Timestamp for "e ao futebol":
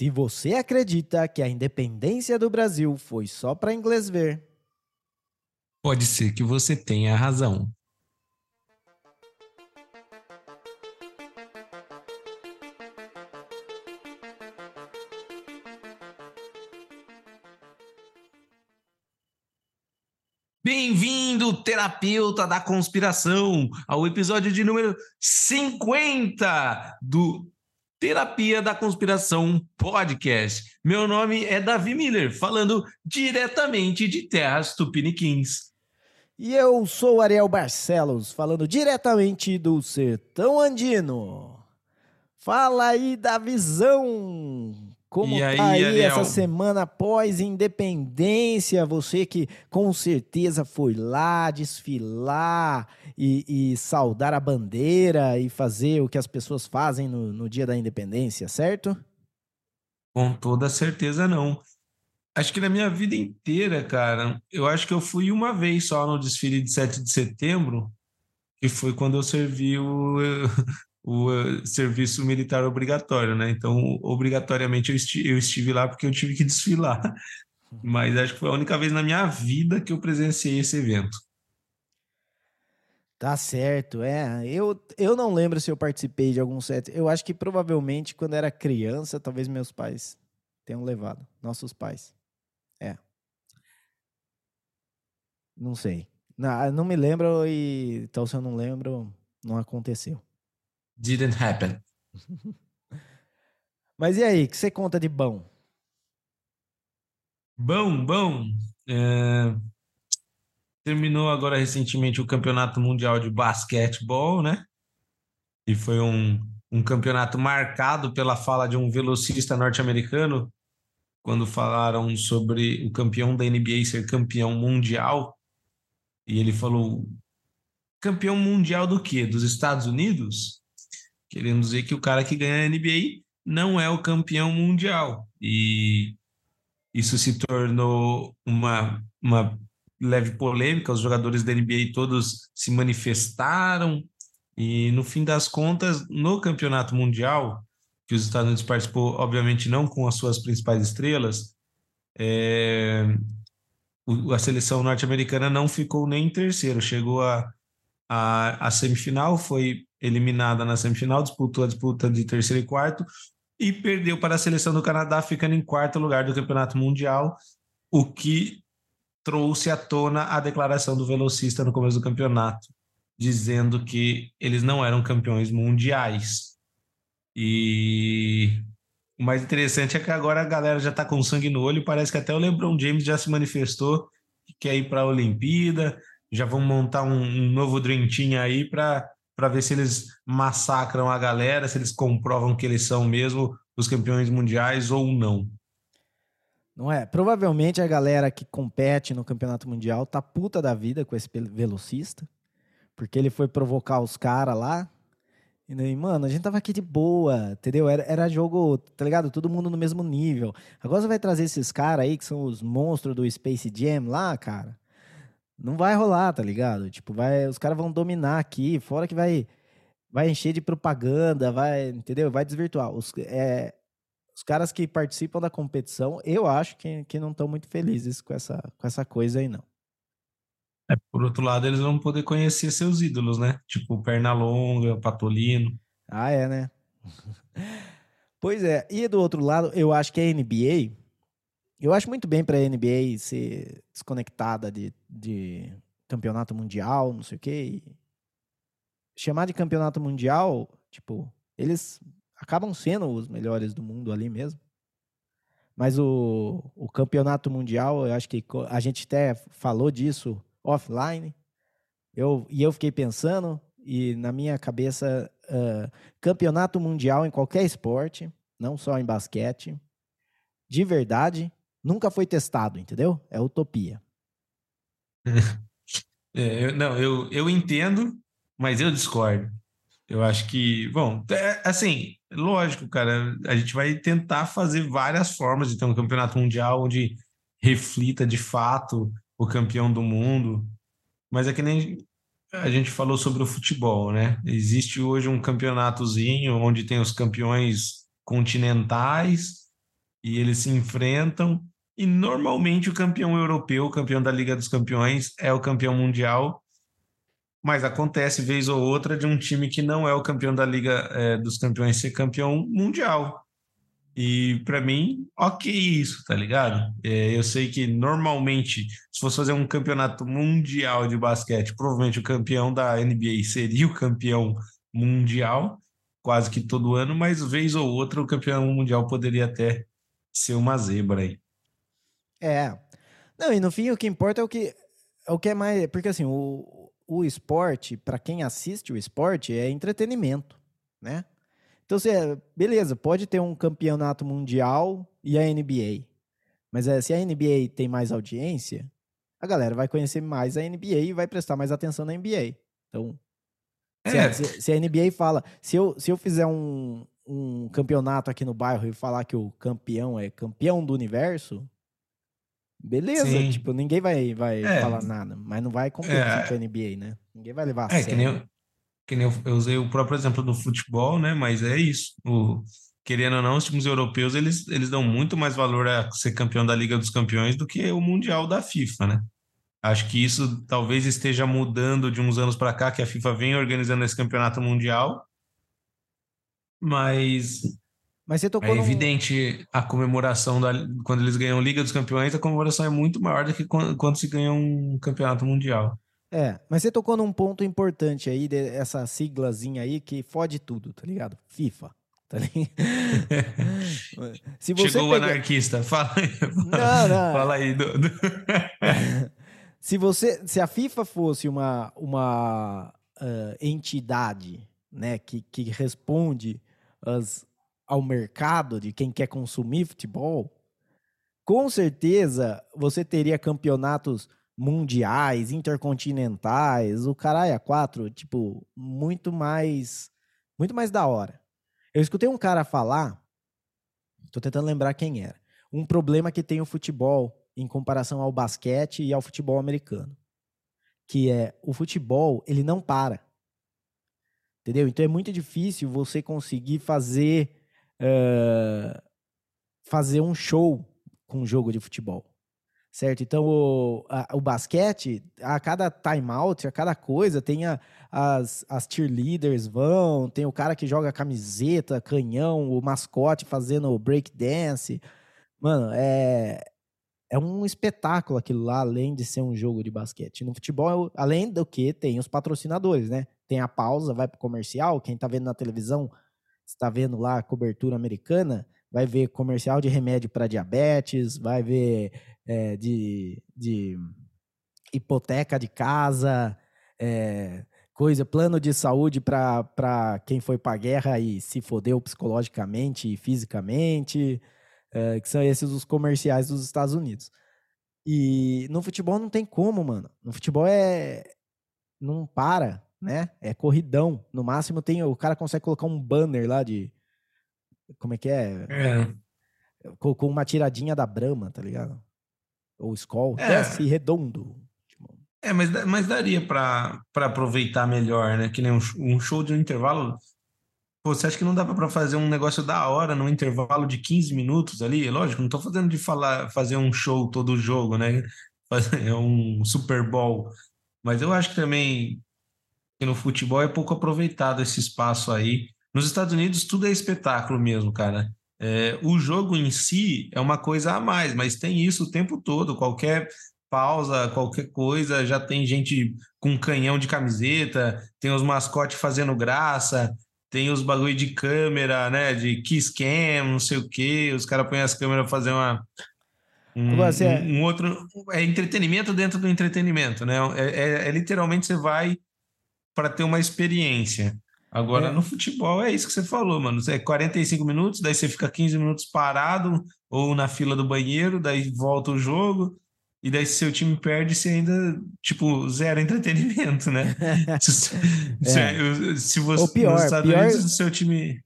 439.02-439.58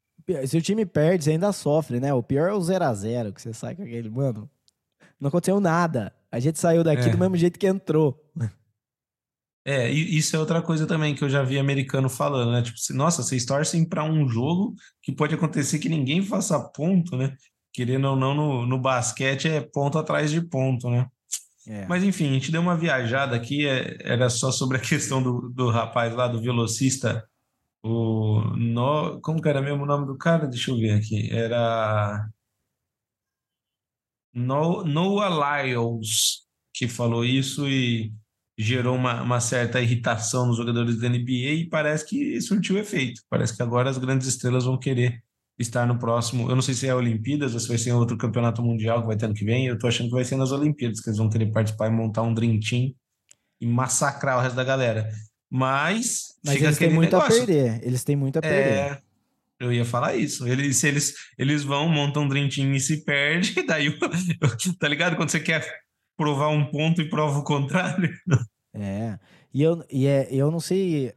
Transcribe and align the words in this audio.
Se 0.47 0.57
o 0.57 0.63
time 0.63 0.87
perde, 0.87 1.25
você 1.25 1.33
ainda 1.33 1.53
sofre, 1.53 2.01
né? 2.01 2.13
O 2.15 2.23
pior 2.23 2.49
é 2.49 2.55
o 2.55 2.61
0 2.61 2.85
a 2.85 2.95
0 2.95 3.33
que 3.33 3.43
você 3.43 3.53
sai 3.53 3.75
com 3.75 3.83
aquele, 3.83 4.09
mano, 4.09 4.49
não 5.21 5.29
aconteceu 5.29 5.61
nada. 5.61 6.13
A 6.31 6.41
gente 6.41 6.59
saiu 6.59 6.83
daqui 6.85 7.09
é. 7.09 7.11
do 7.11 7.19
mesmo 7.19 7.37
jeito 7.37 7.59
que 7.59 7.67
entrou. 7.67 8.24
É, 9.67 9.91
e 9.91 10.19
isso 10.19 10.37
é 10.37 10.39
outra 10.39 10.61
coisa 10.61 10.87
também 10.87 11.15
que 11.15 11.25
eu 11.25 11.29
já 11.29 11.43
vi 11.43 11.59
americano 11.59 12.09
falando, 12.09 12.53
né? 12.53 12.63
Tipo, 12.63 12.79
nossa, 12.93 13.23
vocês 13.23 13.47
torcem 13.47 13.89
para 13.89 14.05
um 14.05 14.29
jogo 14.29 14.75
que 15.03 15.11
pode 15.11 15.35
acontecer 15.35 15.79
que 15.79 15.89
ninguém 15.89 16.23
faça 16.23 16.61
ponto, 16.61 17.17
né? 17.17 17.35
querendo 17.75 18.05
ou 18.07 18.17
não, 18.17 18.33
no, 18.33 18.65
no 18.65 18.79
basquete 18.79 19.49
é 19.49 19.61
ponto 19.61 19.99
atrás 19.99 20.31
de 20.31 20.41
ponto, 20.41 20.89
né? 20.89 21.09
É. 21.67 21.87
Mas 21.87 22.05
enfim, 22.05 22.31
a 22.31 22.33
gente 22.35 22.53
deu 22.53 22.61
uma 22.61 22.77
viajada 22.77 23.35
aqui, 23.35 23.67
é, 23.67 23.99
era 24.01 24.31
só 24.31 24.53
sobre 24.53 24.77
a 24.77 24.81
questão 24.81 25.21
do, 25.21 25.51
do 25.51 25.69
rapaz 25.71 26.15
lá, 26.15 26.29
do 26.29 26.41
velocista, 26.41 27.29
o 27.83 28.41
no, 28.57 29.21
como 29.21 29.43
que 29.43 29.49
era 29.49 29.61
mesmo 29.61 29.83
o 29.83 29.87
nome 29.87 30.07
do 30.07 30.17
cara? 30.17 30.47
Deixa 30.47 30.71
eu 30.71 30.77
ver 30.77 30.93
aqui. 30.93 31.29
Era 31.31 32.27
no, 34.33 34.85
Noah 34.85 35.63
Lyles 35.63 36.45
que 36.73 36.89
falou 36.89 37.25
isso 37.25 37.69
e 37.69 38.13
gerou 38.57 38.95
uma, 38.95 39.23
uma 39.23 39.41
certa 39.41 39.81
irritação 39.81 40.47
nos 40.47 40.57
jogadores 40.57 40.99
da 40.99 41.09
NBA 41.09 41.53
e 41.55 41.69
parece 41.69 42.07
que 42.07 42.41
surtiu 42.41 42.79
efeito. 42.79 43.21
Parece 43.29 43.57
que 43.57 43.63
agora 43.63 43.91
as 43.91 43.99
grandes 43.99 44.27
estrelas 44.27 44.65
vão 44.65 44.79
querer 44.79 45.23
estar 45.59 45.87
no 45.87 45.99
próximo. 45.99 46.49
Eu 46.49 46.55
não 46.55 46.63
sei 46.63 46.75
se 46.75 46.87
é 46.87 46.91
a 46.91 46.97
Olimpíadas 46.97 47.55
ou 47.55 47.61
se 47.61 47.69
vai 47.69 47.79
ser 47.79 47.93
outro 47.93 48.17
campeonato 48.17 48.63
mundial 48.63 49.01
que 49.01 49.09
vai 49.09 49.17
ter 49.17 49.27
ano 49.27 49.35
que 49.35 49.45
vem. 49.45 49.67
Eu 49.67 49.79
tô 49.79 49.87
achando 49.87 50.09
que 50.09 50.15
vai 50.15 50.25
ser 50.25 50.37
nas 50.37 50.53
Olimpíadas 50.53 51.01
que 51.01 51.09
eles 51.09 51.19
vão 51.19 51.29
querer 51.29 51.51
participar 51.53 51.89
e 51.89 51.91
montar 51.91 52.23
um 52.23 52.35
Dream 52.35 52.59
Team 52.61 52.95
e 53.61 53.67
massacrar 53.67 54.39
o 54.39 54.41
resto 54.41 54.57
da 54.57 54.65
galera. 54.65 55.11
Mas. 55.51 56.35
Mas 56.45 56.61
eles 56.61 56.79
têm 56.79 56.91
muito 56.91 57.13
negócio. 57.13 57.43
a 57.43 57.47
perder. 57.47 57.81
Eles 57.85 58.05
têm 58.05 58.17
muito 58.17 58.39
a 58.39 58.43
perder. 58.43 58.73
É, 58.73 58.99
eu 59.61 59.73
ia 59.73 59.85
falar 59.85 60.17
isso. 60.17 60.47
Eles, 60.47 60.83
eles, 60.83 61.15
eles 61.39 61.63
vão, 61.63 61.89
montam 61.89 62.25
um 62.25 62.29
Dream 62.29 62.49
Team 62.49 62.73
e 62.75 62.81
se 62.81 63.05
perde, 63.05 63.63
daí, 63.67 63.97
tá 64.79 64.89
ligado? 64.89 65.17
Quando 65.17 65.31
você 65.31 65.41
quer 65.41 65.84
provar 66.17 66.49
um 66.49 66.71
ponto 66.71 67.01
e 67.01 67.09
prova 67.09 67.39
o 67.39 67.45
contrário. 67.45 68.11
É. 68.73 69.19
E 69.53 69.63
eu, 69.63 69.85
e 69.91 70.07
é, 70.07 70.29
eu 70.31 70.51
não 70.51 70.61
sei 70.61 71.15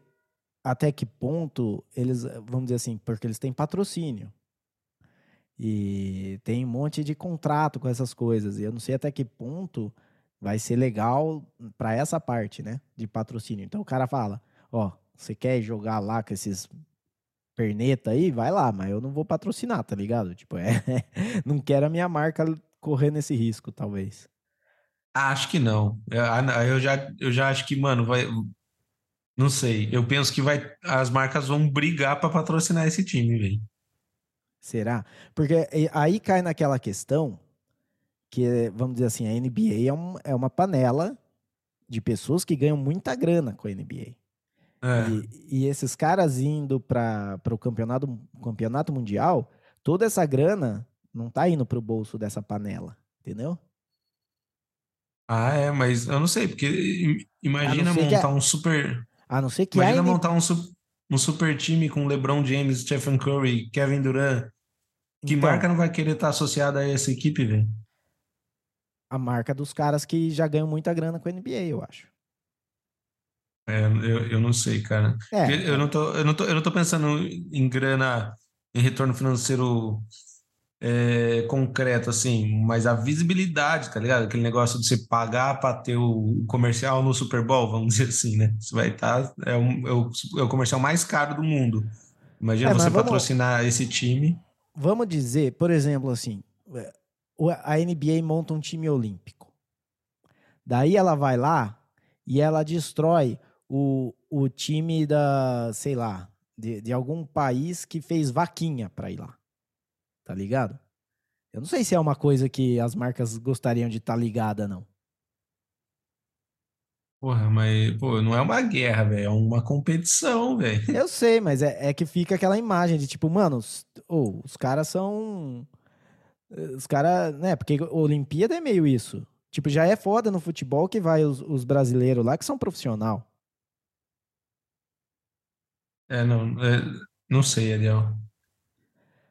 até 0.63 0.91
que 0.91 1.05
ponto 1.05 1.83
eles, 1.95 2.23
vamos 2.23 2.65
dizer 2.65 2.75
assim, 2.75 2.97
porque 2.97 3.25
eles 3.25 3.39
têm 3.39 3.51
patrocínio. 3.51 4.31
E 5.59 6.39
tem 6.43 6.63
um 6.63 6.67
monte 6.67 7.03
de 7.03 7.15
contrato 7.15 7.79
com 7.79 7.87
essas 7.87 8.13
coisas. 8.13 8.59
E 8.59 8.63
eu 8.63 8.71
não 8.71 8.79
sei 8.79 8.95
até 8.95 9.11
que 9.11 9.25
ponto 9.25 9.91
vai 10.39 10.59
ser 10.59 10.75
legal 10.75 11.43
para 11.77 11.95
essa 11.95 12.19
parte, 12.19 12.61
né? 12.61 12.79
De 12.95 13.07
patrocínio. 13.07 13.65
Então 13.65 13.81
o 13.81 13.85
cara 13.85 14.05
fala: 14.05 14.39
Ó, 14.71 14.91
você 15.15 15.33
quer 15.33 15.59
jogar 15.61 15.99
lá 15.99 16.21
com 16.21 16.33
esses 16.33 16.69
perneta 17.55 18.11
aí? 18.11 18.29
Vai 18.29 18.51
lá, 18.51 18.71
mas 18.71 18.91
eu 18.91 19.01
não 19.01 19.11
vou 19.11 19.25
patrocinar, 19.25 19.83
tá 19.83 19.95
ligado? 19.95 20.35
Tipo, 20.35 20.57
é, 20.61 20.83
não 21.43 21.59
quero 21.59 21.87
a 21.87 21.89
minha 21.89 22.07
marca 22.07 22.45
correr 22.79 23.09
nesse 23.09 23.35
risco, 23.35 23.71
talvez. 23.71 24.29
Acho 25.13 25.49
que 25.49 25.59
não. 25.59 25.99
Eu 26.09 26.79
já, 26.79 27.13
eu 27.19 27.31
já 27.31 27.49
acho 27.49 27.65
que, 27.65 27.75
mano, 27.75 28.05
vai, 28.05 28.27
não 29.37 29.49
sei. 29.49 29.87
Eu 29.91 30.05
penso 30.05 30.33
que 30.33 30.41
vai, 30.41 30.63
as 30.83 31.09
marcas 31.09 31.47
vão 31.47 31.69
brigar 31.69 32.19
para 32.19 32.29
patrocinar 32.29 32.87
esse 32.87 33.03
time, 33.03 33.37
velho. 33.37 33.61
Será? 34.59 35.05
Porque 35.33 35.67
aí 35.93 36.19
cai 36.19 36.41
naquela 36.41 36.79
questão 36.79 37.39
que, 38.29 38.69
vamos 38.75 38.95
dizer 38.95 39.05
assim, 39.05 39.27
a 39.27 39.39
NBA 39.39 39.87
é, 39.87 39.93
um, 39.93 40.15
é 40.23 40.35
uma 40.35 40.49
panela 40.49 41.17
de 41.87 42.01
pessoas 42.01 42.43
que 42.43 42.55
ganham 42.55 42.75
muita 42.75 43.15
grana 43.15 43.53
com 43.53 43.67
a 43.67 43.71
NBA. 43.71 44.15
É. 44.81 45.09
E, 45.09 45.63
e, 45.63 45.65
esses 45.65 45.95
caras 45.95 46.39
indo 46.39 46.79
para 46.79 47.39
o 47.49 47.57
campeonato, 47.57 48.19
campeonato 48.43 48.93
mundial, 48.93 49.49
toda 49.81 50.05
essa 50.05 50.25
grana 50.25 50.87
não 51.13 51.29
tá 51.29 51.47
indo 51.47 51.65
para 51.65 51.79
o 51.79 51.81
bolso 51.81 52.17
dessa 52.17 52.41
panela, 52.41 52.97
entendeu? 53.21 53.57
Ah, 55.27 55.53
é, 55.53 55.71
mas 55.71 56.07
eu 56.07 56.19
não 56.19 56.27
sei, 56.27 56.47
porque 56.47 57.27
imagina 57.43 57.93
montar 57.93 58.27
a... 58.27 58.33
um 58.33 58.39
super. 58.39 59.05
A 59.27 59.41
não 59.41 59.49
ser 59.49 59.65
que 59.65 59.77
Imagina 59.77 60.01
montar 60.01 60.31
um, 60.31 60.39
um 61.11 61.17
super 61.17 61.57
time 61.57 61.89
com 61.89 62.07
LeBron 62.07 62.45
James, 62.45 62.79
Stephen 62.79 63.17
Curry, 63.17 63.69
Kevin 63.71 64.01
Durant. 64.01 64.49
Que 65.25 65.33
então, 65.33 65.49
marca 65.49 65.67
não 65.67 65.75
vai 65.75 65.91
querer 65.91 66.11
estar 66.11 66.29
associada 66.29 66.79
a 66.79 66.87
essa 66.87 67.11
equipe, 67.11 67.43
velho? 67.43 67.67
A 69.09 69.17
marca 69.17 69.53
dos 69.53 69.73
caras 69.73 70.05
que 70.05 70.29
já 70.29 70.47
ganham 70.47 70.67
muita 70.67 70.93
grana 70.93 71.19
com 71.19 71.27
a 71.27 71.31
NBA, 71.31 71.65
eu 71.65 71.83
acho. 71.83 72.07
É, 73.67 73.85
eu, 73.85 74.27
eu 74.31 74.39
não 74.39 74.53
sei, 74.53 74.81
cara. 74.81 75.17
É, 75.31 75.53
eu, 75.53 75.59
eu, 75.59 75.77
não 75.77 75.89
tô, 75.89 76.13
eu, 76.13 76.23
não 76.23 76.33
tô, 76.33 76.45
eu 76.45 76.55
não 76.55 76.61
tô 76.61 76.71
pensando 76.71 77.19
em 77.19 77.67
grana, 77.67 78.33
em 78.73 78.79
retorno 78.79 79.13
financeiro 79.13 80.01
é, 80.79 81.41
concreto, 81.43 82.09
assim, 82.09 82.61
mas 82.63 82.85
a 82.85 82.93
visibilidade, 82.93 83.89
tá 83.91 83.99
ligado? 83.99 84.25
Aquele 84.25 84.43
negócio 84.43 84.79
de 84.79 84.87
você 84.87 84.97
pagar 84.97 85.59
para 85.59 85.77
ter 85.77 85.95
o 85.97 86.43
comercial 86.47 87.01
no 87.01 87.13
Super 87.13 87.43
Bowl, 87.43 87.71
vamos 87.71 87.95
dizer 87.97 88.09
assim, 88.09 88.37
né? 88.37 88.55
Você 88.59 88.75
vai 88.75 88.89
estar. 88.89 89.27
Tá, 89.27 89.33
é, 89.45 89.55
um, 89.55 89.87
é, 89.87 89.91
o, 89.91 90.11
é 90.37 90.43
o 90.43 90.49
comercial 90.49 90.79
mais 90.79 91.03
caro 91.03 91.35
do 91.35 91.43
mundo. 91.43 91.83
Imagina 92.39 92.71
é, 92.71 92.73
você 92.73 92.89
vamos, 92.89 93.03
patrocinar 93.03 93.65
esse 93.65 93.87
time. 93.87 94.39
Vamos 94.75 95.07
dizer, 95.07 95.53
por 95.53 95.71
exemplo, 95.71 96.11
assim, 96.11 96.43
a 97.63 97.77
NBA 97.77 98.21
monta 98.23 98.53
um 98.53 98.59
time 98.59 98.87
olímpico. 98.87 99.51
Daí 100.63 100.95
ela 100.95 101.15
vai 101.15 101.37
lá 101.37 101.79
e 102.25 102.39
ela 102.39 102.61
destrói 102.61 103.39
o, 103.67 104.13
o 104.29 104.47
time 104.49 105.07
da, 105.07 105.71
sei 105.73 105.95
lá, 105.95 106.29
de, 106.55 106.81
de 106.81 106.93
algum 106.93 107.25
país 107.25 107.85
que 107.85 108.01
fez 108.01 108.29
vaquinha 108.29 108.89
para 108.89 109.09
ir 109.09 109.19
lá 109.19 109.36
tá 110.27 110.35
ligado? 110.35 110.77
Eu 111.53 111.61
não 111.61 111.67
sei 111.67 111.85
se 111.85 111.95
é 111.95 111.99
uma 111.99 112.15
coisa 112.15 112.49
que 112.49 112.81
as 112.81 112.93
marcas 112.93 113.37
gostariam 113.37 113.87
de 113.87 113.97
estar 113.97 114.13
tá 114.13 114.19
ligada, 114.19 114.67
não. 114.67 114.85
Porra, 117.21 117.49
mas 117.49 117.95
pô, 117.97 118.21
não 118.21 118.35
é 118.35 118.41
uma 118.41 118.61
guerra, 118.61 119.05
velho, 119.05 119.23
é 119.23 119.29
uma 119.29 119.63
competição, 119.63 120.57
velho. 120.57 120.83
Eu 120.93 121.07
sei, 121.07 121.39
mas 121.39 121.61
é, 121.61 121.89
é, 121.89 121.93
que 121.93 122.05
fica 122.05 122.35
aquela 122.35 122.57
imagem 122.57 122.97
de 122.99 123.07
tipo, 123.07 123.29
mano, 123.29 123.55
os, 123.57 123.85
oh, 124.07 124.41
os 124.43 124.57
caras 124.57 124.89
são. 124.89 125.65
Os 126.75 126.85
caras, 126.85 127.33
né? 127.39 127.55
Porque 127.55 127.81
Olimpíada 127.89 128.55
é 128.55 128.61
meio 128.61 128.85
isso. 128.85 129.25
Tipo, 129.49 129.69
já 129.69 129.85
é 129.85 129.95
foda 129.95 130.29
no 130.29 130.41
futebol 130.41 130.89
que 130.89 130.99
vai 130.99 131.23
os, 131.23 131.41
os 131.41 131.63
brasileiros 131.63 132.23
lá 132.23 132.37
que 132.37 132.45
são 132.45 132.57
profissional. 132.57 133.25
É, 136.09 136.23
não, 136.23 136.49
é, 136.63 136.81
não 137.29 137.41
sei, 137.41 137.73
Ariel. 137.73 138.26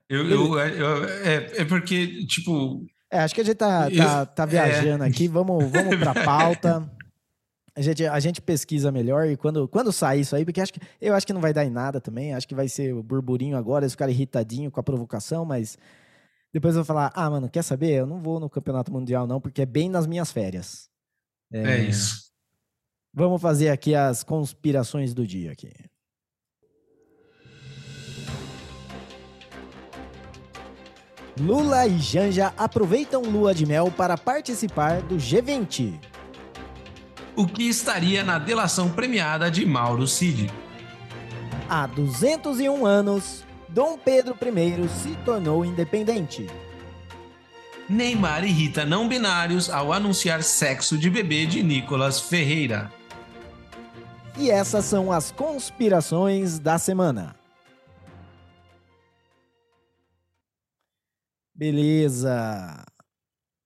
Eu, 0.08 0.28
eu, 0.28 0.58
é, 0.58 0.80
eu, 0.80 1.04
é, 1.04 1.34
é 1.58 1.64
porque, 1.64 2.24
tipo. 2.26 2.86
É, 3.10 3.18
acho 3.18 3.34
que 3.34 3.40
a 3.40 3.44
gente 3.44 3.56
tá, 3.56 3.90
tá, 3.90 4.26
tá 4.26 4.46
viajando 4.46 5.04
é... 5.04 5.08
aqui. 5.08 5.26
Vamos, 5.28 5.70
vamos 5.70 5.96
pra 5.96 6.14
pauta. 6.24 6.90
A 7.74 7.82
gente, 7.82 8.06
a 8.06 8.18
gente 8.20 8.40
pesquisa 8.40 8.90
melhor 8.90 9.26
e 9.28 9.36
quando, 9.36 9.68
quando 9.68 9.92
sair 9.92 10.22
isso 10.22 10.34
aí, 10.34 10.44
porque 10.44 10.62
acho 10.62 10.72
que, 10.72 10.80
eu 10.98 11.14
acho 11.14 11.26
que 11.26 11.32
não 11.32 11.42
vai 11.42 11.52
dar 11.52 11.64
em 11.64 11.70
nada 11.70 12.00
também. 12.00 12.34
Acho 12.34 12.48
que 12.48 12.54
vai 12.54 12.68
ser 12.68 12.94
o 12.94 13.02
burburinho 13.02 13.56
agora, 13.56 13.84
eles 13.84 13.92
ficarem 13.92 14.14
irritadinhos 14.14 14.72
com 14.72 14.80
a 14.80 14.82
provocação, 14.82 15.44
mas 15.44 15.76
depois 16.52 16.74
eu 16.74 16.82
vou 16.82 16.86
falar: 16.86 17.12
ah, 17.14 17.28
mano, 17.28 17.50
quer 17.50 17.62
saber? 17.62 17.92
Eu 17.92 18.06
não 18.06 18.18
vou 18.18 18.40
no 18.40 18.48
Campeonato 18.48 18.90
Mundial, 18.90 19.26
não, 19.26 19.40
porque 19.40 19.62
é 19.62 19.66
bem 19.66 19.90
nas 19.90 20.06
minhas 20.06 20.32
férias. 20.32 20.88
É, 21.52 21.74
é 21.74 21.78
isso. 21.82 22.30
Vamos 23.12 23.42
fazer 23.42 23.68
aqui 23.68 23.94
as 23.94 24.22
conspirações 24.22 25.12
do 25.12 25.26
dia 25.26 25.52
aqui. 25.52 25.72
Lula 31.38 31.86
e 31.86 31.98
Janja 31.98 32.54
aproveitam 32.56 33.20
lua 33.20 33.54
de 33.54 33.66
mel 33.66 33.92
para 33.94 34.16
participar 34.16 35.02
do 35.02 35.16
G20. 35.16 36.00
O 37.36 37.46
que 37.46 37.68
estaria 37.68 38.24
na 38.24 38.38
delação 38.38 38.88
premiada 38.88 39.50
de 39.50 39.66
Mauro 39.66 40.06
Cid? 40.06 40.50
Há 41.68 41.86
201 41.88 42.86
anos, 42.86 43.44
Dom 43.68 43.98
Pedro 43.98 44.34
I 44.40 44.88
se 44.88 45.14
tornou 45.26 45.62
independente. 45.62 46.46
Neymar 47.86 48.42
irrita 48.42 48.86
não 48.86 49.06
binários 49.06 49.68
ao 49.68 49.92
anunciar 49.92 50.42
sexo 50.42 50.96
de 50.96 51.10
bebê 51.10 51.44
de 51.44 51.62
Nicolas 51.62 52.18
Ferreira. 52.18 52.90
E 54.38 54.50
essas 54.50 54.86
são 54.86 55.12
as 55.12 55.30
conspirações 55.30 56.58
da 56.58 56.78
semana. 56.78 57.36
Beleza. 61.56 62.84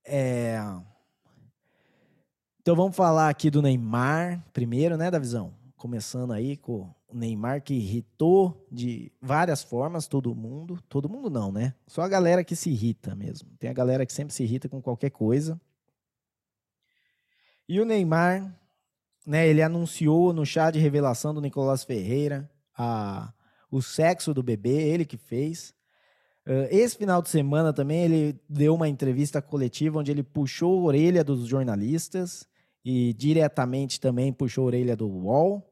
É... 0.07 0.57
Então 2.61 2.77
vamos 2.77 2.95
falar 2.95 3.29
aqui 3.29 3.51
do 3.51 3.61
Neymar 3.61 4.45
primeiro, 4.53 4.97
né, 4.97 5.11
Davizão? 5.11 5.53
Começando 5.77 6.33
aí 6.33 6.57
com 6.57 6.95
o 7.09 7.17
Neymar 7.17 7.63
que 7.63 7.75
irritou 7.75 8.65
de 8.71 9.11
várias 9.21 9.65
formas 9.65 10.07
todo 10.07 10.37
mundo. 10.37 10.81
Todo 10.89 11.09
mundo 11.09 11.29
não, 11.29 11.51
né? 11.51 11.75
Só 11.89 12.03
a 12.03 12.09
galera 12.09 12.45
que 12.45 12.55
se 12.55 12.71
irrita 12.71 13.17
mesmo. 13.17 13.49
Tem 13.59 13.69
a 13.69 13.75
galera 13.75 14.07
que 14.07 14.13
sempre 14.13 14.33
se 14.33 14.45
irrita 14.45 14.69
com 14.69 14.81
qualquer 14.81 15.11
coisa. 15.11 15.61
E 17.69 17.81
o 17.81 17.85
Neymar, 17.85 18.57
né, 19.27 19.49
ele 19.49 19.63
anunciou 19.63 20.33
no 20.33 20.47
chá 20.47 20.71
de 20.71 20.79
revelação 20.79 21.35
do 21.35 21.41
Nicolás 21.41 21.83
Ferreira 21.83 22.49
a, 22.79 23.33
o 23.69 23.83
sexo 23.83 24.33
do 24.33 24.45
bebê, 24.45 24.89
ele 24.89 25.05
que 25.05 25.17
fez. 25.17 25.75
Esse 26.71 26.97
final 26.97 27.21
de 27.21 27.29
semana 27.29 27.73
também 27.73 28.03
ele 28.03 28.41
deu 28.49 28.75
uma 28.75 28.89
entrevista 28.89 29.43
coletiva 29.43 29.99
onde 29.99 30.11
ele 30.11 30.23
puxou 30.23 30.81
a 30.81 30.85
orelha 30.85 31.23
dos 31.23 31.47
jornalistas 31.47 32.49
e 32.85 33.13
diretamente 33.13 34.01
também 34.01 34.33
puxou 34.33 34.65
a 34.65 34.67
orelha 34.69 34.97
do 34.97 35.07
UOL 35.07 35.71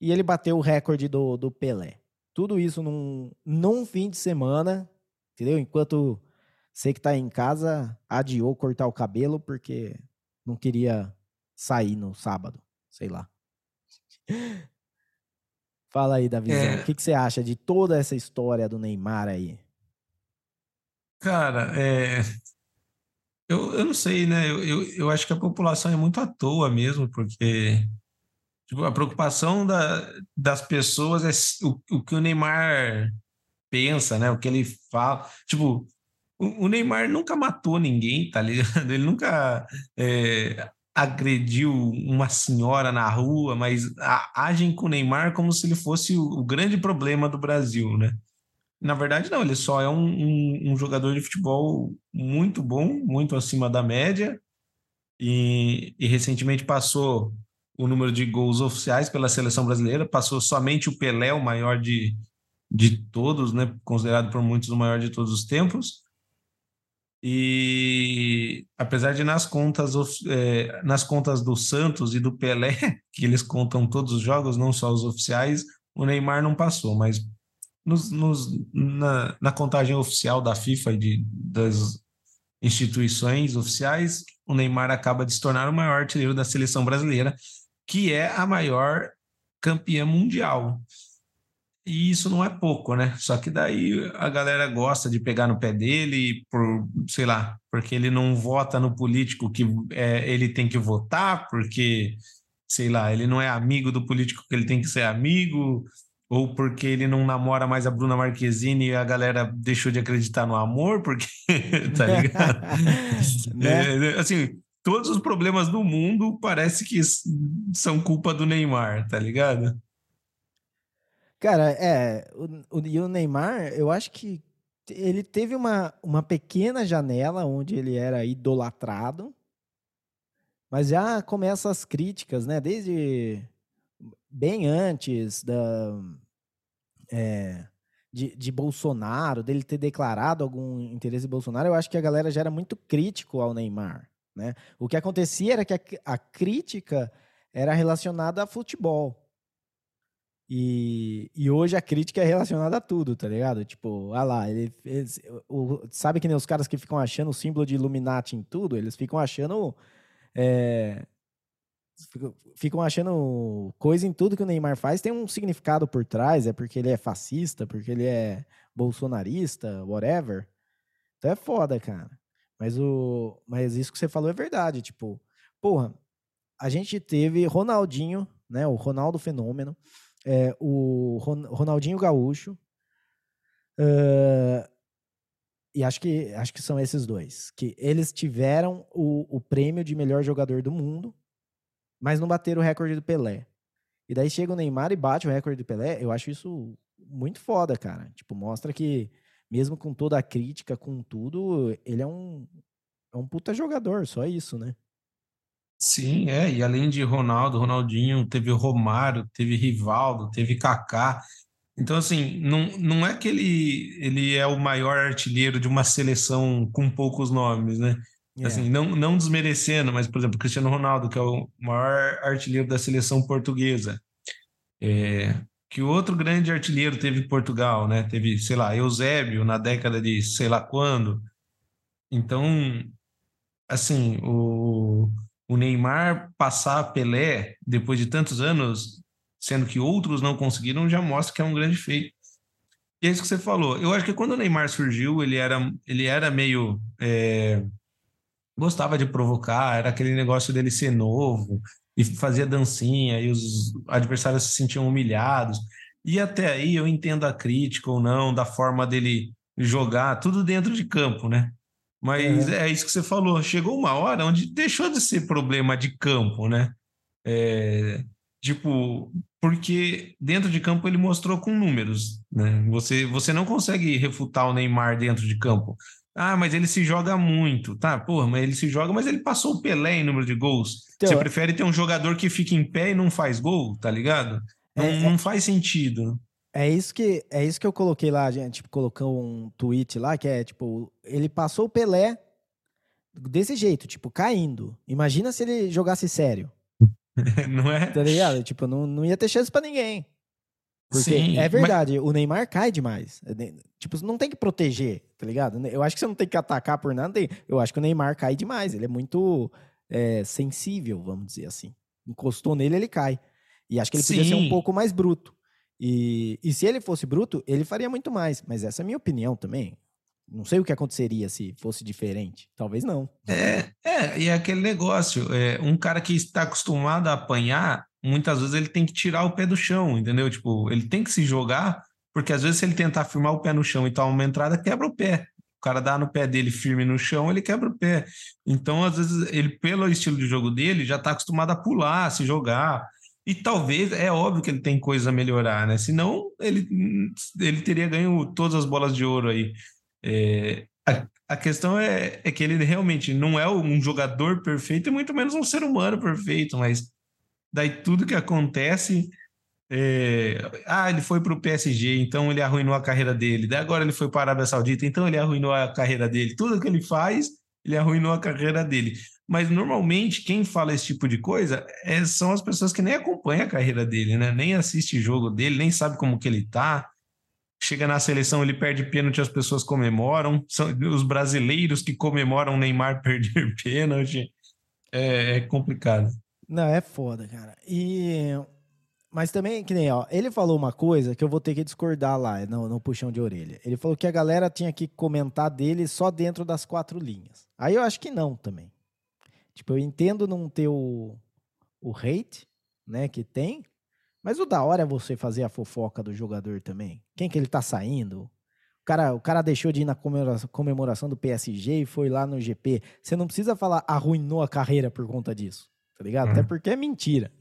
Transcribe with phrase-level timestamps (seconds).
[0.00, 1.98] e ele bateu o recorde do, do Pelé.
[2.34, 4.88] Tudo isso num, num fim de semana,
[5.34, 5.58] entendeu?
[5.58, 6.20] Enquanto
[6.72, 9.98] Você que tá em casa adiou cortar o cabelo porque
[10.44, 11.12] não queria
[11.54, 12.60] sair no sábado,
[12.90, 13.28] sei lá.
[15.88, 16.76] Fala aí, Davizão, é...
[16.76, 19.58] o que, que você acha de toda essa história do Neymar aí?
[21.20, 22.22] Cara, é...
[23.48, 24.50] eu, eu não sei, né?
[24.50, 27.86] Eu, eu, eu acho que a população é muito à toa mesmo, porque
[28.68, 33.12] tipo, a preocupação da, das pessoas é o, o que o Neymar
[33.70, 34.30] pensa, né?
[34.30, 35.28] O que ele fala.
[35.48, 35.86] Tipo,
[36.38, 38.90] o, Neymar nunca matou ninguém, tá ligado?
[38.92, 43.84] Ele nunca é, agrediu uma senhora na rua, mas
[44.34, 48.12] agem com o Neymar como se ele fosse o, o grande problema do Brasil, né?
[48.86, 53.34] Na verdade, não, ele só é um, um, um, jogador de futebol muito bom, muito
[53.34, 54.40] acima da média,
[55.18, 57.34] e, e, recentemente passou
[57.76, 62.16] o número de gols oficiais pela seleção brasileira, passou somente o Pelé, o maior de,
[62.70, 63.74] de todos, né?
[63.84, 66.04] considerado por muitos o maior de todos os tempos.
[67.20, 69.94] E apesar de nas contas,
[70.28, 72.76] é, nas contas do Santos e do Pelé,
[73.12, 77.20] que eles contam todos os jogos, não só os oficiais, o Neymar não passou, mas
[77.86, 82.04] nos, nos, na, na, contagem oficial da FIFA e de, das
[82.60, 87.34] instituições oficiais, o Neymar acaba de se tornar o maior artilheiro da seleção brasileira,
[87.86, 89.08] que é a maior
[89.60, 90.80] campeã mundial.
[91.86, 93.14] E isso não é pouco, né?
[93.16, 97.94] Só que daí a galera gosta de pegar no pé dele por, sei lá, porque
[97.94, 102.16] ele não vota no político que é, ele tem que votar, porque,
[102.68, 105.84] sei lá, ele não é amigo do político que ele tem que ser amigo,
[106.28, 110.46] ou porque ele não namora mais a Bruna Marquezine e a galera deixou de acreditar
[110.46, 111.26] no amor, porque,
[111.96, 112.60] tá ligado?
[113.54, 114.14] né?
[114.14, 117.00] é, assim, todos os problemas do mundo parece que
[117.72, 119.80] são culpa do Neymar, tá ligado?
[121.38, 122.28] Cara, é.
[122.34, 124.42] O, o, e o Neymar, eu acho que
[124.88, 129.34] ele teve uma, uma pequena janela onde ele era idolatrado,
[130.70, 132.60] mas já começam as críticas, né?
[132.60, 133.42] Desde
[134.30, 135.54] bem antes da.
[137.10, 137.66] É,
[138.12, 142.30] de, de Bolsonaro, dele ter declarado algum interesse em Bolsonaro, eu acho que a galera
[142.30, 144.08] já era muito crítico ao Neymar.
[144.34, 144.54] Né?
[144.78, 147.12] O que acontecia era que a, a crítica
[147.52, 149.22] era relacionada a futebol.
[150.48, 153.64] E, e hoje a crítica é relacionada a tudo, tá ligado?
[153.64, 157.34] Tipo, ah lá, ele, eles, o, sabe que nem os caras que ficam achando o
[157.34, 158.76] símbolo de Illuminati em tudo?
[158.76, 159.74] Eles ficam achando.
[160.34, 161.04] É,
[162.54, 166.52] ficam achando coisa em tudo que o Neymar faz tem um significado por trás, é
[166.52, 170.46] porque ele é fascista, porque ele é bolsonarista, whatever.
[171.18, 172.10] Então é foda, cara.
[172.58, 175.20] Mas, o, mas isso que você falou é verdade, tipo,
[175.60, 175.94] porra,
[176.60, 179.76] a gente teve Ronaldinho, né, o Ronaldo Fenômeno,
[180.24, 182.58] é, o Ronaldinho Gaúcho.
[183.78, 184.66] Uh,
[185.74, 187.50] e acho que, acho que são esses dois.
[187.50, 191.14] Que eles tiveram o, o prêmio de melhor jogador do mundo,
[192.06, 193.48] mas não bateram o recorde do Pelé.
[194.08, 196.00] E daí chega o Neymar e bate o recorde do Pelé.
[196.00, 198.12] Eu acho isso muito foda, cara.
[198.14, 199.10] Tipo, mostra que,
[199.50, 202.46] mesmo com toda a crítica, com tudo, ele é um,
[203.12, 204.76] é um puta jogador, só isso, né?
[205.80, 211.20] Sim, é, e além de Ronaldo, Ronaldinho, teve Romário, teve Rivaldo, teve Kaká.
[211.76, 216.70] Então, assim, não, não é que ele, ele é o maior artilheiro de uma seleção
[216.72, 217.96] com poucos nomes, né?
[218.38, 218.46] É.
[218.46, 222.78] Assim, não, não desmerecendo, mas, por exemplo, Cristiano Ronaldo, que é o maior artilheiro da
[222.78, 224.00] seleção portuguesa.
[224.80, 225.34] É,
[225.70, 228.02] que outro grande artilheiro teve Portugal, né?
[228.02, 231.22] Teve, sei lá, Eusébio na década de sei lá quando.
[232.10, 232.44] Então,
[233.68, 235.10] assim, o
[235.48, 239.02] o Neymar passar Pelé depois de tantos anos,
[239.40, 242.12] sendo que outros não conseguiram, já mostra que é um grande feito.
[243.02, 243.78] E é isso que você falou.
[243.78, 246.80] Eu acho que quando o Neymar surgiu, ele era, ele era meio.
[247.00, 247.64] É,
[248.58, 251.60] gostava de provocar, era aquele negócio dele ser novo
[251.96, 255.58] e fazia dancinha e os adversários se sentiam humilhados.
[256.04, 260.72] E até aí eu entendo a crítica ou não da forma dele jogar, tudo dentro
[260.72, 261.50] de campo, né?
[262.00, 262.66] Mas é.
[262.66, 263.42] é isso que você falou.
[263.42, 266.72] Chegou uma hora onde deixou de ser problema de campo, né?
[267.26, 268.04] É,
[268.42, 272.64] tipo, porque dentro de campo ele mostrou com números, né?
[272.68, 275.76] Você, você não consegue refutar o Neymar dentro de campo.
[276.18, 277.98] Ah, mas ele se joga muito, tá?
[277.98, 280.86] Porra, mas ele se joga, mas ele passou o Pelé em número de gols.
[280.96, 283.90] Então, você prefere ter um jogador que fica em pé e não faz gol, tá
[283.90, 284.40] ligado?
[284.74, 286.18] Não, é, é não faz sentido.
[286.54, 290.16] É isso que é isso que eu coloquei lá, gente, tipo, colocou um tweet lá
[290.16, 292.18] que é tipo, ele passou o Pelé
[293.14, 294.74] desse jeito, tipo, caindo.
[294.88, 296.50] Imagina se ele jogasse sério.
[297.48, 297.86] não é?
[297.90, 298.42] Tá ligado?
[298.42, 300.06] Tipo, não, não ia ter chance para ninguém.
[300.88, 303.20] Porque Sim, é mas- verdade, o Neymar cai demais.
[303.26, 305.64] É, Tipo, não tem que proteger, tá ligado?
[305.66, 307.20] Eu acho que você não tem que atacar por nada.
[307.46, 308.72] Eu acho que o Neymar cai demais.
[308.72, 309.50] Ele é muito
[309.90, 311.74] é, sensível, vamos dizer assim.
[312.06, 313.18] Encostou nele, ele cai.
[313.68, 314.48] E acho que ele podia ser um Sim.
[314.48, 315.34] pouco mais bruto.
[315.78, 318.42] E, e se ele fosse bruto, ele faria muito mais.
[318.46, 319.76] Mas essa é a minha opinião também.
[320.28, 322.48] Não sei o que aconteceria se fosse diferente.
[322.56, 323.08] Talvez não.
[323.28, 328.40] É, é, e é aquele negócio, é, um cara que está acostumado a apanhar, muitas
[328.40, 330.30] vezes ele tem que tirar o pé do chão, entendeu?
[330.30, 331.82] Tipo, ele tem que se jogar,
[332.14, 334.56] porque às vezes se ele tentar firmar o pé no chão e tomar uma entrada,
[334.56, 335.26] quebra o pé.
[335.58, 338.06] O cara dá no pé dele firme no chão, ele quebra o pé.
[338.46, 342.10] Então, às vezes, ele, pelo estilo de jogo dele, já está acostumado a pular, a
[342.10, 342.86] se jogar.
[343.26, 345.76] E talvez, é óbvio que ele tem coisa a melhorar, né?
[345.76, 346.68] Senão, ele,
[347.40, 349.52] ele teria ganho todas as bolas de ouro aí.
[350.04, 354.92] É, a, a questão é, é que ele realmente não é um jogador perfeito e
[354.92, 356.88] muito menos um ser humano perfeito, mas
[357.56, 359.08] daí tudo que acontece.
[359.70, 363.46] é, ah, ele foi para o PSG, então ele arruinou a carreira dele.
[363.46, 366.36] Daí agora ele foi para a Arábia Saudita, então ele arruinou a carreira dele.
[366.36, 367.30] Tudo que ele faz,
[367.64, 368.92] ele arruinou a carreira dele.
[369.26, 373.46] Mas normalmente quem fala esse tipo de coisa é, são as pessoas que nem acompanham
[373.46, 374.30] a carreira dele, né?
[374.32, 376.88] Nem assiste jogo dele, nem sabe como que ele tá.
[377.62, 380.44] Chega na seleção, ele perde pênalti, as pessoas comemoram.
[380.48, 384.30] São os brasileiros que comemoram Neymar perder pênalti.
[384.92, 386.10] É, é complicado.
[386.48, 387.56] Não, é foda, cara.
[387.66, 388.32] E.
[389.10, 392.18] Mas também, que nem, ó, ele falou uma coisa que eu vou ter que discordar
[392.18, 393.60] lá no, no puxão de orelha.
[393.64, 397.48] Ele falou que a galera tinha que comentar dele só dentro das quatro linhas.
[397.56, 398.70] Aí eu acho que não também.
[399.54, 401.16] Tipo, eu entendo não ter o,
[401.80, 402.46] o hate,
[402.86, 403.64] né, que tem,
[404.22, 407.02] mas o da hora é você fazer a fofoca do jogador também.
[407.16, 408.22] Quem que ele tá saindo?
[408.82, 412.26] O cara, o cara deixou de ir na comemoração, comemoração do PSG e foi lá
[412.26, 412.82] no GP.
[413.00, 416.26] Você não precisa falar arruinou a carreira por conta disso, tá ligado?
[416.26, 416.32] Uhum.
[416.32, 417.32] Até porque é mentira.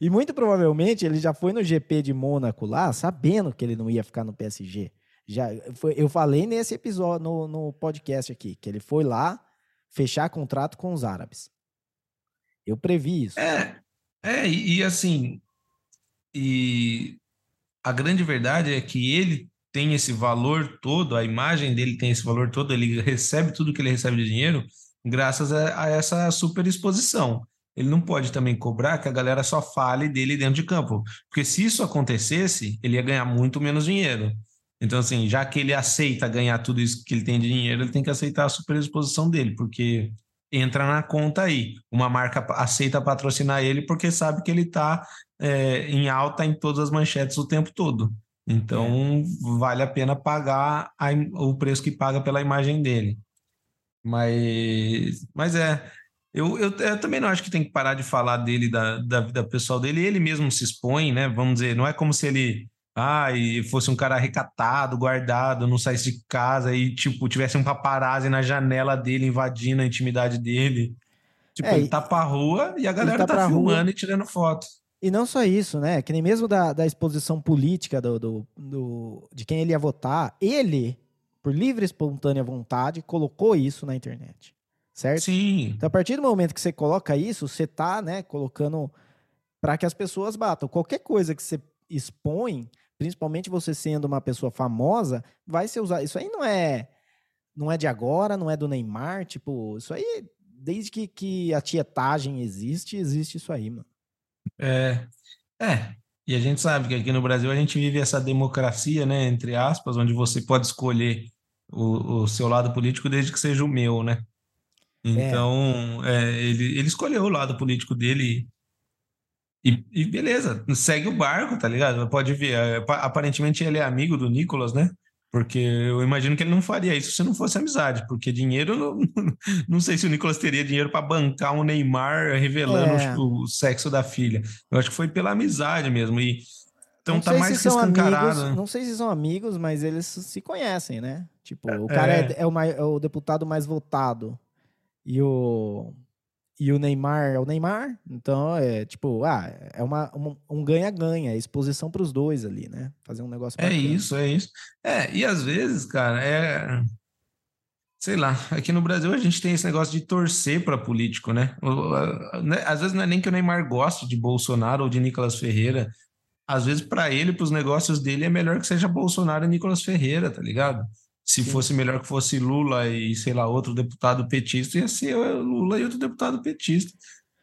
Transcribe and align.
E 0.00 0.10
muito 0.10 0.32
provavelmente 0.34 1.04
ele 1.04 1.18
já 1.18 1.34
foi 1.34 1.52
no 1.52 1.62
GP 1.62 2.02
de 2.02 2.12
Mônaco 2.12 2.66
lá, 2.66 2.92
sabendo 2.92 3.54
que 3.54 3.64
ele 3.64 3.76
não 3.76 3.90
ia 3.90 4.02
ficar 4.02 4.24
no 4.24 4.32
PSG. 4.32 4.90
Já 5.26 5.48
foi, 5.74 5.94
eu 5.96 6.08
falei 6.08 6.46
nesse 6.46 6.74
episódio, 6.74 7.22
no, 7.22 7.46
no 7.46 7.72
podcast 7.72 8.32
aqui, 8.32 8.56
que 8.56 8.68
ele 8.68 8.80
foi 8.80 9.04
lá 9.04 9.40
fechar 9.88 10.28
contrato 10.30 10.76
com 10.76 10.92
os 10.92 11.04
árabes. 11.04 11.50
Eu 12.66 12.76
previ 12.76 13.24
isso. 13.24 13.38
É, 13.38 13.80
é 14.22 14.48
e, 14.48 14.78
e 14.78 14.82
assim, 14.82 15.40
e 16.34 17.18
a 17.84 17.92
grande 17.92 18.24
verdade 18.24 18.72
é 18.72 18.80
que 18.80 19.14
ele 19.14 19.48
tem 19.72 19.94
esse 19.94 20.12
valor 20.12 20.78
todo, 20.80 21.16
a 21.16 21.24
imagem 21.24 21.74
dele 21.74 21.96
tem 21.96 22.10
esse 22.10 22.24
valor 22.24 22.50
todo, 22.50 22.72
ele 22.72 23.00
recebe 23.00 23.52
tudo 23.52 23.72
que 23.72 23.80
ele 23.80 23.90
recebe 23.90 24.16
de 24.16 24.24
dinheiro 24.24 24.64
graças 25.04 25.52
a, 25.52 25.84
a 25.84 25.88
essa 25.88 26.30
super 26.30 26.66
exposição. 26.66 27.46
Ele 27.76 27.88
não 27.88 28.00
pode 28.00 28.30
também 28.30 28.56
cobrar 28.56 28.98
que 28.98 29.08
a 29.08 29.12
galera 29.12 29.42
só 29.42 29.62
fale 29.62 30.08
dele 30.08 30.36
dentro 30.36 30.54
de 30.54 30.64
campo, 30.64 31.02
porque 31.28 31.44
se 31.44 31.64
isso 31.64 31.82
acontecesse, 31.82 32.78
ele 32.82 32.96
ia 32.96 33.02
ganhar 33.02 33.24
muito 33.24 33.60
menos 33.60 33.84
dinheiro. 33.84 34.32
Então, 34.80 34.98
assim, 34.98 35.28
já 35.28 35.44
que 35.44 35.60
ele 35.60 35.72
aceita 35.72 36.28
ganhar 36.28 36.58
tudo 36.58 36.80
isso 36.80 37.04
que 37.04 37.14
ele 37.14 37.24
tem 37.24 37.38
de 37.38 37.48
dinheiro, 37.48 37.82
ele 37.82 37.92
tem 37.92 38.02
que 38.02 38.10
aceitar 38.10 38.46
a 38.46 38.48
super 38.48 38.76
exposição 38.76 39.30
dele, 39.30 39.54
porque 39.54 40.12
entra 40.52 40.86
na 40.86 41.02
conta 41.02 41.42
aí. 41.42 41.74
Uma 41.90 42.08
marca 42.08 42.44
aceita 42.54 43.00
patrocinar 43.00 43.62
ele 43.62 43.82
porque 43.82 44.10
sabe 44.10 44.42
que 44.42 44.50
ele 44.50 44.62
está 44.62 45.06
é, 45.40 45.88
em 45.88 46.08
alta 46.08 46.44
em 46.44 46.52
todas 46.52 46.80
as 46.80 46.90
manchetes 46.90 47.38
o 47.38 47.46
tempo 47.46 47.72
todo. 47.72 48.12
Então, 48.46 49.22
é. 49.24 49.58
vale 49.58 49.82
a 49.82 49.86
pena 49.86 50.14
pagar 50.14 50.90
a, 50.98 51.10
o 51.34 51.56
preço 51.56 51.82
que 51.82 51.90
paga 51.90 52.20
pela 52.20 52.40
imagem 52.40 52.82
dele. 52.82 53.18
Mas, 54.04 55.24
mas 55.32 55.54
é, 55.54 55.90
eu, 56.34 56.58
eu, 56.58 56.70
eu, 56.70 57.00
também 57.00 57.20
não 57.20 57.28
acho 57.28 57.42
que 57.42 57.50
tem 57.50 57.62
que 57.62 57.70
parar 57.70 57.94
de 57.94 58.02
falar 58.02 58.38
dele, 58.38 58.70
da, 58.70 58.98
da 58.98 59.20
vida 59.20 59.44
pessoal 59.44 59.78
dele. 59.78 60.04
Ele 60.04 60.18
mesmo 60.18 60.50
se 60.50 60.64
expõe, 60.64 61.12
né? 61.12 61.28
Vamos 61.28 61.54
dizer, 61.54 61.76
não 61.76 61.86
é 61.86 61.92
como 61.92 62.12
se 62.12 62.26
ele 62.26 62.68
ah, 62.94 63.32
e 63.32 63.62
fosse 63.64 63.90
um 63.90 63.96
cara 63.96 64.18
recatado, 64.18 64.98
guardado, 64.98 65.66
não 65.66 65.78
saísse 65.78 66.12
de 66.12 66.24
casa 66.28 66.74
e, 66.74 66.94
tipo, 66.94 67.28
tivesse 67.28 67.56
um 67.56 67.64
paparazzi 67.64 68.28
na 68.28 68.42
janela 68.42 68.94
dele 68.96 69.26
invadindo 69.26 69.82
a 69.82 69.86
intimidade 69.86 70.38
dele. 70.38 70.94
Tipo, 71.54 71.68
é, 71.68 71.78
ele 71.78 71.88
tá 71.88 72.00
pra 72.00 72.22
rua 72.22 72.74
e 72.78 72.86
a 72.86 72.92
galera 72.92 73.26
tá, 73.26 73.34
tá 73.34 73.46
filmando 73.46 73.82
rua. 73.82 73.90
e 73.90 73.94
tirando 73.94 74.26
foto. 74.26 74.66
E 75.00 75.10
não 75.10 75.26
só 75.26 75.42
isso, 75.42 75.80
né? 75.80 76.00
Que 76.00 76.12
nem 76.12 76.22
mesmo 76.22 76.46
da, 76.46 76.72
da 76.72 76.86
exposição 76.86 77.40
política 77.40 78.00
do, 78.00 78.18
do, 78.18 78.46
do, 78.56 79.28
de 79.34 79.44
quem 79.44 79.60
ele 79.60 79.72
ia 79.72 79.78
votar, 79.78 80.36
ele, 80.40 80.98
por 81.42 81.54
livre 81.54 81.84
e 81.84 81.86
espontânea 81.86 82.44
vontade, 82.44 83.02
colocou 83.02 83.56
isso 83.56 83.84
na 83.84 83.96
internet. 83.96 84.54
Certo? 85.02 85.22
Sim. 85.22 85.72
Então, 85.76 85.88
a 85.88 85.90
partir 85.90 86.14
do 86.14 86.22
momento 86.22 86.54
que 86.54 86.60
você 86.60 86.72
coloca 86.72 87.16
isso, 87.16 87.48
você 87.48 87.66
tá, 87.66 88.00
né, 88.00 88.22
colocando 88.22 88.88
para 89.60 89.76
que 89.76 89.84
as 89.84 89.92
pessoas 89.92 90.36
batam. 90.36 90.68
Qualquer 90.68 91.00
coisa 91.00 91.34
que 91.34 91.42
você 91.42 91.60
expõe, 91.90 92.70
principalmente 92.96 93.50
você 93.50 93.74
sendo 93.74 94.04
uma 94.04 94.20
pessoa 94.20 94.52
famosa, 94.52 95.24
vai 95.44 95.66
ser 95.66 95.80
usado. 95.80 96.04
Isso 96.04 96.18
aí 96.18 96.28
não 96.28 96.44
é 96.44 96.88
não 97.54 97.70
é 97.70 97.76
de 97.76 97.88
agora, 97.88 98.36
não 98.36 98.48
é 98.48 98.56
do 98.56 98.68
Neymar, 98.68 99.26
tipo, 99.26 99.76
isso 99.76 99.92
aí 99.92 100.24
desde 100.40 100.90
que, 100.90 101.08
que 101.08 101.52
a 101.52 101.60
tietagem 101.60 102.40
existe, 102.40 102.96
existe 102.96 103.36
isso 103.36 103.52
aí, 103.52 103.68
mano. 103.68 103.84
É, 104.56 105.06
é. 105.60 105.96
E 106.28 106.36
a 106.36 106.38
gente 106.38 106.60
sabe 106.60 106.86
que 106.86 106.94
aqui 106.94 107.10
no 107.10 107.20
Brasil 107.20 107.50
a 107.50 107.56
gente 107.56 107.76
vive 107.78 107.98
essa 107.98 108.20
democracia, 108.20 109.04
né, 109.04 109.26
entre 109.26 109.56
aspas, 109.56 109.96
onde 109.96 110.12
você 110.12 110.40
pode 110.40 110.66
escolher 110.66 111.26
o, 111.70 112.22
o 112.22 112.28
seu 112.28 112.46
lado 112.46 112.72
político 112.72 113.08
desde 113.08 113.32
que 113.32 113.40
seja 113.40 113.64
o 113.64 113.68
meu, 113.68 114.04
né? 114.04 114.24
Então, 115.04 116.00
é. 116.04 116.24
É, 116.24 116.42
ele, 116.42 116.78
ele 116.78 116.88
escolheu 116.88 117.24
o 117.24 117.28
lado 117.28 117.56
político 117.56 117.94
dele 117.94 118.46
e, 119.64 119.84
e, 119.92 120.04
beleza, 120.04 120.64
segue 120.74 121.08
o 121.08 121.16
barco, 121.16 121.56
tá 121.56 121.68
ligado? 121.68 122.08
Pode 122.08 122.34
ver, 122.34 122.84
aparentemente 122.88 123.62
ele 123.62 123.78
é 123.78 123.84
amigo 123.84 124.16
do 124.16 124.28
Nicolas, 124.28 124.72
né? 124.72 124.90
Porque 125.30 125.58
eu 125.58 126.02
imagino 126.02 126.36
que 126.36 126.42
ele 126.42 126.50
não 126.50 126.60
faria 126.60 126.94
isso 126.94 127.12
se 127.12 127.22
não 127.22 127.34
fosse 127.34 127.56
amizade, 127.56 128.06
porque 128.06 128.30
dinheiro, 128.30 128.76
não, 128.76 129.00
não 129.66 129.80
sei 129.80 129.96
se 129.96 130.06
o 130.06 130.10
Nicolas 130.10 130.36
teria 130.36 130.64
dinheiro 130.64 130.90
para 130.90 131.00
bancar 131.00 131.54
um 131.54 131.64
Neymar 131.64 132.38
revelando 132.38 133.00
é. 133.00 133.16
o, 133.16 133.42
o, 133.42 133.46
sexo 133.46 133.88
da 133.88 134.02
filha. 134.02 134.42
Eu 134.70 134.78
acho 134.78 134.90
que 134.90 134.96
foi 134.96 135.08
pela 135.08 135.30
amizade 135.30 135.88
mesmo. 135.90 136.20
E, 136.20 136.40
então 137.00 137.14
não 137.14 137.22
tá 137.22 137.32
mais 137.34 137.58
se 137.58 137.68
escancarado. 137.68 138.40
Amigos, 138.40 138.56
não 138.56 138.66
sei 138.66 138.84
se 138.84 138.96
são 138.96 139.08
amigos, 139.08 139.56
mas 139.56 139.82
eles 139.82 140.06
se 140.06 140.40
conhecem, 140.40 141.00
né? 141.00 141.26
Tipo, 141.42 141.72
o 141.72 141.86
cara 141.86 142.12
é, 142.12 142.34
é, 142.36 142.46
o, 142.46 142.60
é 142.60 142.82
o 142.82 142.98
deputado 142.98 143.46
mais 143.46 143.64
votado. 143.64 144.38
E 145.04 145.20
o, 145.20 145.94
e 146.58 146.72
o 146.72 146.78
Neymar 146.78 147.32
é 147.32 147.38
o 147.40 147.44
Neymar, 147.44 147.98
então 148.08 148.56
é 148.56 148.84
tipo, 148.84 149.24
ah, 149.24 149.52
é 149.74 149.82
uma, 149.82 150.12
um 150.48 150.64
ganha-ganha, 150.64 151.32
é 151.32 151.36
exposição 151.36 151.90
para 151.90 152.02
os 152.02 152.12
dois 152.12 152.44
ali, 152.44 152.68
né? 152.68 152.92
Fazer 153.02 153.22
um 153.22 153.28
negócio 153.28 153.60
É 153.60 153.72
isso, 153.72 154.14
é 154.14 154.28
isso. 154.28 154.48
É, 154.84 155.12
e 155.12 155.24
às 155.24 155.42
vezes, 155.42 155.84
cara, 155.84 156.22
é. 156.22 156.84
Sei 157.98 158.16
lá, 158.16 158.36
aqui 158.50 158.72
no 158.72 158.80
Brasil 158.80 159.12
a 159.12 159.18
gente 159.18 159.40
tem 159.40 159.54
esse 159.54 159.64
negócio 159.64 159.92
de 159.92 160.06
torcer 160.06 160.64
para 160.64 160.78
político, 160.78 161.32
né? 161.32 161.56
Às 162.66 162.80
vezes 162.80 162.94
não 162.94 163.02
é 163.02 163.06
nem 163.06 163.20
que 163.20 163.28
o 163.28 163.32
Neymar 163.32 163.68
goste 163.68 164.06
de 164.06 164.16
Bolsonaro 164.16 164.84
ou 164.84 164.88
de 164.88 165.00
Nicolas 165.00 165.38
Ferreira. 165.38 165.90
Às 166.46 166.66
vezes, 166.66 166.82
para 166.82 167.10
ele, 167.10 167.32
para 167.32 167.44
os 167.44 167.50
negócios 167.50 168.00
dele, 168.00 168.24
é 168.24 168.28
melhor 168.28 168.60
que 168.60 168.66
seja 168.66 168.86
Bolsonaro 168.86 169.44
e 169.44 169.48
Nicolas 169.48 169.82
Ferreira, 169.82 170.30
tá 170.30 170.42
ligado? 170.42 170.84
Se 171.24 171.44
Sim. 171.44 171.50
fosse 171.50 171.72
melhor 171.72 172.00
que 172.00 172.06
fosse 172.06 172.38
Lula 172.38 172.88
e, 172.88 173.14
sei 173.14 173.32
lá, 173.32 173.46
outro 173.46 173.74
deputado 173.74 174.26
petista, 174.28 174.78
ia 174.78 174.88
ser 174.88 175.14
Lula 175.16 175.78
e 175.78 175.84
outro 175.84 175.98
deputado 175.98 176.42
petista. 176.42 176.92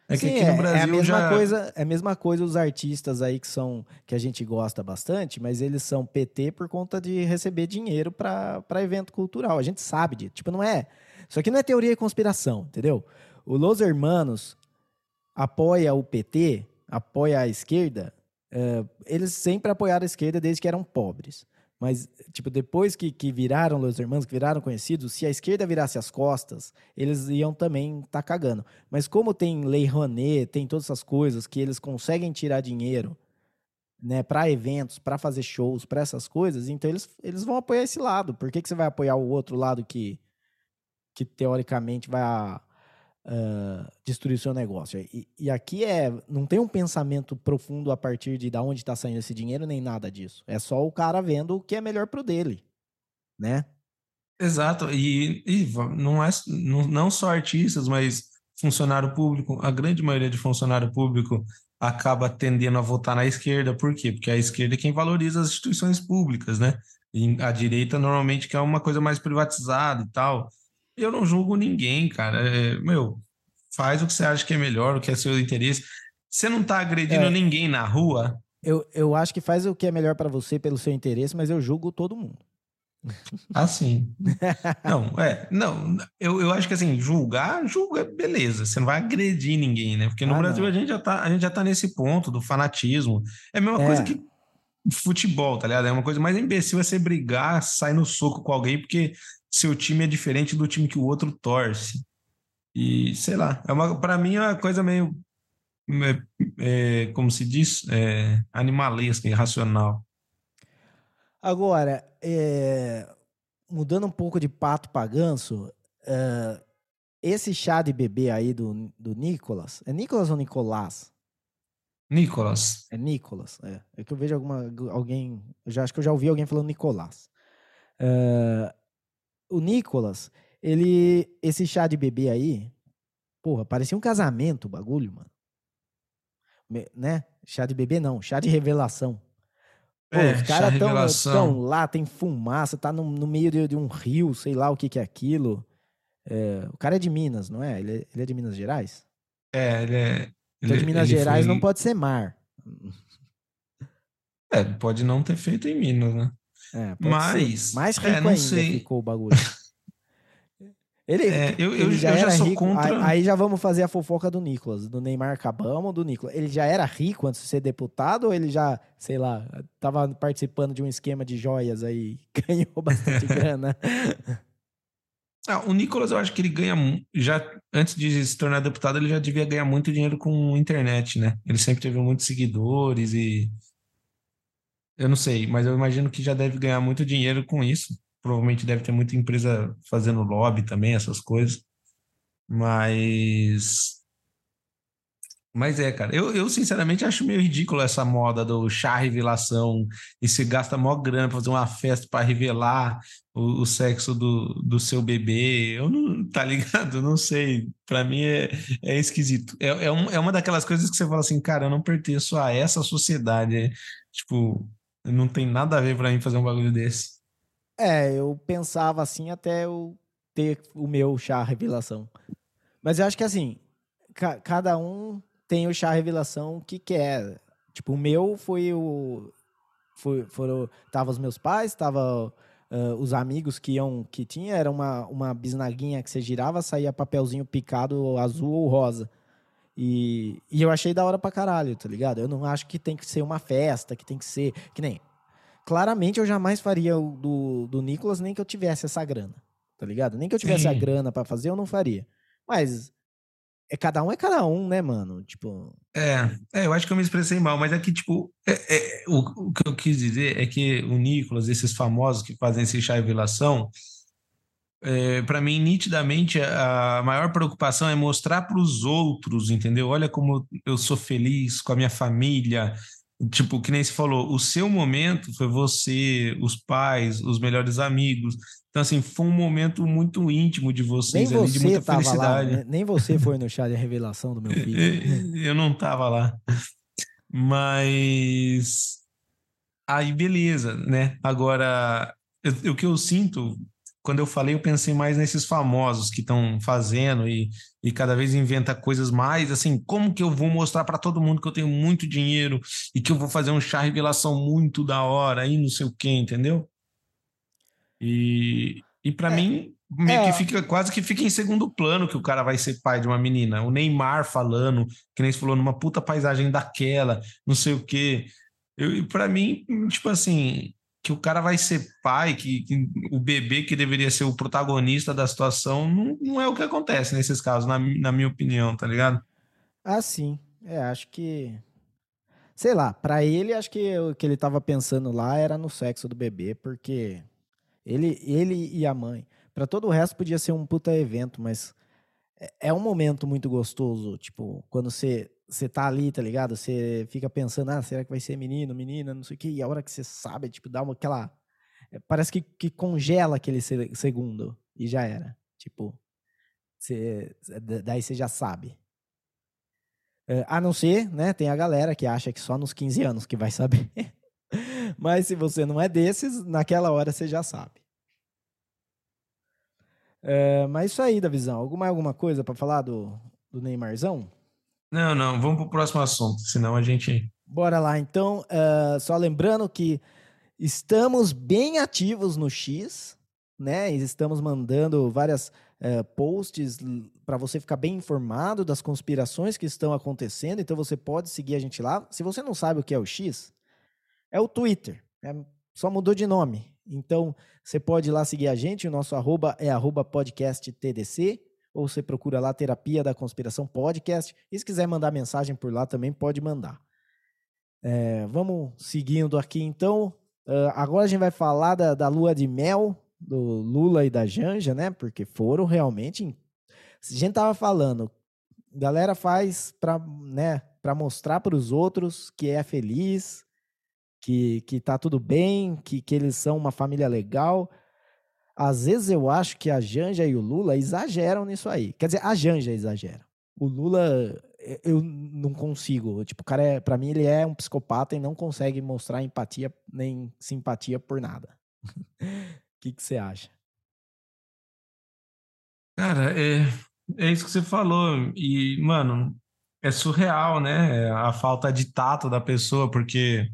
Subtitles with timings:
[0.09, 1.29] É que Sim, aqui no é, Brasil é a mesma já...
[1.29, 5.39] coisa, é a mesma coisa os artistas aí que são que a gente gosta bastante,
[5.39, 9.59] mas eles são PT por conta de receber dinheiro para evento cultural.
[9.59, 10.31] A gente sabe disso.
[10.33, 10.87] Tipo, não é.
[11.29, 13.05] Isso aqui não é teoria e conspiração, entendeu?
[13.45, 14.57] O Los Hermanos
[15.35, 18.11] apoia o PT, apoia a esquerda.
[18.51, 21.45] eh, eles sempre apoiaram a esquerda desde que eram pobres.
[21.79, 25.97] Mas, tipo, depois que, que viraram Los Hermanos, que viraram conhecidos, se a esquerda virasse
[25.97, 28.65] as costas, eles iam também estar cagando.
[28.91, 33.15] Mas como tem Lei Rouanet, tem todas essas coisas que eles conseguem tirar dinheiro,
[34.01, 37.99] né, para eventos, para fazer shows, para essas coisas, então eles, eles vão apoiar esse
[37.99, 38.33] lado.
[38.33, 40.19] Por que, que você vai apoiar o outro lado que,
[41.13, 42.21] que teoricamente vai
[43.31, 44.99] ah, destruir o seu negócio?
[44.99, 48.95] E, e aqui é, não tem um pensamento profundo a partir de da onde está
[48.95, 50.43] saindo esse dinheiro nem nada disso.
[50.47, 52.63] É só o cara vendo o que é melhor pro dele,
[53.37, 53.65] né?
[54.41, 60.29] Exato, e, e não é não, não só artistas, mas funcionário público, a grande maioria
[60.29, 61.45] de funcionário público
[61.79, 64.11] acaba tendendo a votar na esquerda, por quê?
[64.11, 66.77] Porque a esquerda é quem valoriza as instituições públicas, né?
[67.13, 70.49] E a direita normalmente quer uma coisa mais privatizada e tal.
[71.03, 72.47] Eu não julgo ninguém, cara.
[72.47, 73.19] É, meu,
[73.75, 75.83] faz o que você acha que é melhor, o que é seu interesse.
[76.29, 77.29] Você não tá agredindo É.
[77.29, 80.77] ninguém na rua, Eu, eu acho que faz o que é melhor para você pelo
[80.77, 82.37] seu interesse, mas eu julgo todo mundo.
[83.53, 84.13] Assim.
[84.83, 89.57] Não, é, não, eu, eu acho que assim, julgar, julga, beleza, você não vai agredir
[89.57, 90.09] ninguém, né?
[90.09, 90.69] Porque no Ah, Brasil não.
[90.69, 93.23] a gente já tá, a gente já tá nesse ponto do fanatismo.
[93.53, 94.05] É a mesma coisa É.
[94.05, 94.21] que
[94.91, 95.87] futebol, tá ligado?
[95.87, 99.13] É uma coisa mais imbecil é você brigar, sair no soco com alguém porque
[99.51, 102.05] seu time é diferente do time que o outro torce.
[102.75, 105.15] E sei lá, é uma, para mim é uma coisa meio,
[106.59, 110.05] é, é, como se diz, é, animalesca, irracional.
[111.41, 113.07] Agora, é,
[113.69, 115.71] mudando um pouco de pato para ganso,
[116.05, 116.61] é,
[117.21, 121.11] esse chá de bebê aí do, do Nicolas, é Nicolas ou Nicolás?
[122.09, 123.81] Nicolas, É Nicolas, é.
[123.97, 126.65] É que eu vejo alguma, alguém, eu já acho que eu já ouvi alguém falando
[126.67, 127.29] Nicolás.
[127.99, 128.73] É,
[129.49, 130.31] o Nicolas,
[130.61, 132.71] ele, esse chá de bebê aí,
[133.41, 135.29] porra, parecia um casamento o bagulho, mano.
[136.95, 137.23] Né?
[137.45, 139.19] Chá de bebê não, chá de revelação.
[140.11, 143.75] Pô, É, os caras tão, tão lá, tem fumaça, tá no, no meio de, de
[143.75, 145.65] um rio, sei lá o que que é aquilo.
[146.25, 147.79] É, o cara é de Minas, não é?
[147.79, 148.07] Ele, é?
[148.13, 149.05] ele é de Minas Gerais?
[149.53, 150.31] é, ele é.
[150.61, 152.37] Então de Minas Gerais foi- não pode ser mar.
[154.51, 156.31] É, pode não ter feito em Minas, né?
[156.73, 157.75] É, Mas, ser.
[157.75, 158.71] Mais é, rico não ainda sei.
[158.73, 159.35] ficou o bagulho.
[161.07, 162.63] Ele, É, eu- eu- ele já eu já era sou rico.
[162.63, 164.87] contra- Aí, já vamos fazer a fofoca do Nicolas.
[164.87, 166.35] Do Neymar acabamos, do Nicolas.
[166.35, 169.43] Ele já era rico antes de ser deputado ou ele já, sei lá,
[169.79, 173.75] tava participando de um esquema de joias aí, ganhou bastante grana?
[175.47, 176.75] Ah, o Nicolas, eu acho que ele ganha
[177.15, 181.39] já antes de se tornar deputado, ele já devia ganhar muito dinheiro com internet, né?
[181.43, 183.49] Ele sempre teve muitos seguidores e
[184.99, 187.97] eu não sei, mas eu imagino que já deve ganhar muito dinheiro com isso.
[188.21, 191.63] Provavelmente deve ter muita empresa fazendo lobby também, essas coisas.
[192.47, 193.99] Mas
[195.53, 199.87] Mas é, cara, eu, eu sinceramente acho meio ridículo essa moda do chá revelação
[200.21, 202.99] e se gasta mó grana pra fazer uma festa para revelar
[203.33, 205.77] o, o sexo do, do seu bebê.
[205.77, 207.01] Eu não, tá ligado?
[207.01, 207.67] Não sei.
[207.85, 208.49] Pra mim é,
[208.83, 209.55] é esquisito.
[209.59, 212.37] É, é, um, é uma daquelas coisas que você fala assim, cara, eu não pertenço
[212.37, 213.71] a essa sociedade.
[214.11, 214.67] Tipo,
[215.05, 217.19] não tem nada a ver pra mim fazer um bagulho desse.
[217.77, 219.97] É, eu pensava assim até eu
[220.33, 222.09] ter o meu chá revelação.
[222.81, 223.57] Mas eu acho que assim,
[224.13, 227.41] ca- cada um tem o chá revelação que quer.
[227.73, 229.31] Tipo, o meu foi o.
[229.95, 232.33] Foi, foram, tava os meus pais, tava
[232.71, 236.93] ah, os amigos que iam, que tinha, era uma, uma bisnaguinha que você girava, saía
[236.93, 239.09] papelzinho picado azul ou rosa.
[239.81, 242.19] E, e eu achei da hora pra caralho, tá ligado?
[242.19, 244.51] Eu não acho que tem que ser uma festa, que tem que ser.
[244.75, 244.99] Que nem.
[245.65, 249.35] Claramente eu jamais faria o do, do Nicolas, nem que eu tivesse essa grana,
[249.77, 250.17] tá ligado?
[250.17, 250.79] Nem que eu tivesse a Sim.
[250.79, 252.05] grana pra fazer, eu não faria.
[252.45, 252.91] Mas
[253.71, 255.23] é cada um é cada um, né, mano?
[255.23, 258.75] Tipo, É, é, eu acho que eu me expressei mal, mas é que, tipo, é-
[258.75, 262.63] é, o, o que eu quis dizer é que o Nicolas, esses famosos que fazem
[262.63, 263.69] esse chá revelação,
[264.81, 269.89] é, para mim, nitidamente, a maior preocupação é mostrar para os outros, entendeu?
[269.89, 272.73] Olha como eu sou feliz com a minha família.
[273.31, 278.37] Tipo, que nem se falou, o seu momento foi você, os pais, os melhores amigos.
[278.69, 281.97] Então, assim, foi um momento muito íntimo de nem vocês ali, de você muita tava
[281.99, 282.03] lá,
[282.37, 282.51] felicidade.
[282.55, 282.63] né?
[282.65, 285.35] nem você foi no chá de revelação do meu filho.
[285.37, 286.33] Eu não tava lá.
[287.31, 288.99] Mas
[289.87, 291.17] aí beleza, né?
[291.21, 292.13] Agora,
[292.43, 293.57] eu- o que eu sinto
[294.01, 297.49] quando eu falei, eu pensei mais nesses famosos que estão fazendo e,
[297.83, 301.41] e cada vez inventa coisas mais assim, como que eu vou mostrar para todo mundo
[301.41, 302.59] que eu tenho muito dinheiro
[302.95, 305.91] e que eu vou fazer um chá revelação muito da hora e não sei o
[305.91, 306.69] que, entendeu?
[308.01, 310.31] E, e para é, mim, meio é.
[310.31, 313.07] que fica quase que fica em segundo plano que o cara vai ser pai de
[313.07, 313.61] uma menina.
[313.61, 314.85] O Neymar falando,
[315.15, 318.27] que nem você falou, numa puta paisagem daquela, não sei o quê.
[318.77, 320.73] Eu, para mim, tipo assim,
[321.09, 325.11] que o cara vai ser pai, que, que, o bebê que deveria ser o protagonista
[325.11, 328.85] da situação, não, não é o que acontece nesses casos, na, na minha opinião, tá
[328.85, 329.19] ligado?
[329.83, 330.37] Ah, sim.
[330.63, 331.57] É, acho que.
[332.55, 336.07] Sei lá, para ele, acho que o que ele tava pensando lá era no sexo
[336.07, 337.23] do bebê, porque
[337.83, 339.25] ele, ele e a mãe.
[339.51, 341.73] Para todo o resto podia ser um puta evento, mas
[342.39, 346.55] é, é um momento muito gostoso, tipo, quando você você tá ali, tá ligado?
[346.55, 349.49] Você fica pensando, ah, será que vai ser menino, menina, não sei o quê.
[349.49, 351.31] E a hora que você sabe, tipo, dá uma, aquela.
[351.91, 354.55] Eh, parece que, que congela aquele segundo.
[354.75, 355.35] E já era.
[355.57, 355.97] Tipo,
[356.77, 357.35] você,
[357.83, 358.77] daí você já sabe.
[360.27, 361.33] É, a não ser, né?
[361.33, 363.89] Tem a galera que acha que só nos 15 anos que vai saber.
[364.97, 367.81] Mas se você não é desses, naquela hora você já sabe.
[370.21, 371.59] É, mas isso aí, Davizão.
[371.59, 373.19] Alguma, alguma coisa para falar do,
[373.51, 374.29] do Neymarzão?
[374.91, 377.31] Não, não, vamos para o próximo assunto, senão a gente.
[377.45, 378.39] Bora lá, então.
[378.39, 380.01] Uh, só lembrando que
[380.57, 383.17] estamos bem ativos no X,
[383.57, 383.91] né?
[383.91, 386.79] Estamos mandando várias uh, posts
[387.25, 390.59] para você ficar bem informado das conspirações que estão acontecendo.
[390.59, 392.07] Então você pode seguir a gente lá.
[392.09, 393.53] Se você não sabe o que é o X,
[394.31, 395.03] é o Twitter.
[395.21, 395.35] É,
[395.73, 396.73] só mudou de nome.
[396.89, 398.87] Então você pode ir lá seguir a gente.
[398.87, 401.39] O nosso arroba é arroba podcasttdc
[401.73, 404.35] ou você procura lá Terapia da Conspiração Podcast.
[404.51, 406.81] E se quiser mandar mensagem por lá também, pode mandar.
[407.81, 410.13] É, vamos seguindo aqui então.
[410.47, 414.25] Uh, agora a gente vai falar da, da lua de mel do Lula e da
[414.25, 414.89] Janja, né?
[414.89, 416.35] Porque foram realmente.
[417.01, 418.09] A gente tava falando,
[418.73, 420.61] galera faz para né,
[420.95, 423.45] mostrar para os outros que é feliz,
[424.21, 427.69] que, que tá tudo bem, que, que eles são uma família legal.
[428.55, 431.93] Às vezes eu acho que a Janja e o Lula exageram nisso aí.
[431.93, 433.25] Quer dizer, a Janja exagera.
[433.57, 434.41] O Lula,
[434.83, 436.23] eu não consigo.
[436.25, 439.73] Tipo, o cara, é, pra mim, ele é um psicopata e não consegue mostrar empatia
[439.91, 441.57] nem simpatia por nada.
[441.83, 441.89] O
[442.81, 443.49] que, que você acha?
[445.97, 446.65] Cara, é,
[447.17, 448.31] é isso que você falou.
[448.35, 449.35] E, mano,
[449.81, 451.09] é surreal, né?
[451.11, 453.49] A falta de tato da pessoa, porque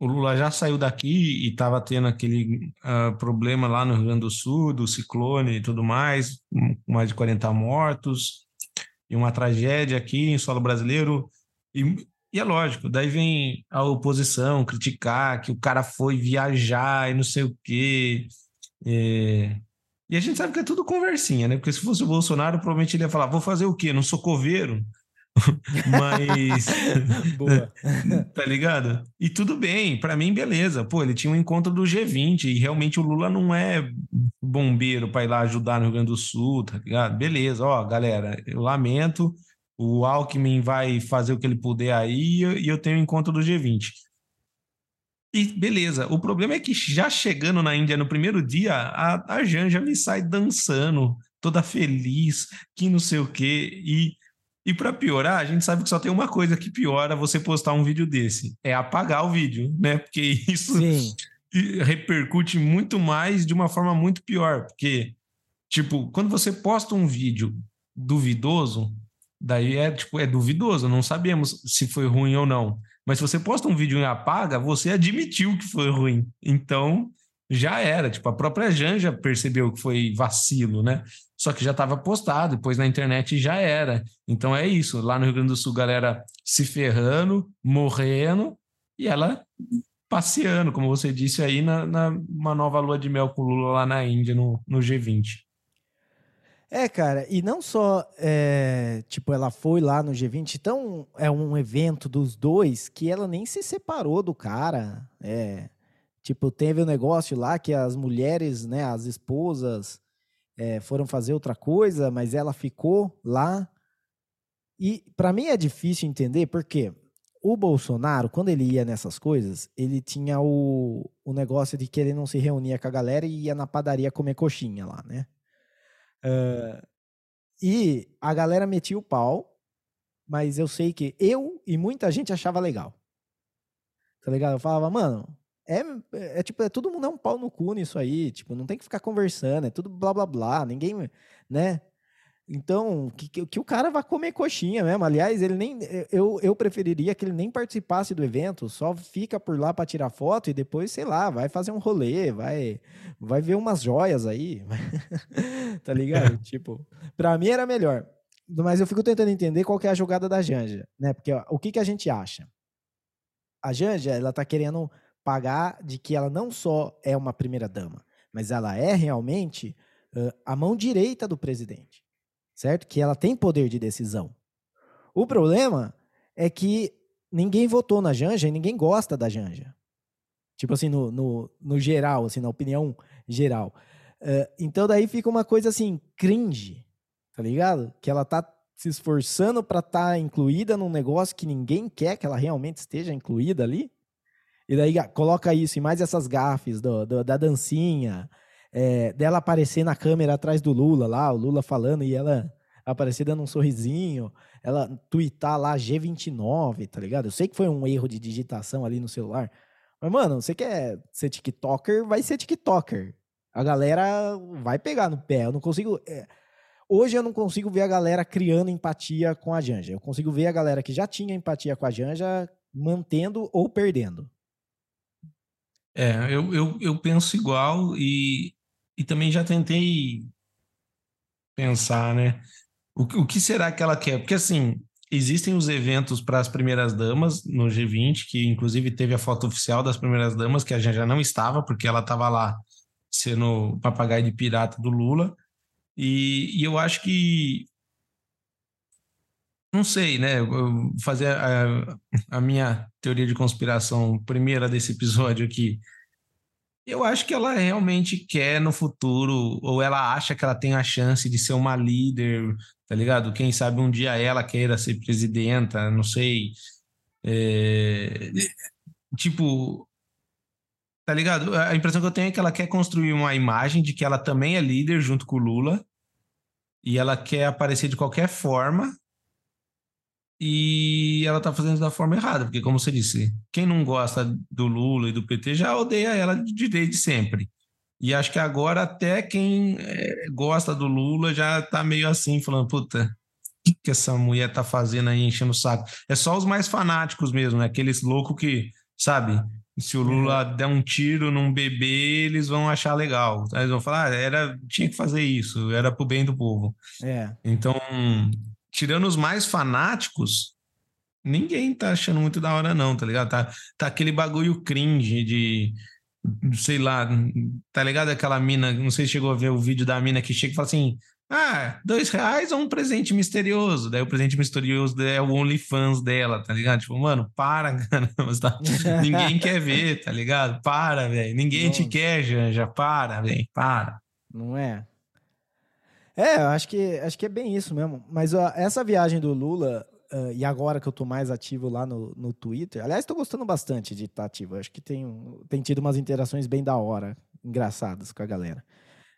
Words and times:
o 0.00 0.06
Lula 0.06 0.36
já 0.36 0.50
saiu 0.50 0.78
daqui 0.78 1.44
e 1.44 1.50
estava 1.50 1.80
tendo 1.80 2.06
aquele 2.06 2.72
uh, 2.84 3.16
problema 3.18 3.66
lá 3.66 3.84
no 3.84 3.94
Rio 3.94 4.04
Grande 4.04 4.20
do 4.20 4.30
Sul, 4.30 4.72
do 4.72 4.86
ciclone 4.86 5.56
e 5.56 5.60
tudo 5.60 5.82
mais, 5.82 6.38
mais 6.86 7.08
de 7.08 7.14
40 7.14 7.52
mortos, 7.52 8.46
e 9.10 9.16
uma 9.16 9.32
tragédia 9.32 9.96
aqui 9.96 10.30
em 10.30 10.38
solo 10.38 10.60
brasileiro. 10.60 11.28
E, 11.74 11.96
e 12.32 12.38
é 12.38 12.44
lógico, 12.44 12.88
daí 12.88 13.08
vem 13.08 13.64
a 13.70 13.82
oposição 13.82 14.64
criticar 14.64 15.40
que 15.40 15.50
o 15.50 15.58
cara 15.58 15.82
foi 15.82 16.16
viajar 16.16 17.10
e 17.10 17.14
não 17.14 17.24
sei 17.24 17.42
o 17.42 17.56
quê. 17.64 18.28
É... 18.86 19.56
E 20.10 20.16
a 20.16 20.20
gente 20.20 20.38
sabe 20.38 20.52
que 20.52 20.60
é 20.60 20.64
tudo 20.64 20.84
conversinha, 20.84 21.48
né? 21.48 21.56
Porque 21.56 21.72
se 21.72 21.80
fosse 21.80 22.02
o 22.02 22.06
Bolsonaro, 22.06 22.58
provavelmente 22.58 22.96
ele 22.96 23.04
ia 23.04 23.10
falar: 23.10 23.26
vou 23.26 23.40
fazer 23.40 23.66
o 23.66 23.74
quê? 23.74 23.92
Não 23.92 24.02
sou 24.02 24.22
coveiro? 24.22 24.82
Mas. 25.90 26.66
Boa. 27.36 27.72
tá 28.34 28.44
ligado? 28.44 29.02
E 29.18 29.28
tudo 29.28 29.56
bem, 29.56 29.98
para 29.98 30.16
mim, 30.16 30.32
beleza. 30.32 30.84
Pô, 30.84 31.02
ele 31.02 31.14
tinha 31.14 31.32
um 31.32 31.36
encontro 31.36 31.72
do 31.72 31.82
G20 31.82 32.44
e 32.44 32.58
realmente 32.58 33.00
o 33.00 33.02
Lula 33.02 33.28
não 33.28 33.54
é 33.54 33.90
bombeiro 34.42 35.10
para 35.10 35.24
ir 35.24 35.28
lá 35.28 35.40
ajudar 35.40 35.78
no 35.78 35.86
Rio 35.86 35.94
Grande 35.94 36.10
do 36.10 36.16
Sul, 36.16 36.64
tá 36.64 36.78
ligado? 36.78 37.16
Beleza, 37.16 37.64
ó, 37.64 37.84
galera, 37.84 38.42
eu 38.46 38.60
lamento. 38.60 39.34
O 39.76 40.04
Alckmin 40.04 40.60
vai 40.60 41.00
fazer 41.00 41.32
o 41.32 41.38
que 41.38 41.46
ele 41.46 41.54
puder 41.54 41.94
aí 41.94 42.42
e 42.42 42.68
eu 42.68 42.78
tenho 42.78 42.98
o 42.98 43.00
encontro 43.00 43.32
do 43.32 43.40
G20. 43.40 43.90
E 45.32 45.44
beleza, 45.44 46.06
o 46.06 46.18
problema 46.18 46.54
é 46.54 46.60
que 46.60 46.72
já 46.72 47.10
chegando 47.10 47.62
na 47.62 47.76
Índia 47.76 47.96
no 47.96 48.08
primeiro 48.08 48.44
dia, 48.44 48.74
a, 48.74 49.36
a 49.36 49.44
Janja 49.44 49.80
me 49.80 49.94
sai 49.94 50.22
dançando, 50.22 51.16
toda 51.40 51.62
feliz, 51.62 52.46
que 52.74 52.88
não 52.88 52.98
sei 52.98 53.18
o 53.18 53.26
quê. 53.26 53.70
E 53.84 54.12
e 54.68 54.74
para 54.74 54.92
piorar, 54.92 55.38
a 55.38 55.46
gente 55.46 55.64
sabe 55.64 55.82
que 55.82 55.88
só 55.88 55.98
tem 55.98 56.12
uma 56.12 56.28
coisa 56.28 56.54
que 56.54 56.70
piora 56.70 57.16
você 57.16 57.40
postar 57.40 57.72
um 57.72 57.82
vídeo 57.82 58.06
desse: 58.06 58.54
é 58.62 58.74
apagar 58.74 59.24
o 59.24 59.32
vídeo, 59.32 59.74
né? 59.78 59.96
Porque 59.96 60.20
isso 60.46 60.76
Sim. 60.76 61.14
repercute 61.80 62.58
muito 62.58 62.98
mais 62.98 63.46
de 63.46 63.54
uma 63.54 63.66
forma 63.66 63.94
muito 63.94 64.22
pior. 64.22 64.66
Porque, 64.66 65.14
tipo, 65.70 66.10
quando 66.10 66.28
você 66.28 66.52
posta 66.52 66.94
um 66.94 67.06
vídeo 67.06 67.56
duvidoso, 67.96 68.94
daí 69.40 69.74
é 69.74 69.90
tipo, 69.90 70.20
é 70.20 70.26
duvidoso, 70.26 70.86
não 70.86 71.02
sabemos 71.02 71.62
se 71.64 71.88
foi 71.88 72.06
ruim 72.06 72.36
ou 72.36 72.44
não. 72.44 72.78
Mas 73.06 73.16
se 73.16 73.22
você 73.22 73.40
posta 73.40 73.68
um 73.68 73.74
vídeo 73.74 73.98
e 73.98 74.04
apaga, 74.04 74.58
você 74.58 74.90
admitiu 74.90 75.56
que 75.56 75.64
foi 75.64 75.90
ruim. 75.90 76.28
Então, 76.42 77.10
já 77.50 77.80
era. 77.80 78.10
Tipo, 78.10 78.28
a 78.28 78.32
própria 78.32 78.70
Janja 78.70 79.12
percebeu 79.12 79.72
que 79.72 79.80
foi 79.80 80.12
vacilo, 80.14 80.82
né? 80.82 81.02
Só 81.36 81.52
que 81.52 81.64
já 81.64 81.70
estava 81.70 81.96
postado, 81.96 82.56
depois 82.56 82.76
na 82.76 82.86
internet 82.86 83.38
já 83.38 83.56
era. 83.56 84.02
Então 84.26 84.54
é 84.54 84.66
isso. 84.66 85.00
Lá 85.00 85.18
no 85.18 85.24
Rio 85.24 85.34
Grande 85.34 85.48
do 85.48 85.56
Sul, 85.56 85.72
galera 85.72 86.24
se 86.44 86.64
ferrando, 86.64 87.48
morrendo, 87.62 88.56
e 88.98 89.06
ela 89.06 89.42
passeando, 90.08 90.72
como 90.72 90.88
você 90.88 91.12
disse 91.12 91.42
aí, 91.42 91.60
na, 91.62 91.86
na 91.86 92.08
uma 92.28 92.54
nova 92.54 92.80
lua 92.80 92.98
de 92.98 93.08
mel 93.08 93.28
com 93.28 93.42
Lula 93.42 93.72
lá 93.72 93.86
na 93.86 94.04
Índia, 94.04 94.34
no, 94.34 94.60
no 94.66 94.78
G20. 94.78 95.46
É, 96.70 96.86
cara, 96.88 97.26
e 97.30 97.40
não 97.40 97.62
só, 97.62 98.06
é, 98.18 99.02
tipo, 99.08 99.32
ela 99.32 99.50
foi 99.50 99.80
lá 99.80 100.02
no 100.02 100.12
G20, 100.12 100.56
então 100.56 101.06
é 101.16 101.30
um 101.30 101.56
evento 101.56 102.10
dos 102.10 102.36
dois 102.36 102.90
que 102.90 103.10
ela 103.10 103.26
nem 103.26 103.46
se 103.46 103.62
separou 103.62 104.22
do 104.22 104.34
cara, 104.34 105.08
é, 105.20 105.70
Tipo, 106.28 106.50
teve 106.50 106.82
um 106.82 106.84
negócio 106.84 107.34
lá 107.34 107.58
que 107.58 107.72
as 107.72 107.96
mulheres, 107.96 108.66
né, 108.66 108.84
as 108.84 109.06
esposas, 109.06 109.98
é, 110.58 110.78
foram 110.78 111.06
fazer 111.06 111.32
outra 111.32 111.56
coisa, 111.56 112.10
mas 112.10 112.34
ela 112.34 112.52
ficou 112.52 113.18
lá. 113.24 113.66
E 114.78 115.10
para 115.16 115.32
mim 115.32 115.46
é 115.46 115.56
difícil 115.56 116.06
entender 116.06 116.46
porque 116.48 116.92
o 117.42 117.56
Bolsonaro, 117.56 118.28
quando 118.28 118.50
ele 118.50 118.62
ia 118.72 118.84
nessas 118.84 119.18
coisas, 119.18 119.70
ele 119.74 120.02
tinha 120.02 120.38
o, 120.38 121.10
o 121.24 121.32
negócio 121.32 121.78
de 121.78 121.88
que 121.88 121.98
ele 121.98 122.12
não 122.12 122.26
se 122.26 122.36
reunia 122.36 122.78
com 122.78 122.88
a 122.88 122.90
galera 122.90 123.24
e 123.24 123.44
ia 123.44 123.54
na 123.54 123.66
padaria 123.66 124.12
comer 124.12 124.34
coxinha 124.34 124.84
lá, 124.84 125.02
né? 125.06 125.26
Uh, 126.22 126.86
e 127.62 128.06
a 128.20 128.34
galera 128.34 128.66
metia 128.66 128.98
o 128.98 129.02
pau, 129.02 129.58
mas 130.28 130.58
eu 130.58 130.68
sei 130.68 130.92
que 130.92 131.16
eu 131.18 131.62
e 131.66 131.78
muita 131.78 132.12
gente 132.12 132.34
achava 132.34 132.60
legal. 132.60 132.92
Tá 134.22 134.30
ligado? 134.30 134.56
Eu 134.56 134.60
falava, 134.60 134.90
mano, 134.90 135.26
é, 135.68 135.82
é, 136.38 136.42
tipo, 136.42 136.62
é, 136.62 136.68
todo 136.68 136.90
mundo 136.90 137.06
é 137.06 137.08
um 137.10 137.18
pau 137.18 137.38
no 137.38 137.50
cu 137.50 137.74
nisso 137.74 137.98
aí, 137.98 138.30
tipo, 138.30 138.54
não 138.54 138.64
tem 138.66 138.78
que 138.78 138.84
ficar 138.84 139.00
conversando, 139.00 139.66
é 139.66 139.70
tudo 139.70 139.90
blá 139.90 140.14
blá 140.14 140.24
blá, 140.24 140.64
ninguém, 140.64 141.10
né? 141.48 141.80
Então, 142.48 143.10
que, 143.14 143.28
que, 143.28 143.60
o 143.60 143.64
cara 143.64 143.90
vá 143.90 144.02
comer 144.02 144.32
coxinha 144.32 144.82
mesmo. 144.82 145.04
Aliás, 145.04 145.42
ele 145.42 145.54
nem. 145.54 145.80
Eu, 146.10 146.40
eu 146.42 146.56
preferiria 146.56 147.14
que 147.14 147.22
ele 147.26 147.32
nem 147.32 147.50
participasse 147.50 148.14
do 148.14 148.24
evento, 148.24 148.70
só 148.70 148.96
fica 148.96 149.38
por 149.38 149.60
lá 149.60 149.74
para 149.74 149.84
tirar 149.84 150.08
foto 150.08 150.48
e 150.48 150.54
depois, 150.54 150.90
sei 150.90 151.04
lá, 151.04 151.28
vai 151.28 151.50
fazer 151.50 151.72
um 151.72 151.78
rolê, 151.78 152.32
vai, 152.32 152.80
vai 153.20 153.42
ver 153.42 153.54
umas 153.54 153.82
joias 153.82 154.26
aí. 154.26 154.62
tá 155.84 155.92
ligado? 155.92 156.38
tipo, 156.42 156.80
pra 157.16 157.36
mim 157.36 157.48
era 157.48 157.66
melhor. 157.66 158.06
Mas 158.48 158.80
eu 158.80 158.86
fico 158.86 159.02
tentando 159.02 159.28
entender 159.28 159.62
qual 159.62 159.78
é 159.82 159.88
a 159.88 159.94
jogada 159.94 160.26
da 160.26 160.40
Janja, 160.40 160.88
né? 160.98 161.12
Porque 161.12 161.30
ó, 161.30 161.44
o 161.50 161.58
que, 161.58 161.70
que 161.70 161.78
a 161.78 161.84
gente 161.84 162.08
acha? 162.08 162.48
A 163.62 163.74
Janja, 163.74 164.12
ela 164.12 164.32
tá 164.32 164.42
querendo 164.42 164.90
pagar 165.24 165.78
de 165.82 165.98
que 165.98 166.16
ela 166.16 166.30
não 166.30 166.50
só 166.50 166.98
é 167.02 167.16
uma 167.16 167.32
primeira 167.32 167.68
dama, 167.68 168.04
mas 168.32 168.50
ela 168.50 168.76
é 168.76 168.94
realmente 168.94 169.76
uh, 170.16 170.32
a 170.44 170.56
mão 170.56 170.76
direita 170.76 171.26
do 171.28 171.36
presidente 171.36 172.08
certo? 172.58 172.88
Que 172.88 173.00
ela 173.00 173.14
tem 173.14 173.36
poder 173.36 173.68
de 173.68 173.78
decisão. 173.78 174.34
O 175.14 175.24
problema 175.24 175.94
é 176.34 176.50
que 176.50 176.92
ninguém 177.30 177.68
votou 177.68 178.02
na 178.02 178.12
Janja 178.12 178.48
e 178.48 178.50
ninguém 178.50 178.76
gosta 178.76 179.16
da 179.16 179.28
Janja. 179.28 179.72
Tipo 180.56 180.74
assim, 180.74 180.88
no, 180.88 181.12
no, 181.12 181.48
no 181.60 181.78
geral, 181.78 182.24
assim, 182.24 182.40
na 182.40 182.48
opinião 182.48 182.96
geral. 183.28 183.72
Uh, 184.20 184.52
então 184.58 184.88
daí 184.88 185.06
fica 185.06 185.28
uma 185.28 185.44
coisa 185.44 185.68
assim, 185.68 186.00
cringe, 186.16 186.84
tá 187.32 187.44
ligado? 187.44 187.94
Que 188.00 188.10
ela 188.10 188.24
tá 188.24 188.42
se 188.74 188.88
esforçando 188.88 189.62
para 189.62 189.78
estar 189.78 190.10
tá 190.10 190.18
incluída 190.18 190.76
num 190.76 190.90
negócio 190.90 191.36
que 191.36 191.46
ninguém 191.46 191.88
quer 191.88 192.16
que 192.16 192.26
ela 192.26 192.36
realmente 192.36 192.78
esteja 192.78 193.14
incluída 193.14 193.62
ali. 193.62 193.88
E 194.68 194.76
daí 194.76 194.94
coloca 195.14 195.54
isso 195.54 195.78
e 195.78 195.80
mais 195.80 196.00
essas 196.00 196.26
gafes 196.26 196.80
do, 196.80 197.06
do, 197.06 197.24
da 197.24 197.36
dancinha, 197.36 198.28
é, 198.72 199.12
dela 199.14 199.38
aparecer 199.38 199.82
na 199.82 199.96
câmera 199.96 200.34
atrás 200.34 200.60
do 200.60 200.72
Lula 200.72 201.06
lá, 201.06 201.32
o 201.32 201.36
Lula 201.36 201.62
falando 201.62 202.04
e 202.04 202.14
ela 202.14 202.52
aparecer 202.84 203.24
dando 203.24 203.42
um 203.42 203.46
sorrisinho, 203.46 204.32
ela 204.62 204.88
tweetar 205.10 205.58
lá 205.58 205.76
G29, 205.76 206.88
tá 206.88 207.00
ligado? 207.00 207.26
Eu 207.26 207.30
sei 207.30 207.48
que 207.48 207.56
foi 207.56 207.68
um 207.68 207.86
erro 207.86 208.08
de 208.08 208.18
digitação 208.18 208.84
ali 208.84 209.00
no 209.00 209.08
celular. 209.08 209.50
Mas, 210.00 210.10
mano, 210.10 210.40
você 210.40 210.54
quer 210.54 210.98
ser 211.12 211.28
TikToker, 211.28 212.06
vai 212.06 212.22
ser 212.22 212.36
TikToker. 212.36 213.14
A 213.52 213.62
galera 213.62 214.36
vai 214.62 214.78
pegar 214.78 215.08
no 215.08 215.18
pé. 215.18 215.44
Eu 215.44 215.52
não 215.52 215.60
consigo. 215.60 216.00
É... 216.06 216.26
Hoje 216.88 217.16
eu 217.16 217.22
não 217.22 217.32
consigo 217.32 217.70
ver 217.70 217.82
a 217.82 217.86
galera 217.86 218.24
criando 218.24 218.70
empatia 218.70 219.34
com 219.34 219.52
a 219.52 219.60
Janja. 219.60 219.92
Eu 219.92 220.00
consigo 220.00 220.30
ver 220.30 220.46
a 220.46 220.52
galera 220.52 220.82
que 220.82 220.92
já 220.92 221.06
tinha 221.06 221.34
empatia 221.34 221.76
com 221.76 221.84
a 221.84 221.90
Janja 221.90 222.48
mantendo 222.72 223.50
ou 223.52 223.68
perdendo. 223.68 224.28
É, 225.94 226.32
eu, 226.32 226.54
eu, 226.54 226.78
eu 226.80 226.98
penso 226.98 227.36
igual 227.36 227.96
e 227.96 228.54
e 228.98 229.04
também 229.04 229.30
já 229.30 229.44
tentei 229.44 230.26
pensar, 231.56 232.12
né? 232.16 232.42
O, 232.96 233.02
o 233.02 233.26
que 233.26 233.40
será 233.40 233.70
que 233.70 233.80
ela 233.80 233.96
quer? 233.96 234.18
Porque, 234.18 234.34
assim, 234.34 234.80
existem 235.08 235.54
os 235.54 235.68
eventos 235.68 236.20
para 236.20 236.40
as 236.40 236.48
primeiras 236.48 236.92
damas 236.92 237.44
no 237.44 237.68
G20, 237.68 238.26
que 238.28 238.44
inclusive 238.44 238.90
teve 238.90 239.14
a 239.14 239.18
foto 239.18 239.46
oficial 239.46 239.84
das 239.84 239.96
primeiras 239.96 240.34
damas, 240.34 240.64
que 240.64 240.74
a 240.74 240.80
gente 240.80 240.96
já 240.96 241.06
não 241.06 241.20
estava, 241.20 241.62
porque 241.64 241.86
ela 241.86 242.00
estava 242.00 242.28
lá 242.28 242.56
sendo 243.08 243.78
papagaio 243.80 244.24
de 244.24 244.32
pirata 244.32 244.82
do 244.82 244.90
Lula. 244.90 245.36
E, 245.96 246.60
e 246.60 246.64
eu 246.64 246.76
acho 246.76 247.00
que. 247.02 247.66
Não 249.72 249.84
sei, 249.84 250.18
né? 250.18 250.38
Fazer 251.02 251.28
a, 251.28 251.98
a 252.30 252.40
minha 252.40 252.88
teoria 253.00 253.26
de 253.26 253.34
conspiração 253.34 254.18
primeira 254.24 254.68
desse 254.68 254.92
episódio 254.92 255.44
aqui. 255.44 255.78
Eu 256.86 257.04
acho 257.04 257.26
que 257.26 257.34
ela 257.34 257.52
realmente 257.52 258.16
quer 258.16 258.60
no 258.60 258.72
futuro, 258.72 259.60
ou 259.62 259.82
ela 259.82 260.14
acha 260.14 260.34
que 260.34 260.42
ela 260.42 260.54
tem 260.54 260.74
a 260.74 260.82
chance 260.82 261.28
de 261.28 261.38
ser 261.38 261.52
uma 261.52 261.76
líder, 261.76 262.56
tá 262.86 262.94
ligado? 262.94 263.32
Quem 263.34 263.52
sabe 263.52 263.78
um 263.78 263.90
dia 263.90 264.16
ela 264.16 264.42
queira 264.42 264.78
ser 264.78 264.94
presidenta, 265.00 265.90
não 265.90 266.02
sei. 266.02 266.52
É... 267.22 268.32
Tipo, 269.18 269.86
tá 271.04 271.12
ligado? 271.12 271.54
A 271.54 271.76
impressão 271.76 272.00
que 272.00 272.06
eu 272.06 272.10
tenho 272.10 272.28
é 272.28 272.30
que 272.30 272.40
ela 272.40 272.52
quer 272.52 272.68
construir 272.68 273.12
uma 273.12 273.34
imagem 273.34 273.82
de 273.82 273.92
que 273.92 274.04
ela 274.04 274.18
também 274.18 274.56
é 274.56 274.60
líder 274.62 275.02
junto 275.02 275.26
com 275.26 275.36
o 275.36 275.38
Lula, 275.38 275.84
e 276.82 276.96
ela 276.96 277.18
quer 277.18 277.44
aparecer 277.46 277.88
de 277.88 277.96
qualquer 277.96 278.28
forma 278.28 278.96
e 280.40 281.24
ela 281.26 281.40
tá 281.40 281.52
fazendo 281.52 281.80
da 281.80 281.90
forma 281.90 282.16
errada, 282.16 282.44
porque 282.44 282.60
como 282.60 282.78
você 282.78 282.92
disse, 282.92 283.34
quem 283.52 283.66
não 283.66 283.84
gosta 283.84 284.24
do 284.50 284.66
Lula 284.66 285.08
e 285.08 285.12
do 285.12 285.26
PT 285.26 285.54
já 285.54 285.76
odeia 285.76 286.14
ela 286.14 286.34
de 286.34 286.68
desde 286.68 286.96
sempre. 286.96 287.48
E 288.00 288.14
acho 288.14 288.30
que 288.30 288.38
agora 288.38 288.82
até 288.82 289.20
quem 289.20 289.76
é, 289.80 290.26
gosta 290.32 290.74
do 290.74 290.86
Lula 290.86 291.34
já 291.34 291.60
tá 291.60 291.82
meio 291.82 292.08
assim, 292.08 292.40
falando, 292.40 292.68
puta, 292.68 293.04
o 293.04 293.08
que, 293.64 293.76
que 293.82 293.90
essa 293.90 294.14
mulher 294.14 294.52
tá 294.52 294.62
fazendo 294.62 295.10
aí, 295.10 295.22
enchendo 295.24 295.50
o 295.50 295.54
saco? 295.54 295.84
É 296.08 296.14
só 296.14 296.36
os 296.36 296.44
mais 296.44 296.68
fanáticos 296.68 297.32
mesmo, 297.32 297.58
né? 297.58 297.64
Aqueles 297.64 298.02
loucos 298.02 298.36
que, 298.38 298.70
sabe, 298.96 299.42
se 299.76 299.96
o 299.96 300.02
Lula 300.02 300.42
é. 300.42 300.54
der 300.56 300.66
um 300.66 300.82
tiro 300.82 301.30
num 301.30 301.52
bebê, 301.52 302.24
eles 302.26 302.48
vão 302.48 302.68
achar 302.68 302.94
legal. 302.94 303.44
Eles 303.52 303.70
vão 303.70 303.80
falar, 303.80 304.06
ah, 304.06 304.14
era, 304.14 304.58
tinha 304.68 304.88
que 304.88 304.96
fazer 304.96 305.22
isso, 305.22 305.70
era 305.72 305.90
pro 305.90 306.06
bem 306.06 306.24
do 306.24 306.36
povo. 306.36 306.74
É. 307.02 307.30
Então, 307.44 307.74
tirando 308.78 309.08
os 309.08 309.16
mais 309.16 309.44
fanáticos, 309.44 310.54
ninguém 311.24 311.74
tá 311.74 311.90
achando 311.90 312.20
muito 312.20 312.40
da 312.40 312.54
hora, 312.54 312.72
não, 312.74 312.96
tá 312.96 313.04
ligado? 313.04 313.28
Tá, 313.28 313.52
tá 313.76 313.88
aquele 313.88 314.12
bagulho 314.12 314.62
cringe 314.62 315.24
de. 315.24 315.72
Sei 316.54 316.78
lá, 316.78 317.08
tá 317.72 317.82
ligado? 317.82 318.10
Aquela 318.10 318.38
mina, 318.38 318.72
não 318.72 318.90
sei 318.90 319.06
se 319.06 319.12
chegou 319.12 319.32
a 319.32 319.36
ver 319.36 319.50
o 319.50 319.58
vídeo 319.58 319.84
da 319.84 320.00
mina 320.00 320.22
que 320.22 320.32
chega 320.32 320.52
e 320.52 320.54
fala 320.54 320.66
assim: 320.66 320.96
ah, 321.28 321.80
dois 321.84 322.10
reais 322.10 322.52
ou 322.52 322.60
um 322.60 322.68
presente 322.68 323.12
misterioso? 323.12 323.90
Daí 323.90 324.00
o 324.00 324.06
presente 324.06 324.38
misterioso 324.38 325.00
é 325.02 325.20
o 325.20 325.32
OnlyFans 325.32 326.00
dela, 326.00 326.42
tá 326.44 326.54
ligado? 326.54 326.80
Tipo, 326.80 326.98
mano, 326.98 327.28
para, 327.34 327.74
cara. 327.88 328.08
Tá... 328.40 328.60
Ninguém 329.02 329.40
quer 329.40 329.60
ver, 329.60 330.02
tá 330.02 330.12
ligado? 330.12 330.62
Para, 330.62 331.08
velho. 331.08 331.34
Ninguém 331.34 331.66
Nossa. 331.66 331.82
te 331.82 331.88
quer, 331.88 332.22
Janja. 332.22 332.66
Para, 332.66 333.22
velho. 333.22 333.46
Para. 333.52 333.98
Não 334.32 334.56
é? 334.56 334.84
É, 336.18 336.34
acho 336.34 336.68
que, 336.68 336.98
acho 336.98 337.16
que 337.16 337.26
é 337.26 337.28
bem 337.28 337.54
isso 337.54 337.72
mesmo. 337.72 338.04
Mas 338.10 338.34
ó, 338.34 338.48
essa 338.56 338.82
viagem 338.82 339.20
do 339.20 339.32
Lula, 339.32 339.86
uh, 340.12 340.32
e 340.32 340.44
agora 340.44 340.80
que 340.80 340.88
eu 340.88 340.92
tô 340.92 341.04
mais 341.04 341.30
ativo 341.30 341.68
lá 341.68 341.86
no, 341.86 342.12
no 342.16 342.32
Twitter, 342.32 342.82
aliás, 342.82 343.00
estou 343.04 343.16
gostando 343.16 343.44
bastante 343.44 343.94
de 343.94 344.06
estar 344.06 344.24
ativo. 344.24 344.56
Acho 344.56 344.72
que 344.72 344.80
tem, 344.80 345.06
tem 345.48 345.62
tido 345.62 345.78
umas 345.78 345.96
interações 345.96 346.48
bem 346.48 346.64
da 346.64 346.76
hora, 346.76 347.16
engraçadas 347.44 348.10
com 348.10 348.20
a 348.20 348.26
galera. 348.26 348.64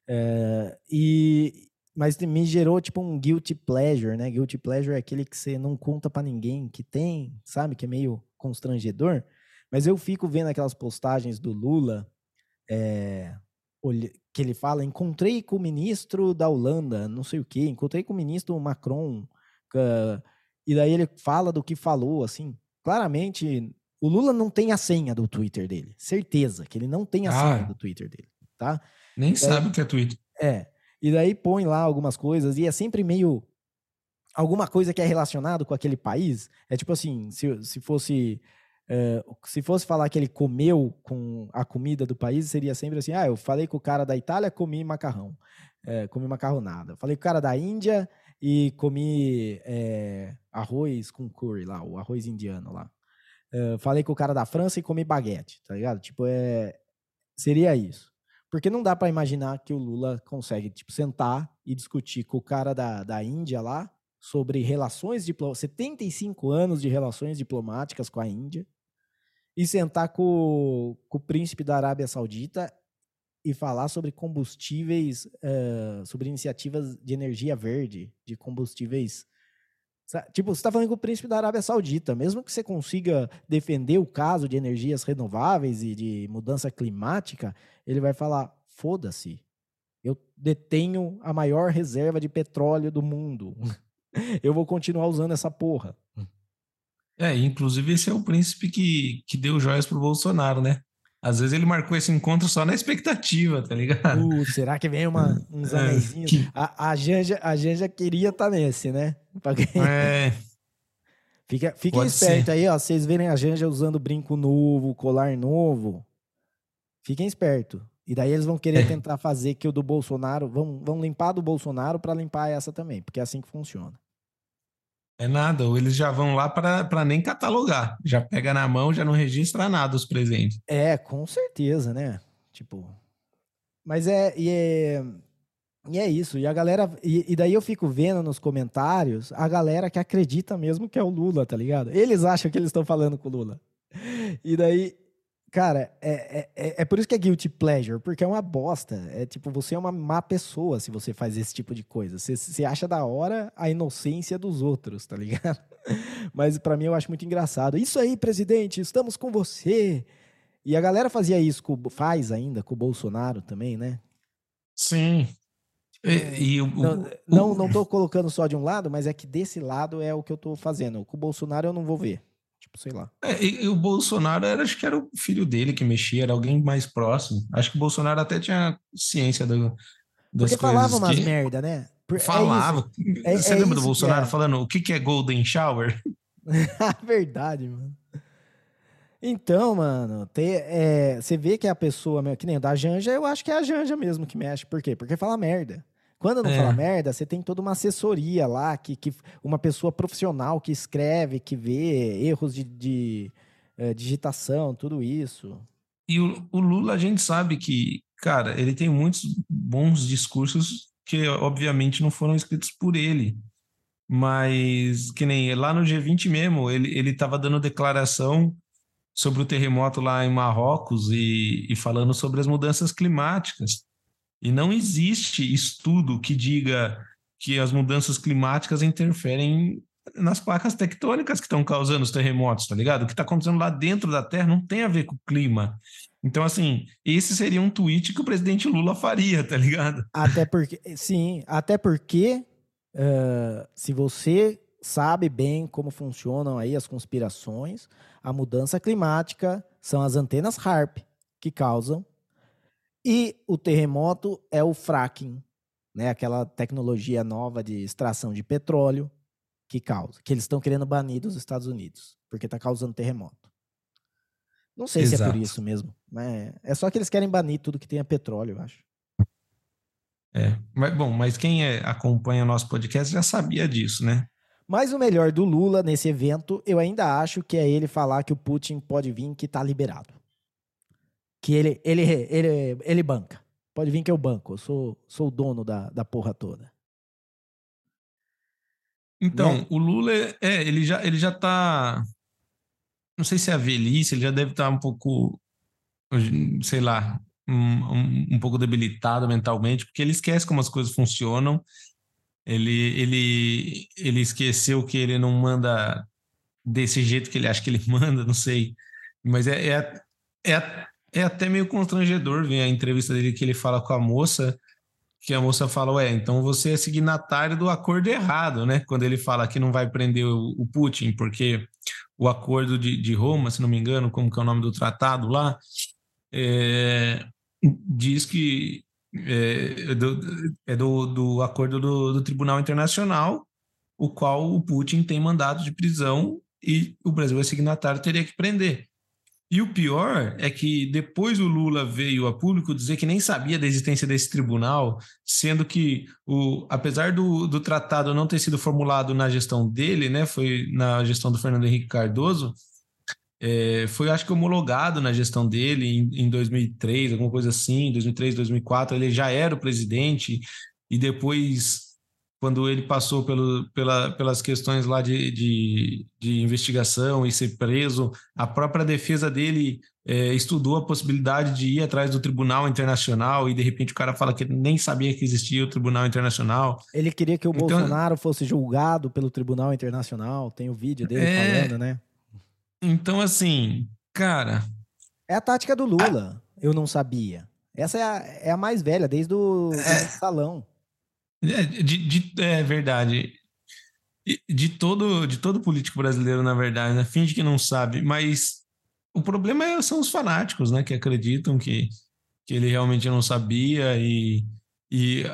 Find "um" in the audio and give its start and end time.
3.00-3.18, 168.54-168.62, 237.62-237.70, 294.70-294.78, 297.46-297.54, 297.54-298.26, 298.32-298.40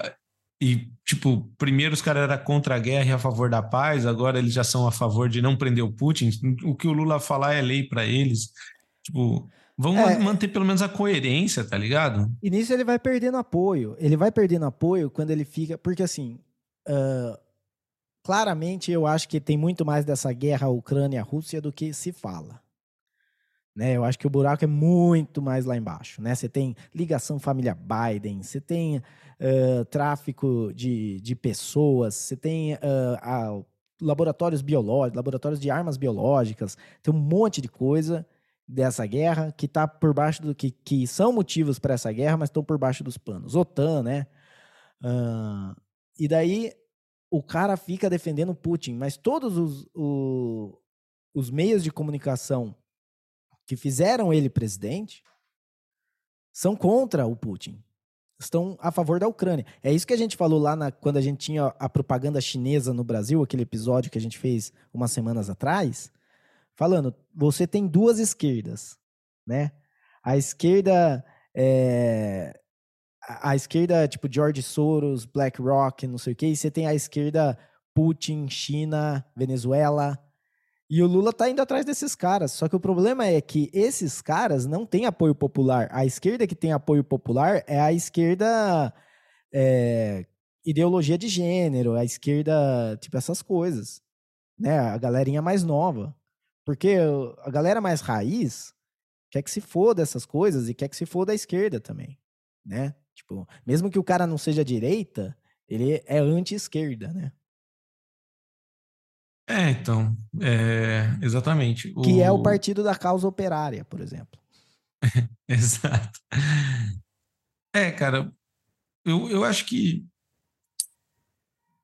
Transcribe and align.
e 0.62 0.88
tipo, 1.04 1.52
primeiro 1.58 1.94
os 1.94 2.00
caras 2.00 2.22
eram 2.30 2.44
contra 2.44 2.76
a 2.76 2.78
guerra 2.78 3.10
e 3.10 3.12
a 3.12 3.18
favor 3.18 3.50
da 3.50 3.62
paz, 3.62 4.06
agora 4.06 4.38
eles 4.38 4.52
já 4.52 4.64
são 4.64 4.86
a 4.86 4.92
favor 4.92 5.28
de 5.28 5.42
não 5.42 5.56
prender 5.56 5.84
o 5.84 5.92
Putin. 5.92 6.30
O 6.64 6.74
que 6.74 6.88
o 6.88 6.92
Lula 6.92 7.20
falar 7.20 7.54
é 7.54 7.60
lei 7.60 7.82
para 7.86 8.06
eles. 8.06 8.50
Tipo, 9.02 9.50
Vamos 9.78 10.00
é, 10.00 10.18
manter 10.18 10.48
pelo 10.48 10.64
menos 10.64 10.80
a 10.80 10.88
coerência, 10.88 11.62
tá 11.62 11.76
ligado? 11.76 12.30
E 12.42 12.50
nisso 12.50 12.72
ele 12.72 12.84
vai 12.84 12.98
perdendo 12.98 13.36
apoio. 13.36 13.94
Ele 13.98 14.16
vai 14.16 14.32
perdendo 14.32 14.64
apoio 14.64 15.10
quando 15.10 15.30
ele 15.30 15.44
fica. 15.44 15.76
Porque 15.76 16.02
assim. 16.02 16.38
Uh, 16.88 17.36
claramente 18.26 18.90
eu 18.90 19.06
acho 19.06 19.28
que 19.28 19.40
tem 19.40 19.56
muito 19.56 19.86
mais 19.86 20.04
dessa 20.04 20.32
guerra 20.32 20.68
Ucrânia-Rússia 20.68 21.60
do 21.60 21.72
que 21.72 21.94
se 21.94 22.10
fala. 22.10 22.60
Né, 23.74 23.92
eu 23.92 24.04
acho 24.04 24.18
que 24.18 24.26
o 24.26 24.30
buraco 24.30 24.64
é 24.64 24.66
muito 24.66 25.40
mais 25.40 25.64
lá 25.64 25.76
embaixo. 25.76 26.20
Né? 26.20 26.34
Você 26.34 26.48
tem 26.48 26.74
ligação 26.92 27.38
família 27.38 27.76
Biden, 27.76 28.42
você 28.42 28.60
tem 28.60 28.96
uh, 28.96 29.84
tráfico 29.84 30.72
de, 30.74 31.20
de 31.20 31.36
pessoas, 31.36 32.16
você 32.16 32.36
tem 32.36 32.74
uh, 32.74 32.78
a, 33.20 33.62
laboratórios 34.00 34.60
biológicos, 34.60 35.16
laboratórios 35.16 35.60
de 35.60 35.70
armas 35.70 35.96
biológicas, 35.96 36.76
tem 37.02 37.14
um 37.14 37.18
monte 37.18 37.60
de 37.60 37.68
coisa 37.68 38.26
dessa 38.66 39.06
guerra, 39.06 39.52
que 39.52 39.68
tá 39.68 39.86
por 39.86 40.12
baixo 40.12 40.42
do 40.42 40.54
que, 40.54 40.70
que 40.70 41.06
são 41.06 41.32
motivos 41.32 41.78
para 41.78 41.94
essa 41.94 42.10
guerra, 42.12 42.36
mas 42.36 42.48
estão 42.48 42.64
por 42.64 42.78
baixo 42.78 43.04
dos 43.04 43.16
panos. 43.16 43.54
OTAN, 43.54 44.02
né? 44.02 44.26
Uh, 45.00 45.80
e 46.18 46.26
daí 46.26 46.72
o 47.30 47.42
cara 47.42 47.76
fica 47.76 48.10
defendendo 48.10 48.54
Putin, 48.54 48.94
mas 48.94 49.16
todos 49.16 49.56
os, 49.56 49.86
o, 49.94 50.78
os 51.34 51.50
meios 51.50 51.84
de 51.84 51.92
comunicação 51.92 52.74
que 53.66 53.76
fizeram 53.76 54.32
ele 54.32 54.48
presidente 54.48 55.22
são 56.52 56.74
contra 56.74 57.26
o 57.26 57.36
Putin. 57.36 57.82
Estão 58.38 58.76
a 58.80 58.90
favor 58.90 59.18
da 59.18 59.28
Ucrânia. 59.28 59.64
É 59.82 59.92
isso 59.92 60.06
que 60.06 60.12
a 60.12 60.16
gente 60.16 60.36
falou 60.36 60.58
lá 60.60 60.76
na, 60.76 60.90
quando 60.90 61.16
a 61.16 61.20
gente 61.20 61.38
tinha 61.38 61.66
a 61.78 61.88
propaganda 61.88 62.40
chinesa 62.40 62.92
no 62.92 63.02
Brasil, 63.04 63.42
aquele 63.42 63.62
episódio 63.62 64.10
que 64.10 64.18
a 64.18 64.20
gente 64.20 64.38
fez 64.38 64.72
umas 64.92 65.10
semanas 65.10 65.48
atrás 65.48 66.12
falando, 66.76 67.14
você 67.34 67.66
tem 67.66 67.86
duas 67.86 68.18
esquerdas, 68.18 68.96
né? 69.46 69.72
A 70.22 70.36
esquerda 70.36 71.24
é, 71.56 72.58
a 73.26 73.56
esquerda 73.56 74.06
tipo 74.06 74.28
George 74.30 74.62
Soros, 74.62 75.24
BlackRock, 75.24 76.06
não 76.06 76.18
sei 76.18 76.32
o 76.32 76.36
quê, 76.36 76.46
e 76.48 76.56
você 76.56 76.70
tem 76.70 76.86
a 76.86 76.94
esquerda 76.94 77.58
Putin, 77.94 78.48
China, 78.48 79.24
Venezuela. 79.36 80.18
E 80.88 81.02
o 81.02 81.06
Lula 81.06 81.32
tá 81.32 81.50
indo 81.50 81.60
atrás 81.60 81.84
desses 81.84 82.14
caras. 82.14 82.52
Só 82.52 82.68
que 82.68 82.76
o 82.76 82.80
problema 82.80 83.26
é 83.26 83.40
que 83.40 83.70
esses 83.72 84.22
caras 84.22 84.66
não 84.66 84.86
têm 84.86 85.06
apoio 85.06 85.34
popular. 85.34 85.88
A 85.90 86.04
esquerda 86.04 86.46
que 86.46 86.54
tem 86.54 86.72
apoio 86.72 87.02
popular 87.02 87.64
é 87.66 87.80
a 87.80 87.92
esquerda 87.92 88.92
é, 89.52 90.26
ideologia 90.64 91.18
de 91.18 91.26
gênero, 91.26 91.94
a 91.94 92.04
esquerda, 92.04 92.96
tipo, 93.00 93.16
essas 93.16 93.42
coisas. 93.42 94.00
Né? 94.58 94.78
A 94.78 94.96
galerinha 94.96 95.42
mais 95.42 95.64
nova. 95.64 96.15
Porque 96.66 96.96
a 97.44 97.50
galera 97.50 97.80
mais 97.80 98.00
raiz 98.00 98.74
quer 99.30 99.40
que 99.40 99.50
se 99.50 99.60
foda 99.60 100.02
dessas 100.02 100.26
coisas 100.26 100.68
e 100.68 100.74
quer 100.74 100.88
que 100.88 100.96
se 100.96 101.06
foda 101.06 101.26
da 101.26 101.34
esquerda 101.34 101.80
também, 101.80 102.18
né? 102.64 102.92
Tipo, 103.14 103.48
mesmo 103.64 103.88
que 103.88 104.00
o 104.00 104.04
cara 104.04 104.26
não 104.26 104.36
seja 104.36 104.64
direita, 104.64 105.38
ele 105.68 106.02
é 106.04 106.18
anti-esquerda, 106.18 107.12
né? 107.12 107.32
É, 109.48 109.70
então, 109.70 110.16
é, 110.42 111.24
exatamente. 111.24 111.94
O... 111.96 112.02
Que 112.02 112.20
é 112.20 112.32
o 112.32 112.42
partido 112.42 112.82
da 112.82 112.96
causa 112.96 113.28
operária, 113.28 113.84
por 113.84 114.00
exemplo. 114.00 114.40
Exato. 115.48 116.18
É, 117.72 117.92
cara, 117.92 118.34
eu, 119.04 119.30
eu 119.30 119.44
acho 119.44 119.66
que 119.66 120.04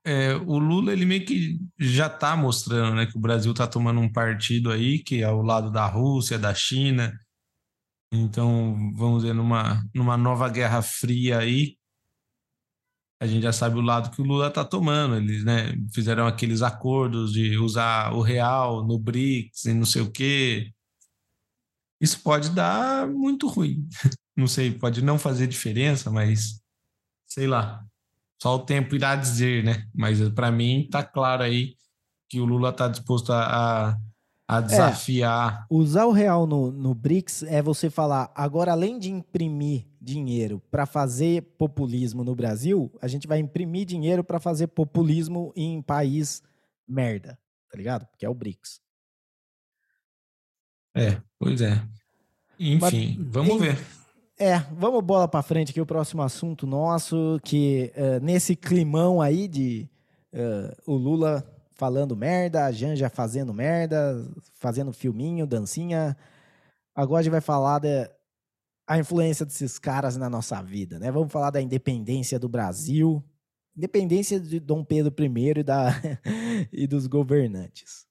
é, 0.04 0.34
o 0.34 0.58
Lula 0.58 0.92
ele 0.92 1.04
meio 1.06 1.24
que 1.24 1.58
já 1.78 2.06
está 2.06 2.36
mostrando 2.36 2.96
né, 2.96 3.06
que 3.06 3.16
o 3.16 3.20
Brasil 3.20 3.52
está 3.52 3.66
tomando 3.66 4.00
um 4.00 4.12
partido 4.12 4.70
aí 4.70 4.98
que 4.98 5.22
é 5.22 5.24
ao 5.24 5.42
lado 5.42 5.70
da 5.70 5.86
Rússia, 5.86 6.38
da 6.38 6.54
China. 6.54 7.12
Então, 8.12 8.92
vamos 8.94 9.22
ver, 9.22 9.32
numa, 9.34 9.82
numa 9.94 10.16
nova 10.16 10.48
guerra 10.48 10.82
fria 10.82 11.38
aí, 11.38 11.76
a 13.20 13.26
gente 13.26 13.44
já 13.44 13.52
sabe 13.52 13.78
o 13.78 13.80
lado 13.80 14.10
que 14.10 14.20
o 14.20 14.24
Lula 14.24 14.48
está 14.48 14.64
tomando. 14.64 15.16
Eles 15.16 15.44
né, 15.44 15.72
fizeram 15.94 16.26
aqueles 16.26 16.60
acordos 16.60 17.32
de 17.32 17.56
usar 17.56 18.12
o 18.12 18.20
real 18.20 18.84
no 18.84 18.98
BRICS 18.98 19.66
e 19.66 19.74
não 19.74 19.86
sei 19.86 20.02
o 20.02 20.10
quê. 20.10 20.72
Isso 22.00 22.20
pode 22.20 22.50
dar 22.50 23.06
muito 23.06 23.46
ruim. 23.46 23.88
Não 24.34 24.48
sei, 24.48 24.72
pode 24.72 25.04
não 25.04 25.18
fazer 25.18 25.46
diferença, 25.46 26.10
mas 26.10 26.62
sei 27.28 27.46
lá. 27.46 27.84
Só 28.42 28.56
o 28.56 28.58
tempo 28.58 28.96
irá 28.96 29.14
dizer, 29.14 29.62
né? 29.62 29.86
Mas 29.94 30.18
para 30.30 30.50
mim 30.50 30.88
tá 30.90 31.04
claro 31.04 31.44
aí 31.44 31.76
que 32.28 32.40
o 32.40 32.44
Lula 32.44 32.70
está 32.70 32.88
disposto 32.88 33.32
a, 33.32 33.96
a 34.48 34.60
desafiar. 34.60 35.60
É, 35.60 35.66
usar 35.70 36.06
o 36.06 36.10
real 36.10 36.44
no, 36.44 36.72
no 36.72 36.92
BRICS 36.92 37.44
é 37.44 37.62
você 37.62 37.88
falar, 37.88 38.32
agora 38.34 38.72
além 38.72 38.98
de 38.98 39.12
imprimir 39.12 39.86
dinheiro 40.00 40.60
para 40.72 40.86
fazer 40.86 41.54
populismo 41.56 42.24
no 42.24 42.34
Brasil, 42.34 42.92
a 43.00 43.06
gente 43.06 43.28
vai 43.28 43.38
imprimir 43.38 43.86
dinheiro 43.86 44.24
para 44.24 44.40
fazer 44.40 44.66
populismo 44.66 45.52
em 45.54 45.80
país 45.80 46.42
merda, 46.84 47.38
tá 47.70 47.78
ligado? 47.78 48.08
Que 48.18 48.26
é 48.26 48.28
o 48.28 48.34
BRICS. 48.34 48.80
É, 50.96 51.22
pois 51.38 51.60
é. 51.60 51.80
Enfim, 52.58 53.18
Mas, 53.20 53.28
vamos 53.30 53.54
em, 53.54 53.58
ver. 53.58 54.01
É, 54.44 54.58
vamos 54.72 55.04
bola 55.04 55.28
para 55.28 55.40
frente 55.40 55.70
aqui, 55.70 55.80
o 55.80 55.86
próximo 55.86 56.20
assunto 56.20 56.66
nosso, 56.66 57.38
que 57.44 57.92
uh, 57.94 58.18
nesse 58.20 58.56
climão 58.56 59.22
aí 59.22 59.46
de 59.46 59.88
uh, 60.34 60.92
o 60.92 60.96
Lula 60.96 61.48
falando 61.74 62.16
merda, 62.16 62.64
a 62.64 62.72
Janja 62.72 63.08
fazendo 63.08 63.54
merda, 63.54 64.20
fazendo 64.54 64.92
filminho, 64.92 65.46
dancinha. 65.46 66.16
Agora 66.92 67.20
a 67.20 67.22
gente 67.22 67.30
vai 67.30 67.40
falar 67.40 67.78
da 67.78 68.10
a 68.84 68.98
influência 68.98 69.46
desses 69.46 69.78
caras 69.78 70.16
na 70.16 70.28
nossa 70.28 70.60
vida, 70.60 70.98
né? 70.98 71.12
Vamos 71.12 71.30
falar 71.30 71.50
da 71.50 71.62
independência 71.62 72.36
do 72.36 72.48
Brasil, 72.48 73.22
independência 73.76 74.40
de 74.40 74.58
Dom 74.58 74.82
Pedro 74.82 75.14
I 75.24 75.60
e, 75.60 75.62
da, 75.62 75.90
e 76.72 76.88
dos 76.88 77.06
governantes. 77.06 78.08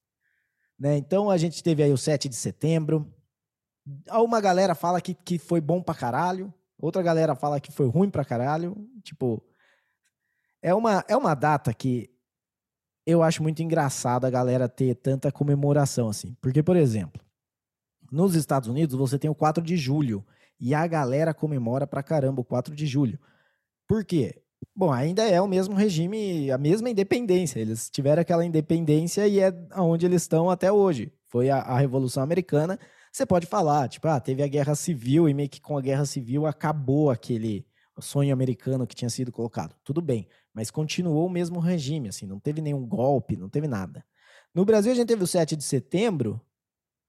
Né? 0.79 0.95
Então 0.95 1.29
a 1.29 1.35
gente 1.35 1.61
teve 1.61 1.83
aí 1.83 1.91
o 1.91 1.97
7 1.97 2.29
de 2.29 2.37
setembro, 2.37 3.05
uma 4.11 4.39
galera 4.39 4.75
fala 4.75 5.01
que, 5.01 5.13
que 5.13 5.37
foi 5.37 5.59
bom 5.59 5.81
pra 5.81 5.95
caralho, 5.95 6.53
outra 6.79 7.01
galera 7.01 7.35
fala 7.35 7.59
que 7.59 7.71
foi 7.71 7.87
ruim 7.87 8.09
pra 8.09 8.25
caralho. 8.25 8.75
Tipo, 9.03 9.43
é 10.61 10.73
uma, 10.73 11.03
é 11.07 11.15
uma 11.15 11.33
data 11.33 11.73
que 11.73 12.09
eu 13.05 13.23
acho 13.23 13.41
muito 13.41 13.61
engraçado 13.61 14.25
a 14.25 14.29
galera 14.29 14.69
ter 14.69 14.95
tanta 14.95 15.31
comemoração 15.31 16.09
assim. 16.09 16.35
Porque, 16.41 16.61
por 16.61 16.75
exemplo, 16.75 17.21
nos 18.11 18.35
Estados 18.35 18.69
Unidos 18.69 18.95
você 18.95 19.17
tem 19.17 19.29
o 19.29 19.35
4 19.35 19.63
de 19.63 19.75
julho 19.75 20.25
e 20.59 20.75
a 20.75 20.85
galera 20.85 21.33
comemora 21.33 21.87
pra 21.87 22.03
caramba 22.03 22.41
o 22.41 22.45
4 22.45 22.75
de 22.75 22.85
julho. 22.85 23.19
Por 23.87 24.05
quê? 24.05 24.43
Bom, 24.75 24.91
ainda 24.91 25.23
é 25.27 25.41
o 25.41 25.47
mesmo 25.47 25.73
regime, 25.73 26.51
a 26.51 26.57
mesma 26.57 26.89
independência. 26.89 27.59
Eles 27.59 27.89
tiveram 27.89 28.21
aquela 28.21 28.45
independência 28.45 29.27
e 29.27 29.39
é 29.39 29.51
onde 29.75 30.05
eles 30.05 30.21
estão 30.21 30.49
até 30.49 30.71
hoje. 30.71 31.11
Foi 31.27 31.49
a, 31.49 31.57
a 31.57 31.79
Revolução 31.79 32.21
Americana 32.21 32.79
você 33.11 33.25
pode 33.25 33.45
falar, 33.45 33.89
tipo, 33.89 34.07
ah, 34.07 34.19
teve 34.19 34.41
a 34.41 34.47
guerra 34.47 34.73
civil 34.73 35.27
e 35.27 35.33
meio 35.33 35.49
que 35.49 35.59
com 35.59 35.77
a 35.77 35.81
guerra 35.81 36.05
civil 36.05 36.45
acabou 36.45 37.11
aquele 37.11 37.65
sonho 37.99 38.33
americano 38.33 38.87
que 38.87 38.95
tinha 38.95 39.09
sido 39.09 39.31
colocado. 39.31 39.75
Tudo 39.83 40.01
bem, 40.01 40.27
mas 40.53 40.71
continuou 40.71 41.27
o 41.27 41.29
mesmo 41.29 41.59
regime, 41.59 42.09
assim, 42.09 42.25
não 42.25 42.39
teve 42.39 42.61
nenhum 42.61 42.85
golpe, 42.85 43.35
não 43.35 43.49
teve 43.49 43.67
nada. 43.67 44.03
No 44.55 44.65
Brasil 44.65 44.91
a 44.91 44.95
gente 44.95 45.07
teve 45.07 45.23
o 45.23 45.27
7 45.27 45.55
de 45.55 45.63
setembro, 45.63 46.41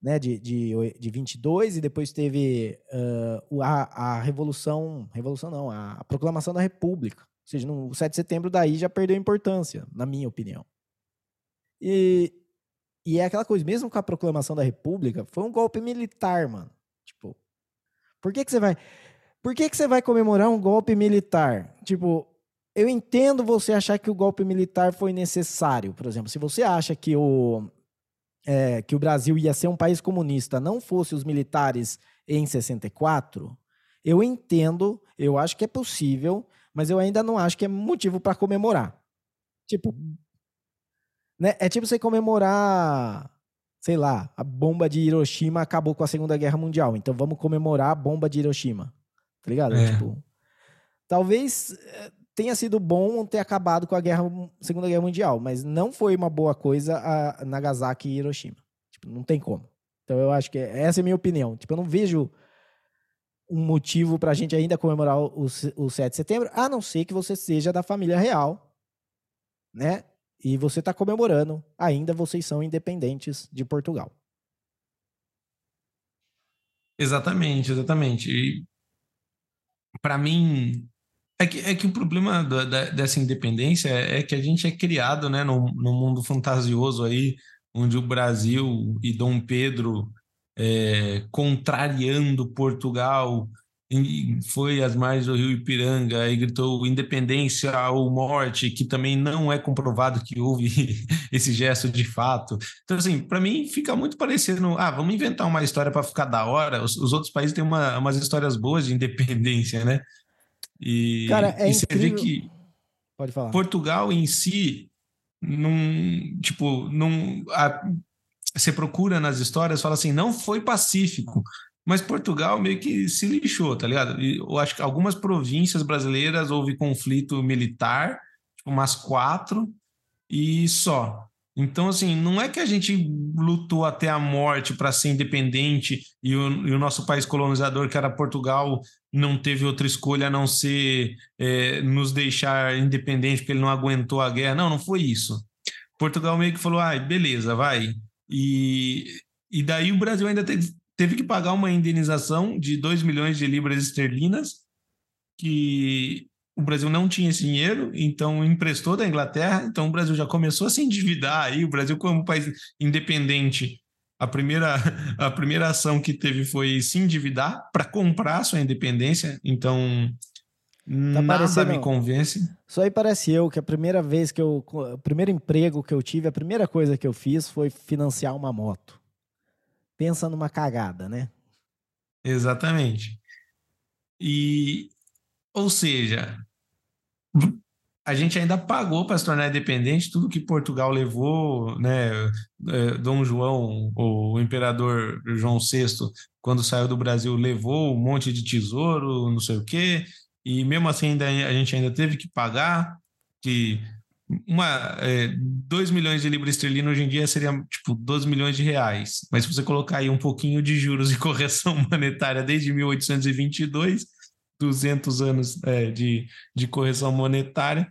né, 0.02 0.18
de, 0.18 0.38
de, 0.38 0.74
de 0.98 1.10
22, 1.10 1.76
e 1.76 1.80
depois 1.80 2.12
teve 2.12 2.78
uh, 2.92 3.62
a, 3.62 4.16
a 4.16 4.20
Revolução, 4.20 5.08
Revolução 5.12 5.50
não, 5.50 5.70
a, 5.70 5.92
a 5.92 6.04
Proclamação 6.04 6.52
da 6.52 6.60
República, 6.60 7.24
seja, 7.44 7.66
no 7.66 7.94
7 7.94 8.10
de 8.10 8.16
setembro 8.16 8.50
daí 8.50 8.76
já 8.76 8.88
perdeu 8.88 9.16
importância, 9.16 9.86
na 9.92 10.04
minha 10.04 10.28
opinião. 10.28 10.64
E, 11.80 12.32
e 13.04 13.18
é 13.18 13.24
aquela 13.24 13.44
coisa, 13.44 13.64
mesmo 13.64 13.90
com 13.90 13.98
a 13.98 14.02
proclamação 14.02 14.54
da 14.54 14.62
República, 14.62 15.26
foi 15.30 15.44
um 15.44 15.50
golpe 15.50 15.80
militar, 15.80 16.48
mano. 16.48 16.70
Tipo, 17.04 17.36
por 18.20 18.32
que, 18.32 18.44
que 18.44 18.50
você 18.50 18.60
vai. 18.60 18.76
Por 19.42 19.54
que, 19.54 19.68
que 19.68 19.76
você 19.76 19.88
vai 19.88 20.00
comemorar 20.00 20.48
um 20.48 20.60
golpe 20.60 20.94
militar? 20.94 21.74
Tipo, 21.84 22.26
eu 22.74 22.88
entendo 22.88 23.44
você 23.44 23.72
achar 23.72 23.98
que 23.98 24.10
o 24.10 24.14
golpe 24.14 24.44
militar 24.44 24.92
foi 24.92 25.12
necessário. 25.12 25.92
Por 25.92 26.06
exemplo, 26.06 26.28
se 26.28 26.38
você 26.38 26.62
acha 26.62 26.94
que 26.94 27.16
o, 27.16 27.68
é, 28.46 28.82
que 28.82 28.94
o 28.94 28.98
Brasil 28.98 29.36
ia 29.36 29.52
ser 29.52 29.66
um 29.66 29.76
país 29.76 30.00
comunista 30.00 30.60
não 30.60 30.80
fosse 30.80 31.14
os 31.14 31.24
militares 31.24 31.98
em 32.26 32.46
64, 32.46 33.56
eu 34.04 34.22
entendo, 34.22 35.00
eu 35.18 35.36
acho 35.36 35.56
que 35.56 35.64
é 35.64 35.68
possível, 35.68 36.46
mas 36.72 36.88
eu 36.88 36.98
ainda 36.98 37.22
não 37.22 37.36
acho 37.36 37.58
que 37.58 37.64
é 37.64 37.68
motivo 37.68 38.20
para 38.20 38.34
comemorar. 38.34 38.96
Tipo, 39.66 39.94
né? 41.42 41.56
É 41.58 41.68
tipo 41.68 41.84
você 41.84 41.98
comemorar, 41.98 43.28
sei 43.80 43.96
lá, 43.96 44.32
a 44.36 44.44
bomba 44.44 44.88
de 44.88 45.00
Hiroshima 45.00 45.60
acabou 45.60 45.92
com 45.92 46.04
a 46.04 46.06
Segunda 46.06 46.36
Guerra 46.36 46.56
Mundial. 46.56 46.96
Então 46.96 47.12
vamos 47.12 47.36
comemorar 47.36 47.90
a 47.90 47.94
bomba 47.96 48.30
de 48.30 48.38
Hiroshima. 48.38 48.94
Tá 49.42 49.50
ligado? 49.50 49.74
É. 49.74 49.90
Tipo, 49.90 50.22
talvez 51.08 51.72
eh, 51.72 52.12
tenha 52.32 52.54
sido 52.54 52.78
bom 52.78 53.26
ter 53.26 53.40
acabado 53.40 53.88
com 53.88 53.96
a 53.96 54.00
guerra, 54.00 54.22
Segunda 54.60 54.86
Guerra 54.86 55.00
Mundial, 55.00 55.40
mas 55.40 55.64
não 55.64 55.92
foi 55.92 56.14
uma 56.14 56.30
boa 56.30 56.54
coisa 56.54 56.96
a 56.96 57.44
Nagasaki 57.44 58.08
e 58.08 58.18
Hiroshima. 58.18 58.58
Tipo, 58.92 59.08
não 59.08 59.24
tem 59.24 59.40
como. 59.40 59.68
Então 60.04 60.16
eu 60.18 60.30
acho 60.30 60.48
que 60.48 60.58
essa 60.58 61.00
é 61.00 61.02
a 61.02 61.04
minha 61.04 61.16
opinião. 61.16 61.56
Tipo, 61.56 61.72
eu 61.72 61.78
não 61.78 61.84
vejo 61.84 62.30
um 63.50 63.66
motivo 63.66 64.16
para 64.16 64.30
a 64.30 64.34
gente 64.34 64.54
ainda 64.54 64.78
comemorar 64.78 65.18
o, 65.18 65.46
o 65.74 65.90
7 65.90 66.08
de 66.08 66.16
setembro, 66.16 66.48
a 66.52 66.68
não 66.68 66.80
ser 66.80 67.04
que 67.04 67.12
você 67.12 67.34
seja 67.34 67.72
da 67.72 67.82
família 67.82 68.16
real, 68.16 68.72
né? 69.74 70.04
E 70.44 70.56
você 70.56 70.80
está 70.80 70.92
comemorando, 70.92 71.64
ainda 71.78 72.12
vocês 72.12 72.44
são 72.44 72.62
independentes 72.62 73.48
de 73.52 73.64
Portugal. 73.64 74.12
Exatamente, 76.98 77.72
exatamente. 77.72 78.30
E 78.30 78.64
para 80.00 80.18
mim, 80.18 80.88
é 81.40 81.46
que, 81.46 81.58
é 81.60 81.74
que 81.74 81.86
o 81.86 81.92
problema 81.92 82.42
da, 82.42 82.64
da, 82.64 82.90
dessa 82.90 83.20
independência 83.20 83.88
é, 83.88 84.18
é 84.18 84.22
que 84.22 84.34
a 84.34 84.40
gente 84.40 84.66
é 84.66 84.70
criado 84.70 85.28
né, 85.28 85.44
no, 85.44 85.72
no 85.74 85.92
mundo 85.92 86.22
fantasioso 86.22 87.04
aí, 87.04 87.36
onde 87.74 87.96
o 87.96 88.06
Brasil 88.06 88.98
e 89.02 89.12
Dom 89.12 89.40
Pedro 89.40 90.12
é, 90.56 91.26
contrariando 91.30 92.52
Portugal, 92.52 93.48
foi 94.46 94.82
às 94.82 94.94
margens 94.94 95.26
do 95.26 95.34
rio 95.34 95.50
Ipiranga 95.50 96.28
e 96.28 96.36
gritou 96.36 96.86
independência 96.86 97.90
ou 97.90 98.10
morte, 98.10 98.70
que 98.70 98.84
também 98.84 99.16
não 99.16 99.52
é 99.52 99.58
comprovado 99.58 100.22
que 100.24 100.40
houve 100.40 100.66
esse 101.32 101.52
gesto 101.52 101.88
de 101.88 102.04
fato. 102.04 102.58
Então, 102.84 102.96
assim, 102.96 103.18
para 103.18 103.40
mim 103.40 103.68
fica 103.68 103.94
muito 103.94 104.16
parecendo, 104.16 104.76
ah, 104.78 104.90
vamos 104.90 105.14
inventar 105.14 105.46
uma 105.46 105.62
história 105.62 105.90
para 105.90 106.02
ficar 106.02 106.24
da 106.24 106.44
hora. 106.46 106.82
Os, 106.82 106.96
os, 106.96 107.12
outros 107.12 107.32
países 107.32 107.54
têm 107.54 107.64
uma, 107.64 107.98
umas 107.98 108.16
histórias 108.16 108.56
boas 108.56 108.86
de 108.86 108.94
independência, 108.94 109.84
né? 109.84 110.00
E, 110.80 111.26
Cara, 111.28 111.54
é 111.58 111.70
e 111.70 111.74
você 111.74 111.86
vê 111.90 112.10
que 112.10 112.50
Pode 113.16 113.32
falar. 113.32 113.50
Portugal 113.50 114.12
em 114.12 114.26
si, 114.26 114.90
não, 115.40 115.70
tipo, 116.40 116.88
não, 116.88 117.44
a, 117.50 117.88
você 118.54 118.72
procura 118.72 119.20
nas 119.20 119.38
histórias, 119.38 119.80
fala 119.80 119.94
assim, 119.94 120.12
não 120.12 120.32
foi 120.32 120.60
pacífico, 120.60 121.42
mas 121.84 122.00
Portugal 122.00 122.60
meio 122.60 122.78
que 122.78 123.08
se 123.08 123.26
lixou, 123.26 123.76
tá 123.76 123.86
ligado? 123.86 124.20
Eu 124.20 124.58
acho 124.58 124.76
que 124.76 124.82
algumas 124.82 125.14
províncias 125.14 125.82
brasileiras 125.82 126.50
houve 126.50 126.76
conflito 126.76 127.42
militar, 127.42 128.20
tipo 128.56 128.70
umas 128.70 128.94
quatro, 128.94 129.68
e 130.30 130.68
só. 130.68 131.28
Então, 131.54 131.88
assim, 131.88 132.16
não 132.16 132.40
é 132.40 132.48
que 132.48 132.58
a 132.58 132.64
gente 132.64 132.96
lutou 133.36 133.84
até 133.84 134.08
a 134.08 134.18
morte 134.18 134.72
para 134.72 134.90
ser 134.90 135.10
independente 135.10 136.00
e 136.22 136.34
o, 136.34 136.66
e 136.66 136.72
o, 136.72 136.78
nosso 136.78 137.04
país 137.04 137.26
colonizador, 137.26 137.88
que 137.90 137.96
era 137.96 138.08
Portugal, 138.08 138.80
não 139.12 139.36
teve 139.36 139.64
outra 139.66 139.86
escolha 139.86 140.28
a 140.28 140.30
não 140.30 140.46
ser 140.46 141.14
é, 141.38 141.82
nos 141.82 142.10
deixar 142.10 142.78
independente 142.78 143.40
porque 143.40 143.52
ele 143.52 143.60
não 143.60 143.68
aguentou 143.68 144.22
a 144.22 144.30
guerra. 144.30 144.54
Não, 144.54 144.70
não 144.70 144.78
foi 144.78 145.02
isso. 145.02 145.44
Portugal 145.98 146.38
meio 146.38 146.54
que 146.54 146.58
falou, 146.58 146.80
ah, 146.80 146.98
beleza, 146.98 147.54
vai. 147.54 147.92
E, 148.30 149.04
e 149.50 149.62
daí 149.62 149.92
o 149.92 149.98
Brasil 149.98 150.26
ainda 150.26 150.42
teve, 150.42 150.72
teve 150.96 151.16
que 151.16 151.24
pagar 151.24 151.52
uma 151.52 151.70
indenização 151.70 152.58
de 152.58 152.76
2 152.76 153.02
milhões 153.02 153.38
de 153.38 153.46
libras 153.46 153.82
esterlinas, 153.82 154.62
que 155.38 156.26
o 156.56 156.62
Brasil 156.62 156.90
não 156.90 157.08
tinha 157.08 157.30
esse 157.30 157.42
dinheiro, 157.42 157.90
então 157.94 158.44
emprestou 158.44 158.96
da 158.96 159.06
Inglaterra, 159.06 159.64
então 159.64 159.88
o 159.88 159.90
Brasil 159.90 160.14
já 160.14 160.26
começou 160.26 160.66
a 160.66 160.70
se 160.70 160.82
endividar 160.82 161.44
aí, 161.44 161.64
o 161.64 161.70
Brasil 161.70 161.96
como 161.96 162.24
país 162.24 162.52
independente, 162.78 163.80
a 164.18 164.26
primeira, 164.26 164.76
a 165.18 165.30
primeira 165.30 165.68
ação 165.68 166.00
que 166.00 166.12
teve 166.12 166.44
foi 166.44 166.80
se 166.80 166.98
endividar 166.98 167.68
para 167.72 167.84
comprar 167.84 168.44
sua 168.44 168.60
independência, 168.60 169.40
então 169.42 170.08
tá 170.86 171.22
nada 171.22 171.64
me 171.64 171.78
convence. 171.78 172.40
Só 172.68 172.82
aí 172.82 172.90
parece 172.90 173.32
eu 173.32 173.48
que 173.48 173.58
a 173.58 173.62
primeira 173.62 174.02
vez 174.02 174.30
que 174.30 174.40
eu, 174.40 174.64
o 174.64 174.98
primeiro 174.98 175.30
emprego 175.30 175.82
que 175.82 175.94
eu 175.94 176.02
tive, 176.02 176.28
a 176.28 176.32
primeira 176.32 176.68
coisa 176.68 176.96
que 176.96 177.06
eu 177.06 177.12
fiz 177.12 177.48
foi 177.48 177.70
financiar 177.70 178.36
uma 178.36 178.52
moto. 178.52 179.01
Pensa 180.02 180.28
numa 180.28 180.50
cagada, 180.50 181.08
né? 181.08 181.28
Exatamente. 182.24 183.20
E, 184.20 184.88
ou 185.54 185.70
seja, 185.70 186.44
a 188.04 188.12
gente 188.12 188.36
ainda 188.36 188.58
pagou 188.58 189.06
para 189.06 189.16
se 189.16 189.24
tornar 189.24 189.48
independente 189.48 190.10
tudo 190.10 190.28
que 190.28 190.40
Portugal 190.40 190.90
levou, 190.90 191.78
né? 191.78 192.10
É, 192.68 192.98
Dom 192.98 193.24
João, 193.24 193.92
o 193.94 194.40
imperador 194.40 195.22
João 195.36 195.60
VI, 195.60 195.86
quando 196.40 196.64
saiu 196.64 196.88
do 196.88 196.96
Brasil, 196.96 197.36
levou 197.36 197.94
um 197.94 198.00
monte 198.00 198.32
de 198.32 198.42
tesouro, 198.42 199.30
não 199.30 199.38
sei 199.38 199.58
o 199.58 199.64
quê, 199.64 200.04
e 200.44 200.64
mesmo 200.64 200.88
assim 200.88 201.10
ainda, 201.10 201.28
a 201.28 201.52
gente 201.52 201.76
ainda 201.76 201.94
teve 201.94 202.16
que 202.16 202.28
pagar, 202.28 202.98
que 203.40 203.80
uma, 204.46 204.96
é, 205.00 205.28
2 205.36 205.90
milhões 205.90 206.22
de 206.22 206.28
libras 206.28 206.54
esterlinas 206.54 206.92
hoje 206.92 207.02
em 207.02 207.08
dia 207.08 207.26
seria 207.26 207.52
tipo 207.70 207.94
12 207.94 208.28
milhões 208.28 208.56
de 208.56 208.62
reais. 208.62 209.20
Mas 209.30 209.44
se 209.44 209.52
você 209.52 209.62
colocar 209.62 209.98
aí 209.98 210.10
um 210.10 210.18
pouquinho 210.18 210.62
de 210.62 210.78
juros 210.78 211.12
e 211.12 211.18
correção 211.18 211.76
monetária 211.90 212.42
desde 212.42 212.72
1822, 212.72 214.06
200 214.60 215.22
anos 215.22 215.62
é, 215.64 215.90
de, 215.90 216.26
de 216.54 216.66
correção 216.66 217.12
monetária, 217.12 217.88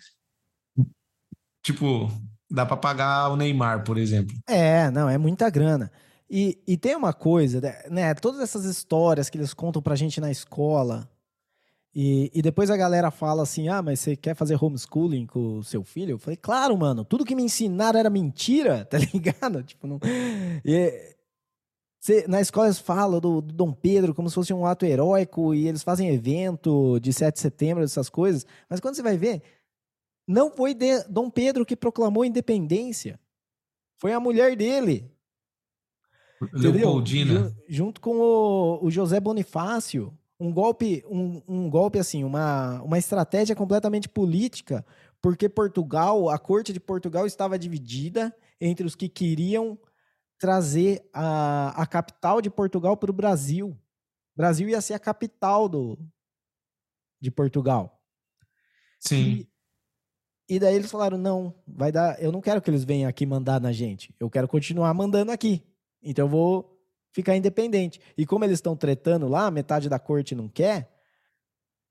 tipo, 1.63 2.11
dá 2.49 2.65
para 2.65 2.77
pagar 2.77 3.29
o 3.29 3.35
Neymar, 3.35 3.83
por 3.83 3.97
exemplo. 3.97 4.35
É, 4.47 4.89
não, 4.91 5.09
é 5.09 5.17
muita 5.17 5.49
grana. 5.49 5.91
E, 6.29 6.57
e 6.65 6.77
tem 6.77 6.95
uma 6.95 7.11
coisa, 7.11 7.59
né? 7.89 8.13
Todas 8.13 8.39
essas 8.39 8.63
histórias 8.63 9.29
que 9.29 9.37
eles 9.37 9.53
contam 9.53 9.81
pra 9.81 9.97
gente 9.97 10.21
na 10.21 10.31
escola, 10.31 11.10
e, 11.93 12.31
e, 12.33 12.41
depois 12.41 12.69
a 12.69 12.77
galera 12.77 13.11
fala 13.11 13.43
assim: 13.43 13.67
ah, 13.67 13.81
mas 13.81 13.99
você 13.99 14.15
quer 14.15 14.33
fazer 14.33 14.57
homeschooling 14.61 15.25
com 15.25 15.57
o 15.57 15.63
seu 15.63 15.83
filho? 15.83 16.11
Eu 16.11 16.19
falei, 16.19 16.37
claro, 16.37 16.77
mano, 16.77 17.03
tudo 17.03 17.25
que 17.25 17.35
me 17.35 17.43
ensinaram 17.43 17.99
era 17.99 18.09
mentira, 18.09 18.85
tá 18.89 18.97
ligado? 18.97 19.61
Tipo, 19.61 19.87
não. 19.87 19.99
E, 20.63 21.15
cê, 21.99 22.25
na 22.29 22.39
escola 22.39 22.67
eles 22.67 22.79
falam 22.79 23.19
do, 23.19 23.41
do, 23.41 23.53
Dom 23.53 23.73
Pedro 23.73 24.15
como 24.15 24.29
se 24.29 24.35
fosse 24.35 24.53
um 24.53 24.65
ato 24.65 24.85
heróico 24.85 25.53
e 25.53 25.67
eles 25.67 25.83
fazem 25.83 26.09
evento 26.09 26.97
de 27.01 27.11
7 27.11 27.35
de 27.35 27.41
setembro, 27.41 27.83
essas 27.83 28.09
coisas. 28.09 28.45
Mas 28.69 28.79
quando 28.79 28.95
você 28.95 29.03
vai 29.03 29.17
ver, 29.17 29.41
não 30.25 30.49
foi 30.49 30.73
de, 30.73 31.03
Dom 31.09 31.29
Pedro 31.29 31.65
que 31.65 31.75
proclamou 31.75 32.23
a 32.23 32.27
independência. 32.27 33.19
Foi 33.99 34.13
a 34.13 34.19
mulher 34.19 34.55
dele. 34.55 35.11
Leopoldina. 36.53 37.53
Junto 37.67 37.99
com 37.99 38.15
o, 38.17 38.85
o 38.85 38.89
José 38.89 39.19
Bonifácio 39.19 40.17
um 40.41 40.51
golpe, 40.51 41.05
um, 41.07 41.39
um 41.47 41.69
golpe 41.69 41.99
assim, 41.99 42.23
uma, 42.23 42.81
uma 42.81 42.97
estratégia 42.97 43.55
completamente 43.55 44.09
política, 44.09 44.83
porque 45.21 45.47
Portugal, 45.47 46.29
a 46.29 46.39
corte 46.39 46.73
de 46.73 46.79
Portugal 46.79 47.27
estava 47.27 47.59
dividida 47.59 48.35
entre 48.59 48.83
os 48.83 48.95
que 48.95 49.07
queriam 49.07 49.77
trazer 50.39 51.07
a, 51.13 51.79
a 51.79 51.85
capital 51.85 52.41
de 52.41 52.49
Portugal 52.49 52.97
para 52.97 53.11
o 53.11 53.13
Brasil. 53.13 53.69
O 53.69 54.37
Brasil 54.37 54.67
ia 54.67 54.81
ser 54.81 54.95
a 54.95 54.99
capital 54.99 55.69
do, 55.69 55.95
de 57.21 57.29
Portugal. 57.29 58.01
Sim. 58.99 59.45
E, 60.49 60.55
e 60.55 60.59
daí 60.59 60.73
eles 60.73 60.89
falaram: 60.89 61.19
não, 61.19 61.53
vai 61.67 61.91
dar. 61.91 62.19
Eu 62.19 62.31
não 62.31 62.41
quero 62.41 62.59
que 62.63 62.69
eles 62.71 62.83
venham 62.83 63.07
aqui 63.07 63.27
mandar 63.27 63.61
na 63.61 63.71
gente. 63.71 64.15
Eu 64.19 64.27
quero 64.27 64.47
continuar 64.47 64.91
mandando 64.95 65.31
aqui. 65.31 65.63
Então 66.01 66.25
eu 66.25 66.29
vou 66.29 66.70
ficar 67.11 67.35
independente. 67.35 67.99
E 68.17 68.25
como 68.25 68.43
eles 68.43 68.57
estão 68.57 68.75
tretando 68.75 69.27
lá, 69.27 69.51
metade 69.51 69.89
da 69.89 69.99
corte 69.99 70.35
não 70.35 70.47
quer, 70.47 70.91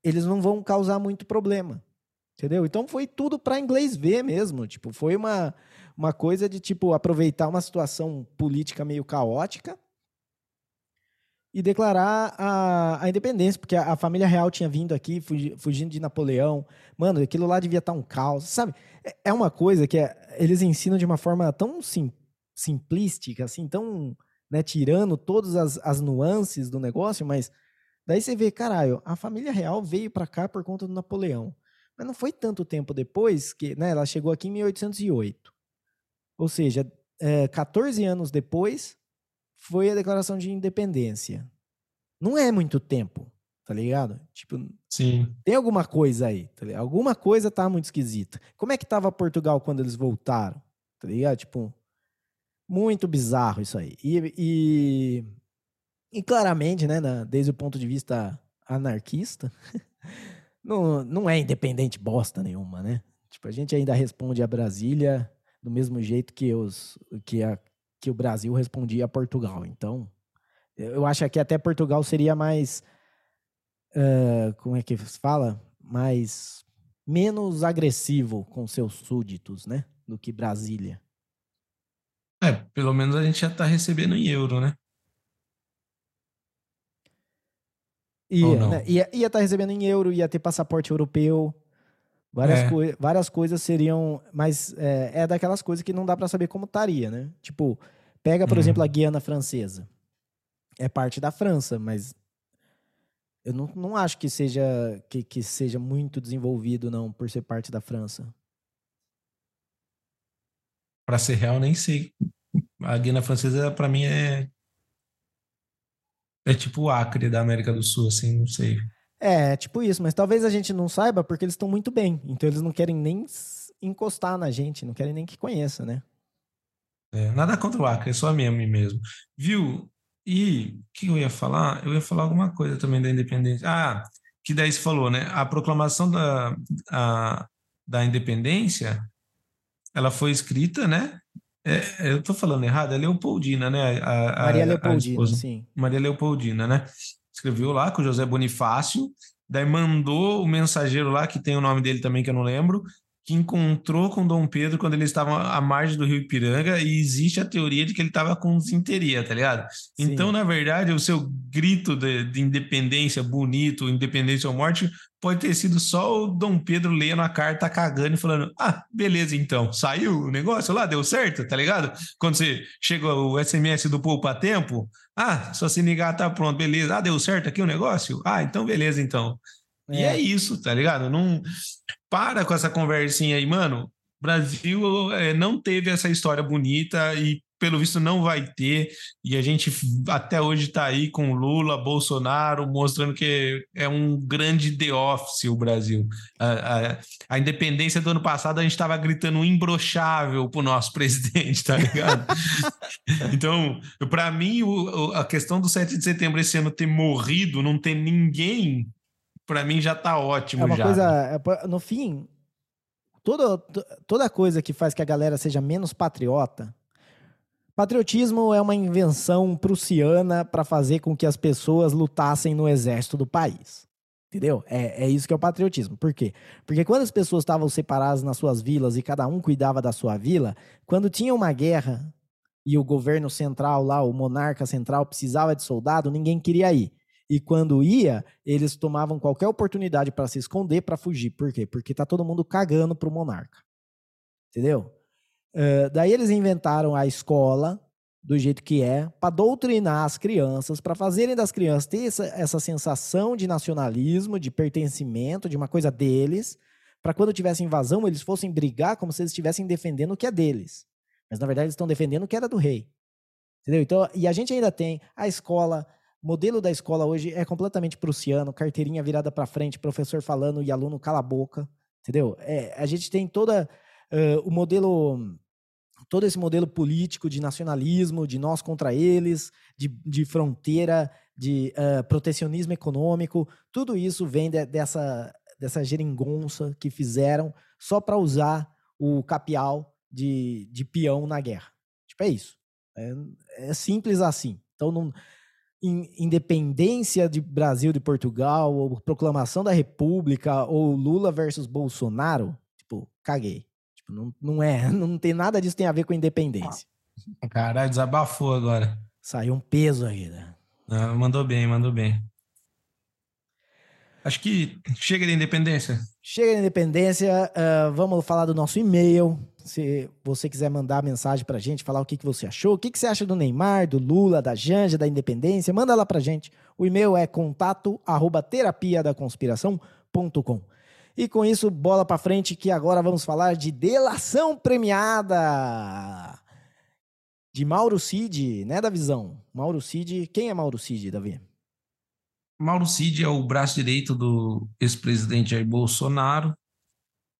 eles 0.03 0.25
não 0.25 0.41
vão 0.41 0.61
causar 0.63 0.99
muito 0.99 1.25
problema. 1.25 1.83
Entendeu? 2.37 2.65
Então 2.65 2.87
foi 2.87 3.05
tudo 3.05 3.37
para 3.37 3.59
inglês 3.59 3.95
ver 3.95 4.23
mesmo. 4.23 4.65
Tipo, 4.65 4.91
foi 4.91 5.15
uma, 5.15 5.53
uma 5.95 6.11
coisa 6.11 6.49
de 6.49 6.59
tipo 6.59 6.93
aproveitar 6.93 7.47
uma 7.47 7.61
situação 7.61 8.25
política 8.37 8.83
meio 8.83 9.05
caótica 9.05 9.77
e 11.53 11.61
declarar 11.61 12.33
a, 12.37 13.03
a 13.03 13.09
independência, 13.09 13.59
porque 13.59 13.75
a, 13.75 13.91
a, 13.91 13.97
família 13.97 14.25
real 14.25 14.49
tinha 14.49 14.69
vindo 14.69 14.93
aqui 14.95 15.19
fugi, 15.19 15.53
fugindo 15.57 15.91
de 15.91 15.99
Napoleão. 15.99 16.65
Mano, 16.97 17.21
aquilo 17.21 17.45
lá 17.45 17.59
devia 17.59 17.79
estar 17.79 17.91
tá 17.91 17.97
um 17.97 18.01
caos, 18.01 18.45
sabe? 18.45 18.73
É, 19.05 19.15
é 19.25 19.33
uma 19.33 19.51
coisa 19.51 19.85
que 19.85 19.97
é, 19.97 20.15
eles 20.39 20.61
ensinam 20.61 20.97
de 20.97 21.05
uma 21.05 21.17
forma 21.17 21.51
tão 21.51 21.81
sim, 21.81 22.11
simplística, 22.55 23.43
assim, 23.43 23.67
tão, 23.67 24.15
né, 24.51 24.61
tirando 24.61 25.15
todas 25.15 25.55
as, 25.55 25.77
as 25.77 26.01
nuances 26.01 26.69
do 26.69 26.79
negócio, 26.79 27.25
mas 27.25 27.49
daí 28.05 28.21
você 28.21 28.35
vê, 28.35 28.51
caralho, 28.51 29.01
a 29.05 29.15
família 29.15 29.51
real 29.51 29.81
veio 29.81 30.11
para 30.11 30.27
cá 30.27 30.49
por 30.49 30.61
conta 30.61 30.85
do 30.85 30.93
Napoleão. 30.93 31.55
Mas 31.97 32.05
não 32.05 32.13
foi 32.13 32.33
tanto 32.33 32.65
tempo 32.65 32.93
depois 32.93 33.53
que, 33.53 33.75
né, 33.75 33.91
ela 33.91 34.05
chegou 34.05 34.31
aqui 34.31 34.49
em 34.49 34.51
1808. 34.51 35.53
Ou 36.37 36.49
seja, 36.49 36.91
é, 37.19 37.47
14 37.47 38.03
anos 38.03 38.29
depois, 38.29 38.97
foi 39.55 39.89
a 39.89 39.95
declaração 39.95 40.37
de 40.37 40.51
independência. 40.51 41.49
Não 42.19 42.37
é 42.37 42.51
muito 42.51 42.79
tempo, 42.79 43.31
tá 43.63 43.73
ligado? 43.73 44.19
Tipo, 44.33 44.57
Sim. 44.89 45.33
tem 45.45 45.55
alguma 45.55 45.85
coisa 45.85 46.27
aí, 46.27 46.47
tá 46.55 46.65
ligado? 46.65 46.81
Alguma 46.81 47.15
coisa 47.15 47.49
tá 47.49 47.69
muito 47.69 47.85
esquisita. 47.85 48.41
Como 48.57 48.73
é 48.73 48.77
que 48.77 48.85
tava 48.85 49.11
Portugal 49.11 49.61
quando 49.61 49.79
eles 49.79 49.95
voltaram? 49.95 50.61
Tá 50.99 51.07
ligado? 51.07 51.37
Tipo, 51.37 51.73
muito 52.71 53.05
bizarro 53.05 53.61
isso 53.61 53.77
aí. 53.77 53.97
E, 54.01 54.33
e, 54.37 55.25
e 56.13 56.23
claramente, 56.23 56.87
né, 56.87 57.01
na, 57.01 57.25
desde 57.25 57.51
o 57.51 57.53
ponto 57.53 57.77
de 57.77 57.85
vista 57.85 58.39
anarquista, 58.65 59.51
não, 60.63 61.03
não 61.03 61.29
é 61.29 61.37
independente 61.37 61.99
bosta 61.99 62.41
nenhuma, 62.41 62.81
né? 62.81 63.01
Tipo, 63.29 63.49
a 63.49 63.51
gente 63.51 63.75
ainda 63.75 63.93
responde 63.93 64.41
a 64.41 64.47
Brasília 64.47 65.29
do 65.61 65.69
mesmo 65.69 66.01
jeito 66.01 66.33
que, 66.33 66.53
os, 66.53 66.97
que 67.25 67.43
a 67.43 67.59
que 68.01 68.09
o 68.09 68.15
Brasil 68.15 68.51
respondia 68.53 69.05
a 69.05 69.07
Portugal. 69.07 69.63
Então, 69.63 70.09
eu 70.75 71.05
acho 71.05 71.29
que 71.29 71.39
até 71.39 71.57
Portugal 71.57 72.03
seria 72.03 72.35
mais. 72.35 72.81
Uh, 73.95 74.53
como 74.57 74.75
é 74.75 74.81
que 74.81 74.97
se 74.97 75.19
fala? 75.19 75.61
Mais. 75.79 76.65
menos 77.05 77.63
agressivo 77.63 78.43
com 78.45 78.65
seus 78.65 78.93
súditos, 78.93 79.67
né? 79.67 79.85
Do 80.07 80.17
que 80.17 80.31
Brasília. 80.31 80.99
É, 82.43 82.53
pelo 82.73 82.93
menos 82.93 83.15
a 83.15 83.23
gente 83.23 83.39
já 83.39 83.47
está 83.47 83.65
recebendo 83.65 84.15
em 84.15 84.27
euro, 84.27 84.59
né? 84.59 84.73
Ia, 88.31 88.67
né? 88.67 88.83
ia, 88.87 89.09
ia 89.13 89.27
estar 89.27 89.39
tá 89.39 89.41
recebendo 89.41 89.71
em 89.71 89.85
euro, 89.85 90.11
ia 90.11 90.27
ter 90.27 90.39
passaporte 90.39 90.91
europeu. 90.91 91.53
Várias, 92.33 92.59
é. 92.59 92.69
coi 92.69 92.95
várias 92.97 93.29
coisas 93.29 93.61
seriam. 93.61 94.21
Mas 94.33 94.73
é, 94.77 95.11
é 95.13 95.27
daquelas 95.27 95.61
coisas 95.61 95.83
que 95.83 95.91
não 95.93 96.05
dá 96.05 96.15
para 96.15 96.29
saber 96.29 96.47
como 96.47 96.65
estaria, 96.65 97.11
né? 97.11 97.29
Tipo, 97.41 97.77
pega, 98.23 98.47
por 98.47 98.55
uhum. 98.55 98.61
exemplo, 98.61 98.81
a 98.81 98.87
Guiana 98.87 99.19
Francesa. 99.19 99.87
É 100.79 100.87
parte 100.87 101.19
da 101.19 101.29
França, 101.29 101.77
mas 101.77 102.15
eu 103.43 103.53
não, 103.53 103.69
não 103.75 103.95
acho 103.95 104.17
que 104.17 104.29
seja, 104.29 104.63
que, 105.09 105.21
que 105.23 105.43
seja 105.43 105.77
muito 105.77 106.21
desenvolvido, 106.21 106.89
não, 106.89 107.11
por 107.11 107.29
ser 107.29 107.41
parte 107.41 107.69
da 107.69 107.81
França. 107.81 108.25
Para 111.11 111.19
ser 111.19 111.35
real, 111.35 111.59
nem 111.59 111.75
sei. 111.75 112.13
A 112.81 112.97
Guiana 112.97 113.21
Francesa, 113.21 113.69
para 113.69 113.89
mim, 113.89 114.05
é. 114.05 114.49
É 116.47 116.53
tipo 116.53 116.83
o 116.83 116.89
Acre 116.89 117.29
da 117.29 117.41
América 117.41 117.73
do 117.73 117.83
Sul, 117.83 118.07
assim, 118.07 118.39
não 118.39 118.47
sei. 118.47 118.77
É, 119.19 119.57
tipo 119.57 119.83
isso, 119.83 120.01
mas 120.01 120.13
talvez 120.13 120.45
a 120.45 120.49
gente 120.49 120.71
não 120.71 120.87
saiba 120.87 121.21
porque 121.21 121.43
eles 121.43 121.51
estão 121.51 121.67
muito 121.67 121.91
bem. 121.91 122.21
Então 122.23 122.47
eles 122.47 122.61
não 122.61 122.71
querem 122.71 122.95
nem 122.95 123.25
encostar 123.81 124.37
na 124.37 124.49
gente, 124.49 124.85
não 124.85 124.93
querem 124.93 125.11
nem 125.11 125.25
que 125.25 125.37
conheça, 125.37 125.85
né? 125.85 126.01
É, 127.13 127.29
nada 127.31 127.57
contra 127.57 127.81
o 127.81 127.85
Acre, 127.85 128.11
é 128.11 128.13
só 128.13 128.29
a 128.29 128.33
meme 128.33 128.65
mesmo. 128.65 129.01
Viu? 129.37 129.91
E 130.25 130.77
o 130.79 130.83
que 130.93 131.07
eu 131.07 131.17
ia 131.17 131.29
falar? 131.29 131.85
Eu 131.85 131.93
ia 131.93 131.99
falar 131.99 132.23
alguma 132.23 132.55
coisa 132.55 132.77
também 132.77 133.01
da 133.01 133.09
independência. 133.09 133.69
Ah, 133.69 134.01
que 134.45 134.53
daí 134.53 134.71
você 134.71 134.79
falou, 134.79 135.11
né? 135.11 135.27
A 135.33 135.45
proclamação 135.45 136.09
da, 136.09 136.55
a, 136.89 137.49
da 137.85 138.05
independência, 138.05 139.10
ela 139.93 140.11
foi 140.11 140.31
escrita, 140.31 140.87
né? 140.87 141.19
É, 141.65 142.11
eu 142.11 142.23
tô 142.23 142.33
falando 142.33 142.63
errado, 142.63 142.93
é 142.93 142.97
Leopoldina, 142.97 143.69
né? 143.69 143.99
A, 144.01 144.41
a, 144.41 144.45
Maria 144.45 144.65
Leopoldina, 144.65 145.27
sim. 145.27 145.65
Maria 145.75 145.99
Leopoldina, 145.99 146.67
né? 146.67 146.85
escreveu 147.41 147.71
lá 147.71 147.89
com 147.91 148.01
o 148.01 148.05
José 148.05 148.25
Bonifácio, 148.25 149.09
daí 149.49 149.65
mandou 149.65 150.43
o 150.43 150.47
mensageiro 150.47 151.09
lá, 151.09 151.25
que 151.25 151.41
tem 151.41 151.57
o 151.57 151.61
nome 151.61 151.81
dele 151.81 151.99
também, 151.99 152.23
que 152.23 152.29
eu 152.29 152.33
não 152.33 152.43
lembro, 152.43 152.83
que 153.25 153.33
encontrou 153.33 154.09
com 154.09 154.25
Dom 154.25 154.47
Pedro 154.47 154.77
quando 154.77 154.93
ele 154.93 155.03
estava 155.03 155.49
à 155.49 155.61
margem 155.61 155.97
do 155.97 156.05
Rio 156.05 156.17
Ipiranga 156.17 156.79
e 156.79 156.99
existe 156.99 157.39
a 157.39 157.45
teoria 157.45 157.85
de 157.85 157.93
que 157.93 158.01
ele 158.01 158.09
estava 158.09 158.35
com 158.35 158.57
desinteria, 158.57 159.23
tá 159.23 159.33
ligado? 159.33 159.67
Sim. 159.71 160.11
Então, 160.11 160.31
na 160.31 160.43
verdade, 160.43 160.91
o 160.91 160.99
seu 160.99 161.27
grito 161.49 161.95
de, 161.95 162.23
de, 162.25 162.41
independência 162.41 163.21
bonito, 163.21 163.89
independência 163.89 164.49
ou 164.49 164.55
morte, 164.55 164.89
pode 165.21 165.39
ter 165.39 165.53
sido 165.53 165.79
só 165.79 166.23
o 166.23 166.27
Dom 166.27 166.57
Pedro 166.57 166.91
lendo 166.91 167.21
a 167.21 167.29
carta, 167.29 167.69
cagando 167.69 168.15
e 168.15 168.17
falando: 168.17 168.51
ah, 168.59 168.83
beleza, 168.91 169.35
então, 169.35 169.71
saiu 169.71 170.23
o 170.23 170.31
negócio 170.31 170.73
lá, 170.73 170.85
deu 170.85 171.03
certo, 171.03 171.47
tá 171.47 171.55
ligado? 171.55 171.93
Quando 172.17 172.35
você 172.35 172.63
chega 172.81 173.13
o 173.13 173.41
SMS 173.41 173.87
do 173.87 173.99
Poupa 173.99 174.33
Tempo, 174.33 174.89
ah, 175.15 175.53
só 175.53 175.69
se 175.69 175.81
ligar, 175.81 176.15
tá 176.17 176.29
pronto, 176.29 176.57
beleza. 176.57 176.97
Ah, 176.97 177.01
deu 177.01 177.19
certo 177.19 177.47
aqui 177.47 177.61
o 177.61 177.67
negócio? 177.67 178.21
Ah, 178.25 178.41
então 178.41 178.65
beleza, 178.65 179.01
então. 179.01 179.39
É. 179.89 179.95
E 179.95 180.03
é 180.03 180.19
isso, 180.19 180.59
tá 180.61 180.73
ligado? 180.73 181.09
Não 181.09 181.41
para 182.09 182.43
com 182.43 182.53
essa 182.53 182.69
conversinha 182.69 183.37
aí, 183.37 183.45
mano. 183.45 183.91
Brasil 184.19 185.11
é, 185.13 185.33
não 185.33 185.59
teve 185.61 185.89
essa 185.89 186.09
história 186.09 186.43
bonita 186.43 187.13
e 187.15 187.41
pelo 187.61 187.77
visto 187.77 187.99
não 187.99 188.23
vai 188.23 188.43
ter, 188.55 188.89
e 189.23 189.37
a 189.37 189.41
gente 189.43 189.71
até 190.09 190.41
hoje 190.41 190.65
está 190.65 190.85
aí 190.85 191.11
com 191.11 191.35
Lula, 191.35 191.77
Bolsonaro, 191.77 192.67
mostrando 192.67 193.13
que 193.13 193.63
é 193.75 193.87
um 193.87 194.19
grande 194.19 194.75
The 194.75 194.91
Office 194.91 195.43
o 195.43 195.55
Brasil. 195.55 196.07
A, 196.39 196.53
a, 196.53 196.97
a 197.29 197.37
independência 197.37 198.01
do 198.01 198.09
ano 198.09 198.19
passado 198.19 198.57
a 198.57 198.63
gente 198.63 198.71
estava 198.71 198.97
gritando 198.97 199.45
imbrochável 199.45 200.49
pro 200.49 200.63
nosso 200.63 200.91
presidente, 200.91 201.63
tá 201.63 201.77
ligado? 201.77 202.25
então, 203.31 203.79
para 204.09 204.31
mim, 204.31 204.63
o, 204.63 205.11
a 205.13 205.23
questão 205.23 205.61
do 205.61 205.69
7 205.69 205.99
de 205.99 206.03
setembro 206.03 206.41
esse 206.41 206.57
ano 206.57 206.71
ter 206.71 206.87
morrido, 206.87 207.61
não 207.61 207.77
ter 207.77 207.93
ninguém, 207.93 208.87
para 209.45 209.63
mim 209.63 209.79
já 209.79 209.93
tá 209.93 210.17
ótimo. 210.17 210.63
É 210.63 210.65
uma 210.65 210.75
já. 210.75 210.83
coisa, 210.83 211.41
é, 211.63 211.67
no 211.67 211.79
fim, 211.79 212.27
toda, 213.21 213.63
toda 214.07 214.27
coisa 214.31 214.63
que 214.63 214.73
faz 214.73 214.95
que 214.95 215.01
a 215.03 215.05
galera 215.05 215.37
seja 215.37 215.61
menos 215.61 215.93
patriota 215.93 216.73
Patriotismo 217.75 218.53
é 218.53 218.61
uma 218.61 218.75
invenção 218.75 219.55
prussiana 219.55 220.43
para 220.43 220.63
fazer 220.63 220.99
com 220.99 221.15
que 221.15 221.25
as 221.25 221.37
pessoas 221.37 221.93
lutassem 221.93 222.53
no 222.53 222.67
exército 222.67 223.17
do 223.17 223.25
país. 223.25 223.87
Entendeu? 224.27 224.63
É, 224.67 225.05
é 225.05 225.09
isso 225.09 225.27
que 225.27 225.33
é 225.33 225.35
o 225.35 225.39
patriotismo. 225.39 225.97
Por 225.97 226.13
quê? 226.13 226.33
Porque 226.65 226.85
quando 226.85 227.01
as 227.01 227.11
pessoas 227.11 227.41
estavam 227.41 227.67
separadas 227.67 228.23
nas 228.23 228.37
suas 228.37 228.61
vilas 228.61 228.95
e 228.95 229.01
cada 229.01 229.27
um 229.27 229.41
cuidava 229.41 229.81
da 229.81 229.91
sua 229.91 230.17
vila, 230.17 230.55
quando 230.85 231.09
tinha 231.09 231.33
uma 231.33 231.51
guerra 231.51 232.13
e 232.65 232.77
o 232.77 232.83
governo 232.83 233.29
central 233.29 233.83
lá, 233.83 234.01
o 234.01 234.13
monarca 234.13 234.65
central, 234.65 235.05
precisava 235.05 235.55
de 235.55 235.63
soldado, 235.63 236.11
ninguém 236.11 236.39
queria 236.39 236.71
ir. 236.71 236.93
E 237.29 237.39
quando 237.39 237.81
ia, 237.81 238.23
eles 238.45 238.75
tomavam 238.75 239.19
qualquer 239.19 239.47
oportunidade 239.47 240.11
para 240.11 240.27
se 240.27 240.39
esconder, 240.39 240.81
para 240.81 240.97
fugir. 240.97 241.31
Por 241.31 241.51
quê? 241.51 241.65
Porque 241.65 241.93
tá 241.93 242.05
todo 242.05 242.25
mundo 242.25 242.43
cagando 242.43 242.95
pro 242.95 243.11
monarca. 243.11 243.59
Entendeu? 244.49 244.91
Uh, 245.53 245.89
daí 245.91 246.13
eles 246.13 246.29
inventaram 246.29 246.95
a 246.95 247.05
escola 247.05 247.79
do 248.23 248.37
jeito 248.37 248.63
que 248.63 248.81
é, 248.83 249.09
para 249.19 249.31
doutrinar 249.31 250.05
as 250.05 250.17
crianças, 250.17 250.79
para 250.79 250.93
fazerem 250.93 251.35
das 251.35 251.51
crianças 251.51 251.87
ter 251.87 252.05
essa, 252.05 252.25
essa 252.27 252.59
sensação 252.59 253.35
de 253.35 253.47
nacionalismo, 253.47 254.39
de 254.39 254.51
pertencimento, 254.51 255.49
de 255.49 255.57
uma 255.57 255.67
coisa 255.67 255.89
deles, 255.89 256.57
para 257.01 257.13
quando 257.13 257.33
tivesse 257.33 257.63
invasão 257.63 258.07
eles 258.07 258.21
fossem 258.21 258.51
brigar 258.51 258.95
como 258.95 259.11
se 259.11 259.23
eles 259.23 259.31
estivessem 259.31 259.65
defendendo 259.65 260.11
o 260.11 260.17
que 260.17 260.27
é 260.27 260.31
deles. 260.31 260.85
Mas 261.29 261.39
na 261.39 261.47
verdade 261.47 261.65
eles 261.65 261.73
estão 261.73 261.87
defendendo 261.87 262.23
o 262.23 262.27
que 262.27 262.35
era 262.35 262.47
do 262.47 262.57
rei. 262.57 262.87
Entendeu? 263.61 263.81
Então, 263.81 264.07
e 264.13 264.27
a 264.27 264.31
gente 264.31 264.53
ainda 264.53 264.71
tem 264.71 265.01
a 265.15 265.27
escola, 265.27 265.85
modelo 266.21 266.61
da 266.61 266.69
escola 266.69 267.05
hoje 267.05 267.33
é 267.33 267.43
completamente 267.43 267.97
prussiano, 267.97 268.53
carteirinha 268.53 269.01
virada 269.01 269.31
para 269.31 269.47
frente, 269.47 269.79
professor 269.79 270.21
falando 270.21 270.61
e 270.61 270.71
aluno 270.71 270.99
cala 270.99 271.19
a 271.19 271.23
boca, 271.23 271.67
entendeu? 272.01 272.35
É, 272.39 272.73
a 272.77 272.85
gente 272.85 273.09
tem 273.09 273.27
toda 273.27 273.67
uh, 274.11 274.47
o 274.47 274.51
modelo 274.51 275.39
todo 276.11 276.25
esse 276.25 276.37
modelo 276.37 276.67
político 276.67 277.29
de 277.29 277.39
nacionalismo, 277.39 278.27
de 278.27 278.37
nós 278.37 278.61
contra 278.61 278.93
eles, 278.93 279.49
de, 279.77 279.87
de 280.05 280.25
fronteira, 280.25 281.09
de 281.37 281.73
uh, 281.77 282.03
protecionismo 282.03 282.73
econômico, 282.73 283.47
tudo 283.71 283.95
isso 283.95 284.27
vem 284.27 284.51
de, 284.51 284.65
dessa, 284.65 285.33
dessa 285.57 285.81
geringonça 285.85 286.75
que 286.77 286.89
fizeram 286.89 287.53
só 287.79 288.01
para 288.01 288.17
usar 288.17 288.69
o 288.99 289.23
capial 289.23 289.95
de, 290.11 290.67
de 290.69 290.83
peão 290.83 291.25
na 291.25 291.39
guerra. 291.39 291.71
Tipo, 292.05 292.23
é 292.25 292.27
isso. 292.27 292.57
É, 292.97 293.13
é 293.69 293.73
simples 293.73 294.19
assim. 294.19 294.59
Então, 294.75 294.91
não, 294.91 295.13
independência 295.81 297.29
de 297.29 297.39
Brasil 297.39 297.93
de 297.93 298.01
Portugal, 298.01 298.75
ou 298.75 298.99
proclamação 298.99 299.63
da 299.63 299.71
República, 299.71 300.65
ou 300.65 300.93
Lula 300.93 301.31
versus 301.31 301.65
Bolsonaro, 301.65 302.53
tipo, 302.77 303.09
caguei. 303.23 303.65
Não, 304.11 304.33
não 304.41 304.61
é, 304.61 304.89
não 304.91 305.17
tem 305.17 305.33
nada 305.33 305.61
disso 305.61 305.75
tem 305.75 305.87
a 305.87 305.91
ver 305.91 306.03
com 306.03 306.13
independência. 306.13 306.85
Caralho, 307.49 307.89
desabafou 307.89 308.53
agora. 308.53 308.97
Saiu 309.21 309.53
um 309.53 309.59
peso 309.59 310.05
aí, 310.05 310.27
né? 310.29 310.53
Ah, 310.89 311.13
mandou 311.13 311.43
bem, 311.43 311.67
mandou 311.67 311.91
bem. 311.91 312.21
Acho 314.23 314.39
que 314.39 314.79
chega 314.95 315.25
de 315.25 315.33
independência. 315.33 315.99
Chega 316.21 316.53
de 316.53 316.59
independência, 316.59 317.51
uh, 317.55 317.91
vamos 317.93 318.23
falar 318.23 318.45
do 318.45 318.53
nosso 318.53 318.77
e-mail. 318.77 319.39
Se 319.57 320.09
você 320.23 320.47
quiser 320.47 320.69
mandar 320.69 321.03
mensagem 321.03 321.43
pra 321.45 321.59
gente, 321.59 321.83
falar 321.83 322.01
o 322.01 322.05
que, 322.05 322.17
que 322.17 322.25
você 322.25 322.45
achou, 322.45 322.73
o 322.73 322.77
que, 322.77 322.91
que 322.91 322.99
você 322.99 323.07
acha 323.07 323.25
do 323.25 323.35
Neymar, 323.35 323.87
do 323.87 323.97
Lula, 323.97 324.41
da 324.41 324.53
Janja, 324.53 324.97
da 324.97 325.07
Independência, 325.07 325.73
manda 325.73 325.95
lá 325.95 326.05
pra 326.05 326.19
gente. 326.19 326.51
O 326.77 326.85
e-mail 326.85 327.17
é 327.17 327.25
contato 327.25 327.99
arroba 328.05 328.43
terapia 328.43 329.01
da 329.01 329.13
conspiração.com. 329.13 330.61
E 331.15 331.27
com 331.27 331.43
isso, 331.43 331.69
bola 331.69 332.05
pra 332.05 332.17
frente, 332.17 332.55
que 332.55 332.71
agora 332.71 333.01
vamos 333.01 333.25
falar 333.25 333.55
de 333.55 333.71
delação 333.71 334.57
premiada 334.57 336.39
de 337.53 337.65
Mauro 337.65 337.99
Cid, 337.99 338.65
né, 338.65 338.79
da 338.79 338.89
visão? 338.89 339.41
Mauro 339.53 339.81
Cid, 339.81 340.27
quem 340.27 340.49
é 340.49 340.53
Mauro 340.53 340.77
Cid, 340.77 341.11
Davi? 341.11 341.41
Mauro 342.59 342.85
Cid 342.85 343.23
é 343.23 343.27
o 343.27 343.43
braço 343.43 343.75
direito 343.75 344.15
do 344.15 344.69
ex-presidente 344.79 345.51
Jair 345.51 345.65
Bolsonaro. 345.65 346.55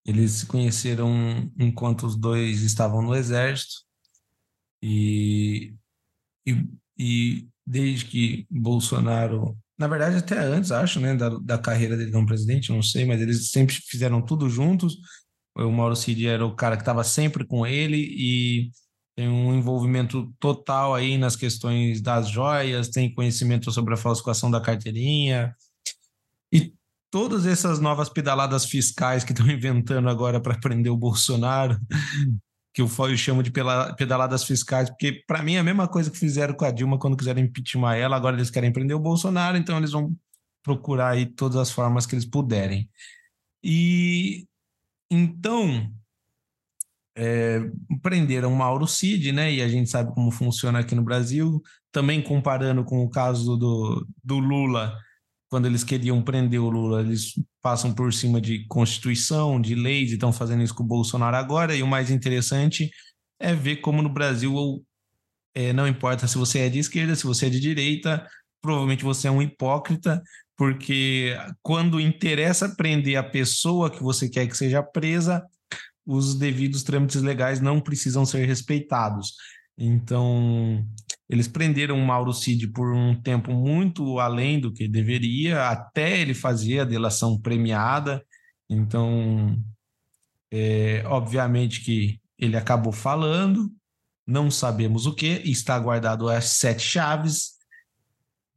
Eles 0.05 0.31
se 0.31 0.45
conheceram 0.47 1.51
enquanto 1.57 2.07
os 2.07 2.15
dois 2.15 2.63
estavam 2.63 3.01
no 3.01 3.15
exército. 3.15 3.85
E, 4.81 5.75
e, 6.45 6.67
e 6.97 7.47
desde 7.65 8.05
que 8.05 8.47
Bolsonaro, 8.49 9.55
na 9.81 9.87
verdade 9.87 10.17
até 10.17 10.37
antes, 10.37 10.71
acho, 10.71 10.99
né, 10.99 11.15
da, 11.15 11.29
da 11.29 11.57
carreira 11.57 11.97
dele 11.97 12.11
como 12.11 12.27
presidente, 12.27 12.71
não 12.71 12.83
sei, 12.83 13.03
mas 13.03 13.19
eles 13.19 13.49
sempre 13.49 13.73
fizeram 13.73 14.21
tudo 14.21 14.47
juntos. 14.47 14.95
O 15.55 15.71
Mauro 15.71 15.95
Cid 15.95 16.27
era 16.27 16.45
o 16.45 16.55
cara 16.55 16.77
que 16.77 16.83
estava 16.83 17.03
sempre 17.03 17.43
com 17.43 17.65
ele 17.65 17.97
e 17.97 18.69
tem 19.15 19.27
um 19.27 19.55
envolvimento 19.55 20.31
total 20.39 20.93
aí 20.93 21.17
nas 21.17 21.35
questões 21.35 21.99
das 21.99 22.29
joias, 22.29 22.89
tem 22.89 23.11
conhecimento 23.11 23.71
sobre 23.71 23.95
a 23.95 23.97
falsificação 23.97 24.51
da 24.51 24.61
carteirinha. 24.61 25.55
E 26.53 26.75
todas 27.09 27.47
essas 27.47 27.79
novas 27.79 28.07
pedaladas 28.07 28.63
fiscais 28.65 29.23
que 29.23 29.31
estão 29.31 29.49
inventando 29.49 30.09
agora 30.09 30.39
para 30.39 30.59
prender 30.59 30.91
o 30.91 30.97
Bolsonaro, 30.97 31.75
que 32.73 32.81
eu 32.81 32.87
chamo 33.17 33.43
de 33.43 33.51
pedaladas 33.51 34.43
fiscais, 34.43 34.89
porque 34.89 35.23
para 35.27 35.43
mim 35.43 35.55
é 35.55 35.59
a 35.59 35.63
mesma 35.63 35.87
coisa 35.87 36.09
que 36.09 36.17
fizeram 36.17 36.53
com 36.53 36.65
a 36.65 36.71
Dilma 36.71 36.97
quando 36.97 37.17
quiseram 37.17 37.41
impeachment 37.41 37.95
ela, 37.95 38.15
agora 38.15 38.35
eles 38.35 38.49
querem 38.49 38.71
prender 38.71 38.95
o 38.95 38.99
Bolsonaro, 38.99 39.57
então 39.57 39.77
eles 39.77 39.91
vão 39.91 40.15
procurar 40.63 41.09
aí 41.09 41.25
todas 41.25 41.57
as 41.57 41.71
formas 41.71 42.05
que 42.05 42.15
eles 42.15 42.25
puderem. 42.25 42.89
E 43.63 44.47
então, 45.11 45.91
é, 47.17 47.59
prenderam 48.01 48.55
Mauro 48.55 48.87
Cid, 48.87 49.31
né? 49.31 49.53
E 49.53 49.61
a 49.61 49.67
gente 49.67 49.89
sabe 49.89 50.13
como 50.13 50.31
funciona 50.31 50.79
aqui 50.79 50.95
no 50.95 51.03
Brasil. 51.03 51.61
Também 51.91 52.21
comparando 52.21 52.83
com 52.85 53.03
o 53.03 53.09
caso 53.09 53.57
do, 53.57 54.07
do 54.23 54.39
Lula, 54.39 54.97
quando 55.51 55.65
eles 55.65 55.83
queriam 55.83 56.21
prender 56.23 56.61
o 56.61 56.69
Lula, 56.69 57.01
eles 57.01 57.33
passam 57.61 57.93
por 57.93 58.13
cima 58.13 58.39
de 58.39 58.65
Constituição, 58.67 59.59
de 59.59 59.75
leis, 59.75 60.09
e 60.09 60.13
estão 60.13 60.31
fazendo 60.31 60.63
isso 60.63 60.73
com 60.73 60.83
o 60.83 60.87
Bolsonaro 60.87 61.35
agora. 61.35 61.75
E 61.75 61.83
o 61.83 61.87
mais 61.87 62.09
interessante 62.09 62.89
é 63.37 63.53
ver 63.53 63.77
como 63.77 64.01
no 64.01 64.07
Brasil 64.07 64.55
é, 65.53 65.73
não 65.73 65.85
importa 65.85 66.25
se 66.25 66.37
você 66.37 66.59
é 66.59 66.69
de 66.69 66.79
esquerda, 66.79 67.17
se 67.17 67.25
você 67.25 67.47
é 67.47 67.49
de 67.49 67.59
direita, 67.59 68.25
provavelmente 68.61 69.03
você 69.03 69.27
é 69.27 69.31
um 69.31 69.41
hipócrita, 69.41 70.23
porque 70.55 71.37
quando 71.61 71.99
interessa 71.99 72.73
prender 72.73 73.17
a 73.17 73.23
pessoa 73.23 73.91
que 73.91 74.01
você 74.01 74.29
quer 74.29 74.47
que 74.47 74.55
seja 74.55 74.81
presa, 74.81 75.45
os 76.05 76.33
devidos 76.33 76.81
trâmites 76.83 77.21
legais 77.21 77.59
não 77.59 77.81
precisam 77.81 78.25
ser 78.25 78.45
respeitados. 78.45 79.33
Então, 79.77 80.85
eles 81.31 81.47
prenderam 81.47 81.97
o 81.97 82.05
Mauro 82.05 82.33
Cid 82.33 82.67
por 82.67 82.93
um 82.93 83.19
tempo 83.19 83.53
muito 83.53 84.19
além 84.19 84.59
do 84.59 84.71
que 84.71 84.87
deveria, 84.87 85.69
até 85.69 86.19
ele 86.19 86.33
fazer 86.33 86.79
a 86.79 86.85
delação 86.85 87.39
premiada. 87.39 88.21
Então, 88.69 89.57
é, 90.51 91.03
obviamente 91.05 91.81
que 91.81 92.19
ele 92.37 92.57
acabou 92.57 92.91
falando, 92.91 93.71
não 94.27 94.51
sabemos 94.51 95.05
o 95.05 95.15
que, 95.15 95.41
está 95.45 95.79
guardado 95.79 96.27
as 96.27 96.45
sete 96.45 96.83
chaves, 96.83 97.53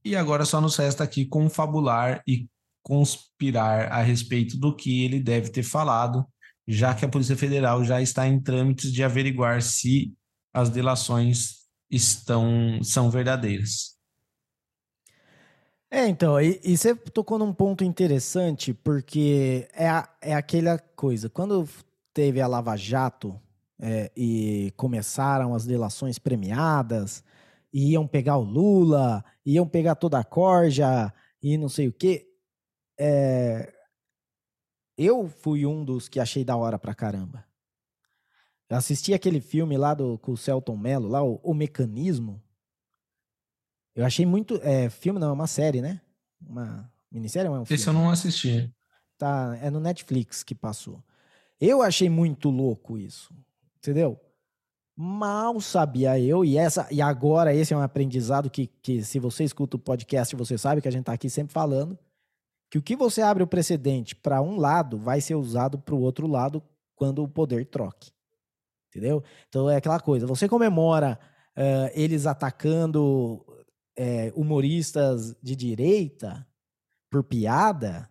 e 0.05 0.17
agora 0.17 0.45
só 0.45 0.61
nos 0.61 0.77
resta 0.77 1.05
aqui 1.05 1.25
confabular 1.25 2.23
e 2.27 2.49
conspirar 2.83 3.91
a 3.93 4.03
respeito 4.03 4.59
do 4.59 4.75
que 4.75 5.05
ele 5.05 5.21
deve 5.21 5.49
ter 5.49 5.63
falado 5.63 6.27
já 6.67 6.95
que 6.95 7.05
a 7.05 7.09
Polícia 7.09 7.37
Federal 7.37 7.85
já 7.85 8.01
está 8.01 8.27
em 8.27 8.41
trâmites 8.41 8.93
de 8.93 9.03
averiguar 9.03 9.61
se 9.63 10.13
as 10.53 10.71
delações 10.71 11.64
estão 11.91 12.83
são 12.83 13.11
verdadeiras. 13.11 13.95
É, 15.91 16.09
então, 16.09 16.41
e, 16.41 16.61
e 16.65 16.77
você 16.77 16.95
tocou 16.95 17.39
num 17.39 17.53
ponto 17.53 17.85
interessante, 17.85 18.75
porque 18.75 19.69
é, 19.73 19.89
a, 19.89 20.09
é 20.21 20.35
aquela 20.35 20.77
coisa, 20.77 21.31
quando 21.31 21.69
teve 22.13 22.41
a 22.41 22.49
Lava 22.49 22.77
Jato 22.77 23.41
é, 23.79 24.11
e 24.17 24.73
começaram 24.77 25.55
as 25.55 25.65
delações 25.65 26.19
premiadas, 26.19 27.23
iam 27.73 28.09
pegar 28.09 28.39
o 28.39 28.43
Lula, 28.43 29.25
iam 29.47 29.69
pegar 29.69 29.95
toda 29.95 30.19
a 30.19 30.25
corja 30.25 31.13
e 31.41 31.57
não 31.57 31.69
sei 31.69 31.87
o 31.87 31.93
quê, 31.93 32.27
é, 32.99 33.73
eu 34.97 35.29
fui 35.29 35.67
um 35.67 35.85
dos 35.85 36.09
que 36.09 36.21
achei 36.21 36.45
da 36.45 36.57
hora 36.57 36.79
pra 36.79 36.95
caramba. 36.95 37.45
Assisti 38.77 39.15
aquele 39.15 39.41
filme 39.41 39.77
lá 39.77 39.95
do, 39.95 40.19
com 40.19 40.33
o 40.33 40.37
Celton 40.37 40.77
Mello, 40.77 41.09
lá, 41.09 41.23
o, 41.23 41.41
o 41.43 41.55
Mecanismo. 41.55 42.43
Eu 43.95 44.05
achei 44.05 44.27
muito. 44.27 44.61
É, 44.63 44.91
filme 44.91 45.21
não, 45.21 45.29
é 45.29 45.33
uma 45.33 45.47
série, 45.47 45.81
né? 45.81 46.01
Uma 46.41 46.91
minissérie 47.11 47.49
ou 47.49 47.57
é 47.57 47.61
um 47.61 47.65
filme? 47.65 47.81
Esse 47.81 47.89
eu 47.89 47.93
não 47.93 48.11
assisti. 48.11 48.73
Tá, 49.17 49.57
é 49.63 49.71
no 49.71 49.81
Netflix 49.81 50.43
que 50.43 50.55
passou. 50.55 51.03
Eu 51.61 51.83
achei 51.83 52.09
muito 52.09 52.51
louco 52.51 52.99
isso. 52.99 53.33
Entendeu? 53.79 54.21
Mal 54.97 55.61
sabia 55.61 56.19
eu, 56.21 56.45
e 56.45 56.57
essa 56.57 56.87
e 56.91 57.03
agora 57.03 57.53
esse 57.53 57.75
é 57.75 57.77
um 57.77 57.81
aprendizado 57.81 58.49
que, 58.49 58.69
que 58.81 59.03
se 59.03 59.19
você 59.19 59.43
escuta 59.43 59.77
o 59.77 59.81
podcast, 59.81 60.37
você 60.37 60.57
sabe 60.57 60.81
que 60.81 60.87
a 60.87 60.91
gente 60.91 61.05
tá 61.05 61.13
aqui 61.13 61.29
sempre 61.29 61.53
falando 61.53 61.99
que 62.71 62.79
o 62.79 62.83
que 62.83 62.97
você 62.97 63.23
abre 63.23 63.43
o 63.43 63.47
precedente 63.47 64.17
para 64.17 64.43
um 64.43 64.57
lado 64.57 64.99
vai 64.99 65.21
ser 65.21 65.37
usado 65.37 65.79
para 65.79 65.95
o 65.95 66.01
outro 66.01 66.27
lado 66.27 66.63
quando 66.97 67.23
o 67.23 67.29
poder 67.29 67.67
troque. 67.67 68.11
Entendeu? 68.95 69.25
Então 69.49 69.69
é 69.69 69.77
aquela 69.77 69.99
coisa. 69.99 70.27
Você 70.27 70.49
comemora 70.49 71.19
uh, 71.57 71.91
eles 71.95 72.27
atacando 72.27 73.45
uh, 73.99 74.41
humoristas 74.41 75.35
de 75.43 75.57
direita 75.57 76.47
por 77.11 77.25
piada, 77.25 78.09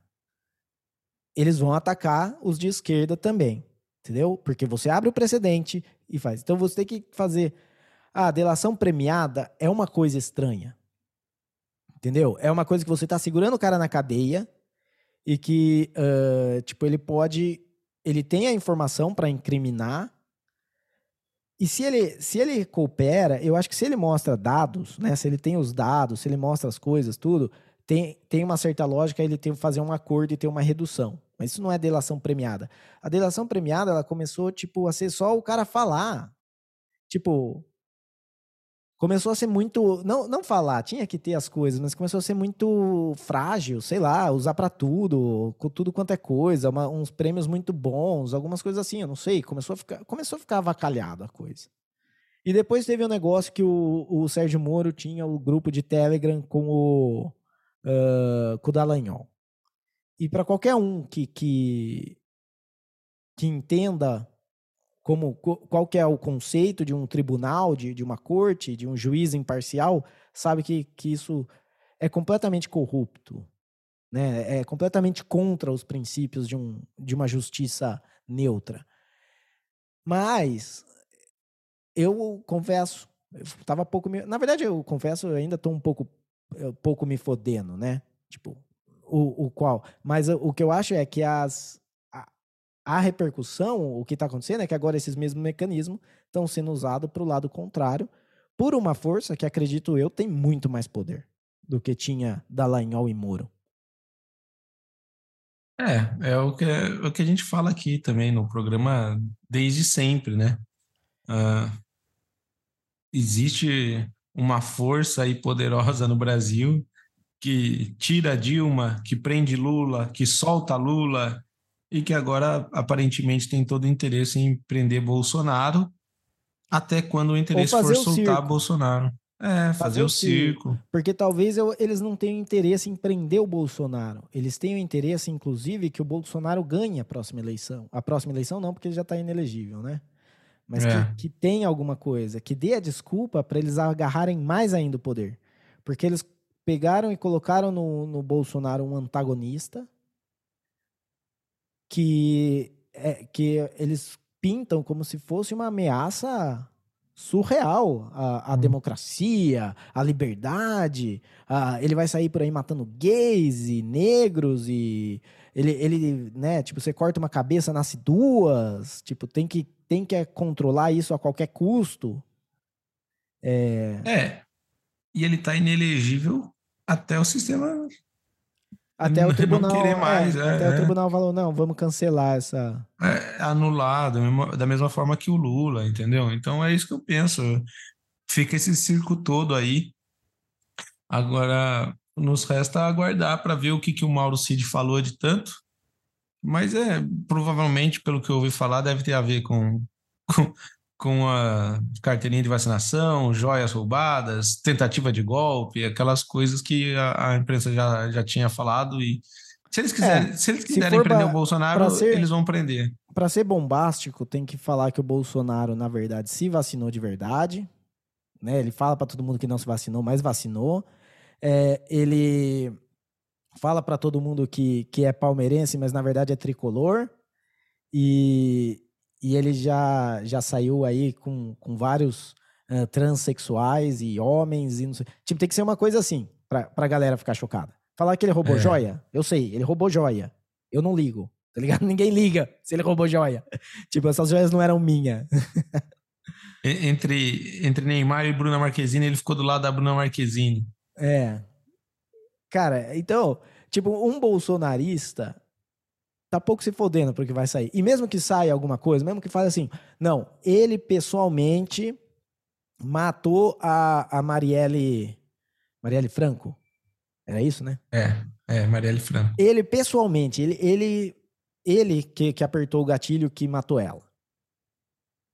eles 1.36 1.60
vão 1.60 1.74
atacar 1.74 2.38
os 2.42 2.60
de 2.60 2.68
esquerda 2.68 3.16
também. 3.16 3.66
Entendeu? 4.02 4.36
Porque 4.38 4.66
você 4.66 4.90
abre 4.90 5.08
o 5.08 5.14
precedente 5.14 5.84
e 6.10 6.20
faz. 6.20 6.42
Então 6.42 6.58
você 6.58 6.76
tem 6.76 6.86
que 6.86 7.08
fazer. 7.12 7.54
A 8.14 8.30
delação 8.30 8.76
premiada 8.76 9.52
é 9.60 9.70
uma 9.70 9.88
coisa 9.88 10.18
estranha. 10.18 10.78
Entendeu? 11.96 12.38
É 12.40 12.52
uma 12.52 12.66
coisa 12.66 12.84
que 12.84 12.90
você 12.90 13.06
está 13.06 13.18
segurando 13.18 13.54
o 13.54 13.60
cara 13.60 13.78
na 13.78 13.88
cadeia 13.88 14.48
e 15.26 15.38
que, 15.38 15.90
uh, 15.98 16.62
tipo, 16.62 16.86
ele 16.86 16.98
pode. 16.98 17.62
Ele 18.04 18.22
tem 18.22 18.48
a 18.48 18.52
informação 18.52 19.16
para 19.16 19.30
incriminar. 19.30 20.13
E 21.64 21.68
se 21.68 21.82
ele, 21.82 22.22
se 22.22 22.40
ele 22.40 22.66
coopera, 22.66 23.42
eu 23.42 23.56
acho 23.56 23.70
que 23.70 23.76
se 23.78 23.86
ele 23.86 23.96
mostra 23.96 24.36
dados, 24.36 25.00
né? 25.00 25.16
Se 25.16 25.30
ele 25.30 25.38
tem 25.38 25.56
os 25.56 25.72
dados, 25.72 26.20
se 26.20 26.28
ele 26.28 26.36
mostra 26.36 26.68
as 26.68 26.78
coisas, 26.78 27.16
tudo, 27.16 27.50
tem, 27.88 28.18
tem 28.28 28.44
uma 28.44 28.58
certa 28.58 28.84
lógica 28.84 29.24
ele 29.24 29.38
tem 29.38 29.54
que 29.54 29.60
fazer 29.60 29.80
um 29.80 29.94
acordo 29.94 30.34
e 30.34 30.36
ter 30.36 30.46
uma 30.46 30.62
redução. 30.62 31.18
Mas 31.40 31.52
isso 31.52 31.62
não 31.62 31.72
é 31.72 31.78
delação 31.78 32.20
premiada. 32.20 32.70
A 33.02 33.08
delação 33.08 33.48
premiada, 33.48 33.92
ela 33.92 34.04
começou, 34.04 34.52
tipo, 34.52 34.90
a 34.90 34.92
ser 34.92 35.10
só 35.10 35.38
o 35.38 35.42
cara 35.42 35.64
falar. 35.64 36.34
Tipo, 37.08 37.64
começou 39.04 39.34
a 39.34 39.36
ser 39.36 39.48
muito. 39.48 40.02
Não, 40.06 40.30
não 40.30 40.42
falar, 40.42 40.82
tinha 40.82 41.06
que 41.06 41.20
ter 41.20 41.34
as 41.34 41.50
coisas, 41.50 41.78
mas 41.78 41.94
começou 41.94 42.20
a 42.20 42.22
ser 42.22 42.34
muito 42.34 43.14
frágil, 43.18 43.82
sei 43.82 44.00
lá, 44.00 44.32
usar 44.32 44.54
para 44.54 44.70
tudo, 44.70 45.54
com 45.58 45.70
tudo 45.70 45.92
quanto 45.92 46.12
é 46.12 46.18
coisa, 46.18 46.70
uma, 46.70 46.88
uns 46.88 47.12
prêmios 47.12 47.46
muito 47.46 47.74
bons, 47.74 48.34
algumas 48.34 48.62
coisas 48.62 48.80
assim, 48.80 49.02
eu 49.02 49.08
não 49.08 49.16
sei. 49.18 49.44
Começou 49.44 49.74
a 49.74 49.78
ficar, 49.78 50.06
começou 50.06 50.38
a 50.38 50.40
ficar 50.40 50.60
avacalhado 50.60 51.26
a 51.26 51.28
coisa. 51.28 51.68
E 52.46 52.54
depois 52.54 52.86
teve 52.86 53.04
um 53.04 53.10
negócio 53.10 53.52
que 53.52 53.62
o, 53.62 54.08
o 54.10 54.30
Sérgio 54.30 54.58
Moro 54.58 54.94
tinha 54.94 55.26
o 55.26 55.38
grupo 55.38 55.70
de 55.70 55.84
Telegram 55.84 56.42
com 56.42 56.70
o, 56.70 57.28
uh, 57.84 58.58
com 58.60 58.70
o 58.70 58.74
Dallagnol. 58.74 59.30
E 60.18 60.30
para 60.30 60.46
qualquer 60.46 60.76
um 60.76 61.04
que, 61.04 61.28
que, 61.28 62.18
que 63.36 63.48
entenda 63.48 64.26
como 65.04 65.36
qual 65.36 65.86
que 65.86 65.98
é 65.98 66.06
o 66.06 66.18
conceito 66.18 66.86
de 66.86 66.94
um 66.94 67.06
tribunal, 67.06 67.76
de, 67.76 67.94
de 67.94 68.04
uma 68.04 68.18
corte, 68.18 68.76
de 68.76 68.88
um 68.88 68.96
juiz 68.96 69.34
imparcial, 69.34 70.04
sabe 70.34 70.64
que, 70.64 70.86
que 70.96 71.12
isso 71.12 71.46
é 72.00 72.08
completamente 72.08 72.70
corrupto, 72.70 73.46
né? 74.12 74.60
É 74.60 74.64
completamente 74.64 75.24
contra 75.24 75.72
os 75.72 75.84
princípios 75.84 76.48
de, 76.48 76.56
um, 76.56 76.82
de 76.98 77.14
uma 77.14 77.28
justiça 77.28 78.02
neutra. 78.28 78.86
Mas 80.06 80.86
eu 81.96 82.42
confesso, 82.48 83.10
eu 83.34 83.46
tava 83.66 83.86
pouco, 83.86 84.10
na 84.10 84.38
verdade 84.38 84.64
eu 84.64 84.84
confesso, 84.84 85.28
eu 85.28 85.36
ainda 85.36 85.56
estou 85.56 85.74
um 85.74 85.80
pouco 85.80 86.08
pouco 86.82 87.06
me 87.06 87.18
fodendo, 87.18 87.76
né? 87.78 88.02
Tipo, 88.30 88.58
o, 89.04 89.46
o 89.46 89.52
qual. 89.52 89.84
Mas 90.04 90.30
o, 90.30 90.36
o 90.38 90.54
que 90.54 90.64
eu 90.64 90.72
acho 90.72 90.94
é 90.94 91.06
que 91.06 91.24
as, 91.24 91.80
a, 92.86 93.00
repercussão, 93.00 94.00
o 94.00 94.06
que 94.06 94.14
está 94.14 94.26
acontecendo 94.26 94.62
é 94.62 94.68
que 94.68 94.76
agora 94.76 94.98
esses 94.98 95.16
mesmos 95.16 95.42
mecanismos 95.42 96.00
estão 96.26 96.48
sendo 96.48 96.72
usados 96.72 97.10
para 97.10 97.24
o 97.24 97.26
lado 97.26 97.50
contrário 97.50 98.08
por 98.58 98.76
uma 98.76 98.94
força 98.94 99.36
que, 99.36 99.46
acredito 99.46 99.98
eu, 99.98 100.10
tem 100.10 100.28
muito 100.28 100.70
mais 100.70 100.88
poder 100.88 101.28
do 101.68 101.80
que 101.80 101.96
tinha 101.96 102.44
Dallagnol 102.50 103.10
e 103.10 103.14
Moro. 103.14 103.50
É, 105.80 106.32
é 106.32 106.38
o 106.38 106.56
que, 106.56 106.66
é 106.66 106.88
o 107.08 107.12
que 107.12 107.22
a 107.22 107.26
gente 107.26 107.44
fala 107.44 107.72
aqui 107.72 107.98
também 107.98 108.32
no 108.32 108.48
programa 108.48 109.20
desde 109.50 109.84
sempre, 109.84 110.36
né? 110.36 110.58
Uh, 111.28 111.84
existe 113.12 114.08
uma 114.36 114.62
força 114.62 115.24
aí 115.24 115.36
poderosa 115.36 116.08
no 116.08 116.16
Brasil 116.16 116.86
que 117.40 117.94
tira 117.96 118.38
Dilma, 118.38 119.02
que 119.04 119.16
prende 119.16 119.56
Lula, 119.56 120.10
que 120.10 120.26
solta 120.26 120.76
Lula 120.76 121.44
e 121.94 122.02
que 122.02 122.12
agora 122.12 122.68
aparentemente 122.74 123.48
tem 123.48 123.64
todo 123.64 123.84
o 123.84 123.88
interesse 123.88 124.40
em 124.40 124.58
prender 124.68 125.00
Bolsonaro 125.00 125.88
até 126.70 127.04
quando 127.04 127.34
o 127.34 127.38
interesse 127.38 127.70
for 127.70 127.96
soltar 127.96 128.38
circo. 128.38 128.48
Bolsonaro. 128.48 129.14
É, 129.40 129.68
fazer, 129.74 129.78
fazer 129.78 130.04
o 130.04 130.10
circo. 130.10 130.70
circo. 130.70 130.84
Porque 130.92 131.14
talvez 131.14 131.56
eu, 131.56 131.76
eles 131.78 132.02
não 132.02 132.16
tenham 132.16 132.40
interesse 132.40 132.90
em 132.90 132.96
prender 132.96 133.40
o 133.40 133.46
Bolsonaro. 133.46 134.24
Eles 134.34 134.58
tenham 134.58 134.80
interesse, 134.80 135.30
inclusive, 135.30 135.92
que 135.92 136.02
o 136.02 136.06
Bolsonaro 136.06 136.64
ganhe 136.64 137.00
a 137.00 137.06
próxima 137.06 137.42
eleição. 137.42 137.88
A 137.92 138.02
próxima 138.02 138.34
eleição 138.34 138.60
não, 138.60 138.74
porque 138.74 138.88
ele 138.88 138.96
já 138.96 139.04
está 139.04 139.16
inelegível, 139.16 139.84
né? 139.84 140.02
Mas 140.68 140.86
é. 140.86 140.90
que, 140.90 141.16
que 141.16 141.30
tenha 141.30 141.68
alguma 141.68 141.96
coisa, 141.96 142.42
que 142.42 142.56
dê 142.56 142.74
a 142.74 142.80
desculpa 142.80 143.44
para 143.44 143.60
eles 143.60 143.78
agarrarem 143.78 144.40
mais 144.40 144.74
ainda 144.74 144.98
o 144.98 145.00
poder. 145.00 145.38
Porque 145.84 146.08
eles 146.08 146.26
pegaram 146.66 147.12
e 147.12 147.18
colocaram 147.18 147.72
no, 147.72 148.08
no 148.08 148.24
Bolsonaro 148.24 148.84
um 148.84 148.96
antagonista 148.96 149.88
que, 151.94 152.72
é, 152.92 153.24
que 153.32 153.58
eles 153.78 154.18
pintam 154.42 154.82
como 154.82 155.06
se 155.06 155.20
fosse 155.20 155.54
uma 155.54 155.68
ameaça 155.68 156.68
surreal 157.14 158.10
a, 158.16 158.52
a 158.52 158.56
hum. 158.56 158.58
democracia, 158.58 159.76
a 159.94 160.02
liberdade. 160.02 161.22
A, 161.48 161.80
ele 161.84 161.94
vai 161.94 162.08
sair 162.08 162.30
por 162.30 162.42
aí 162.42 162.50
matando 162.50 162.84
gays 162.84 163.68
e 163.68 163.84
negros 163.84 164.68
e 164.68 165.22
ele, 165.54 165.70
ele, 165.74 166.32
né, 166.36 166.64
tipo, 166.64 166.82
você 166.82 166.92
corta 166.92 167.20
uma 167.20 167.30
cabeça, 167.30 167.72
nasce 167.72 167.96
duas. 167.96 169.04
Tipo, 169.04 169.28
tem 169.28 169.48
que, 169.48 169.68
tem 169.88 170.04
que 170.04 170.26
controlar 170.26 170.92
isso 170.92 171.14
a 171.14 171.20
qualquer 171.20 171.50
custo. 171.50 172.24
É. 173.40 174.02
é. 174.04 174.42
E 175.14 175.24
ele 175.24 175.38
tá 175.38 175.56
inelegível 175.56 176.52
até 176.88 177.20
o 177.20 177.24
sistema 177.24 177.88
até 179.06 179.26
o 179.28 179.34
tribunal 179.34 179.72
não 179.72 179.82
querer 179.82 179.96
mais, 179.96 180.36
é, 180.36 180.40
é, 180.40 180.56
até 180.56 180.70
o 180.70 180.74
é. 180.74 180.76
tribunal 180.76 181.10
falou 181.10 181.34
não, 181.34 181.54
vamos 181.54 181.76
cancelar 181.76 182.38
essa 182.38 182.86
é, 183.02 183.42
anulado 183.44 184.20
da 184.58 184.66
mesma 184.66 184.90
forma 184.90 185.18
que 185.18 185.30
o 185.30 185.36
Lula, 185.36 185.86
entendeu? 185.86 186.32
Então 186.32 186.64
é 186.64 186.74
isso 186.74 186.88
que 186.88 186.94
eu 186.94 187.00
penso. 187.00 187.42
Fica 188.30 188.56
esse 188.56 188.76
circo 188.76 189.16
todo 189.16 189.54
aí. 189.54 189.92
Agora 191.10 191.94
nos 192.16 192.44
resta 192.46 192.86
aguardar 192.86 193.42
para 193.44 193.56
ver 193.56 193.72
o 193.72 193.80
que, 193.80 193.94
que 193.94 194.06
o 194.06 194.10
Mauro 194.10 194.38
Cid 194.38 194.64
falou 194.66 195.02
de 195.02 195.18
tanto. 195.18 195.52
Mas 196.42 196.74
é 196.74 197.04
provavelmente, 197.28 198.02
pelo 198.02 198.22
que 198.22 198.30
eu 198.30 198.38
ouvi 198.38 198.52
falar, 198.52 198.82
deve 198.82 199.04
ter 199.04 199.14
a 199.14 199.22
ver 199.22 199.42
com, 199.42 199.82
com, 200.34 200.54
com 200.98 201.28
a 201.28 201.80
carteirinha 202.02 202.44
de 202.44 202.50
vacinação, 202.50 203.34
joias 203.34 203.72
roubadas, 203.72 204.56
tentativa 204.56 205.12
de 205.12 205.22
golpe, 205.22 205.84
aquelas 205.84 206.24
coisas 206.24 206.62
que 206.62 206.96
a, 206.96 207.32
a 207.32 207.36
imprensa 207.36 207.74
já, 207.74 208.10
já 208.12 208.24
tinha 208.24 208.50
falado 208.50 209.02
e 209.02 209.22
se 209.74 209.82
eles 209.82 209.92
quiserem, 209.92 210.30
é, 210.30 210.34
se 210.34 210.52
eles 210.52 210.64
quiserem 210.64 211.00
se 211.00 211.04
prender 211.04 211.26
o 211.26 211.32
Bolsonaro, 211.32 211.90
ser, 211.90 212.16
eles 212.16 212.30
vão 212.30 212.46
prender. 212.46 212.94
Para 213.12 213.28
ser 213.28 213.44
bombástico, 213.44 214.24
tem 214.24 214.46
que 214.46 214.56
falar 214.56 214.92
que 214.92 215.00
o 215.00 215.04
Bolsonaro, 215.04 215.76
na 215.76 215.88
verdade, 215.88 216.30
se 216.30 216.48
vacinou 216.48 216.92
de 216.92 217.00
verdade. 217.00 217.68
Né? 218.40 218.60
Ele 218.60 218.70
fala 218.70 218.96
para 218.96 219.08
todo 219.08 219.24
mundo 219.24 219.40
que 219.40 219.48
não 219.48 219.58
se 219.58 219.66
vacinou, 219.66 220.04
mas 220.04 220.22
vacinou. 220.22 220.86
É, 221.42 221.82
ele 221.90 222.72
fala 223.60 223.82
para 223.82 223.98
todo 223.98 224.22
mundo 224.22 224.48
que, 224.48 224.84
que 224.86 225.06
é 225.06 225.12
palmeirense, 225.12 225.76
mas 225.76 225.92
na 225.92 226.04
verdade 226.04 226.32
é 226.32 226.36
tricolor. 226.36 227.10
E, 227.92 228.80
e 229.24 229.38
ele 229.38 229.54
já, 229.54 230.22
já 230.26 230.42
saiu 230.42 230.84
aí 230.84 231.14
com, 231.14 231.56
com 231.56 231.78
vários 231.78 232.36
uh, 232.70 232.86
transexuais 232.88 234.02
e 234.02 234.20
homens 234.20 234.82
e 234.82 234.86
não 234.86 234.94
sei. 234.94 235.06
Tipo, 235.26 235.40
tem 235.40 235.48
que 235.48 235.56
ser 235.56 235.62
uma 235.62 235.78
coisa 235.78 235.98
assim, 235.98 236.28
pra, 236.50 236.64
pra 236.64 236.88
galera 236.88 237.16
ficar 237.16 237.34
chocada. 237.34 237.74
Falar 237.98 238.18
que 238.18 238.26
ele 238.26 238.34
roubou 238.34 238.58
é. 238.58 238.60
joia, 238.60 239.02
eu 239.14 239.24
sei, 239.24 239.56
ele 239.56 239.64
roubou 239.64 239.90
joia. 239.90 240.30
Eu 240.70 240.82
não 240.82 240.94
ligo, 240.94 241.32
tá 241.54 241.62
ligado? 241.62 241.84
Ninguém 241.88 242.10
liga 242.10 242.50
se 242.62 242.76
ele 242.76 242.84
roubou 242.84 243.08
joia. 243.08 243.42
tipo, 243.90 244.10
essas 244.10 244.30
joias 244.30 244.52
não 244.52 244.62
eram 244.62 244.78
minhas. 244.78 245.26
entre, 246.62 247.66
entre 247.66 247.86
Neymar 247.86 248.26
e 248.26 248.34
Bruna 248.34 248.60
Marquezine, 248.60 249.06
ele 249.06 249.16
ficou 249.16 249.36
do 249.38 249.44
lado 249.44 249.62
da 249.62 249.72
Bruna 249.72 249.94
Marquezine. 249.94 250.68
É. 250.98 251.42
Cara, 252.52 252.96
então, 252.98 253.40
tipo, 253.72 253.90
um 254.06 254.20
bolsonarista 254.20 255.42
tá 256.34 256.42
pouco 256.42 256.64
se 256.64 256.72
fodendo 256.72 257.14
porque 257.14 257.32
vai 257.32 257.46
sair. 257.46 257.70
E 257.72 257.84
mesmo 257.84 258.08
que 258.08 258.20
saia 258.20 258.52
alguma 258.52 258.76
coisa, 258.76 259.06
mesmo 259.06 259.22
que 259.22 259.30
fale 259.30 259.48
assim, 259.48 259.70
não, 260.00 260.28
ele 260.44 260.80
pessoalmente 260.80 261.96
matou 262.82 263.56
a, 263.62 264.18
a 264.18 264.22
Marielle. 264.24 265.16
Marielle 265.82 266.10
Franco? 266.10 266.58
Era 267.28 267.40
isso, 267.40 267.64
né? 267.64 267.78
É, 267.92 268.16
é, 268.48 268.66
Marielle 268.66 269.00
Franco. 269.00 269.36
Ele 269.38 269.64
pessoalmente, 269.64 270.42
ele, 270.42 270.58
ele, 270.60 271.16
ele 271.64 272.02
que, 272.02 272.34
que 272.34 272.44
apertou 272.44 272.82
o 272.82 272.86
gatilho 272.86 273.30
que 273.30 273.48
matou 273.48 273.80
ela. 273.80 274.02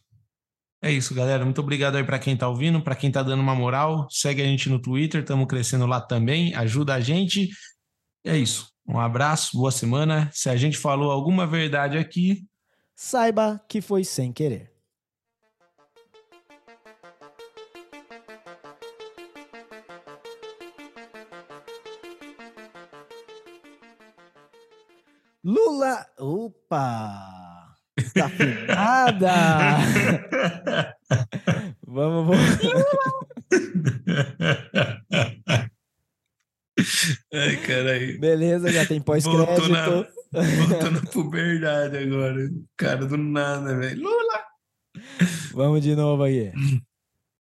É 0.81 0.93
isso, 0.93 1.15
galera. 1.15 1.45
Muito 1.45 1.61
obrigado 1.61 1.97
aí 1.97 2.05
para 2.05 2.19
quem 2.19 2.35
está 2.35 2.49
ouvindo, 2.49 2.83
para 2.83 2.95
quem 2.95 3.09
está 3.09 3.23
dando 3.23 3.41
uma 3.41 3.55
moral. 3.55 4.07
Segue 4.11 4.43
a 4.43 4.45
gente 4.45 4.69
no 4.69 4.81
Twitter, 4.81 5.23
estamos 5.23 5.47
crescendo 5.47 5.87
lá 5.87 6.01
também. 6.01 6.55
Ajuda 6.55 6.95
a 6.95 7.01
gente. 7.01 7.49
É 8.25 8.37
isso. 8.37 8.69
Um 8.91 8.99
abraço, 8.99 9.55
boa 9.55 9.71
semana. 9.71 10.31
Se 10.33 10.49
a 10.49 10.57
gente 10.57 10.79
falou 10.79 11.11
alguma 11.11 11.47
verdade 11.47 11.99
aqui, 11.99 12.49
saiba 12.95 13.63
que 13.69 13.83
foi 13.83 14.03
sem 14.03 14.33
querer. 14.33 14.73
Lula, 25.45 26.07
opa! 26.19 27.75
Desafinada! 27.95 29.35
vamos, 31.87 32.27
vamos. 32.27 32.59
Ai, 37.33 37.57
caralho. 37.59 38.19
Beleza, 38.21 38.71
já 38.71 38.87
tem 38.87 39.01
pós-crédito. 39.01 39.47
Voltou 40.33 40.91
na 40.91 41.01
puberdade 41.13 41.97
agora. 41.97 42.51
Cara, 42.77 43.07
do 43.07 43.17
nada, 43.17 43.77
velho. 43.77 44.03
Lula! 44.03 44.45
Vamos 45.53 45.83
de 45.83 45.95
novo 45.95 46.23
aí. 46.23 46.53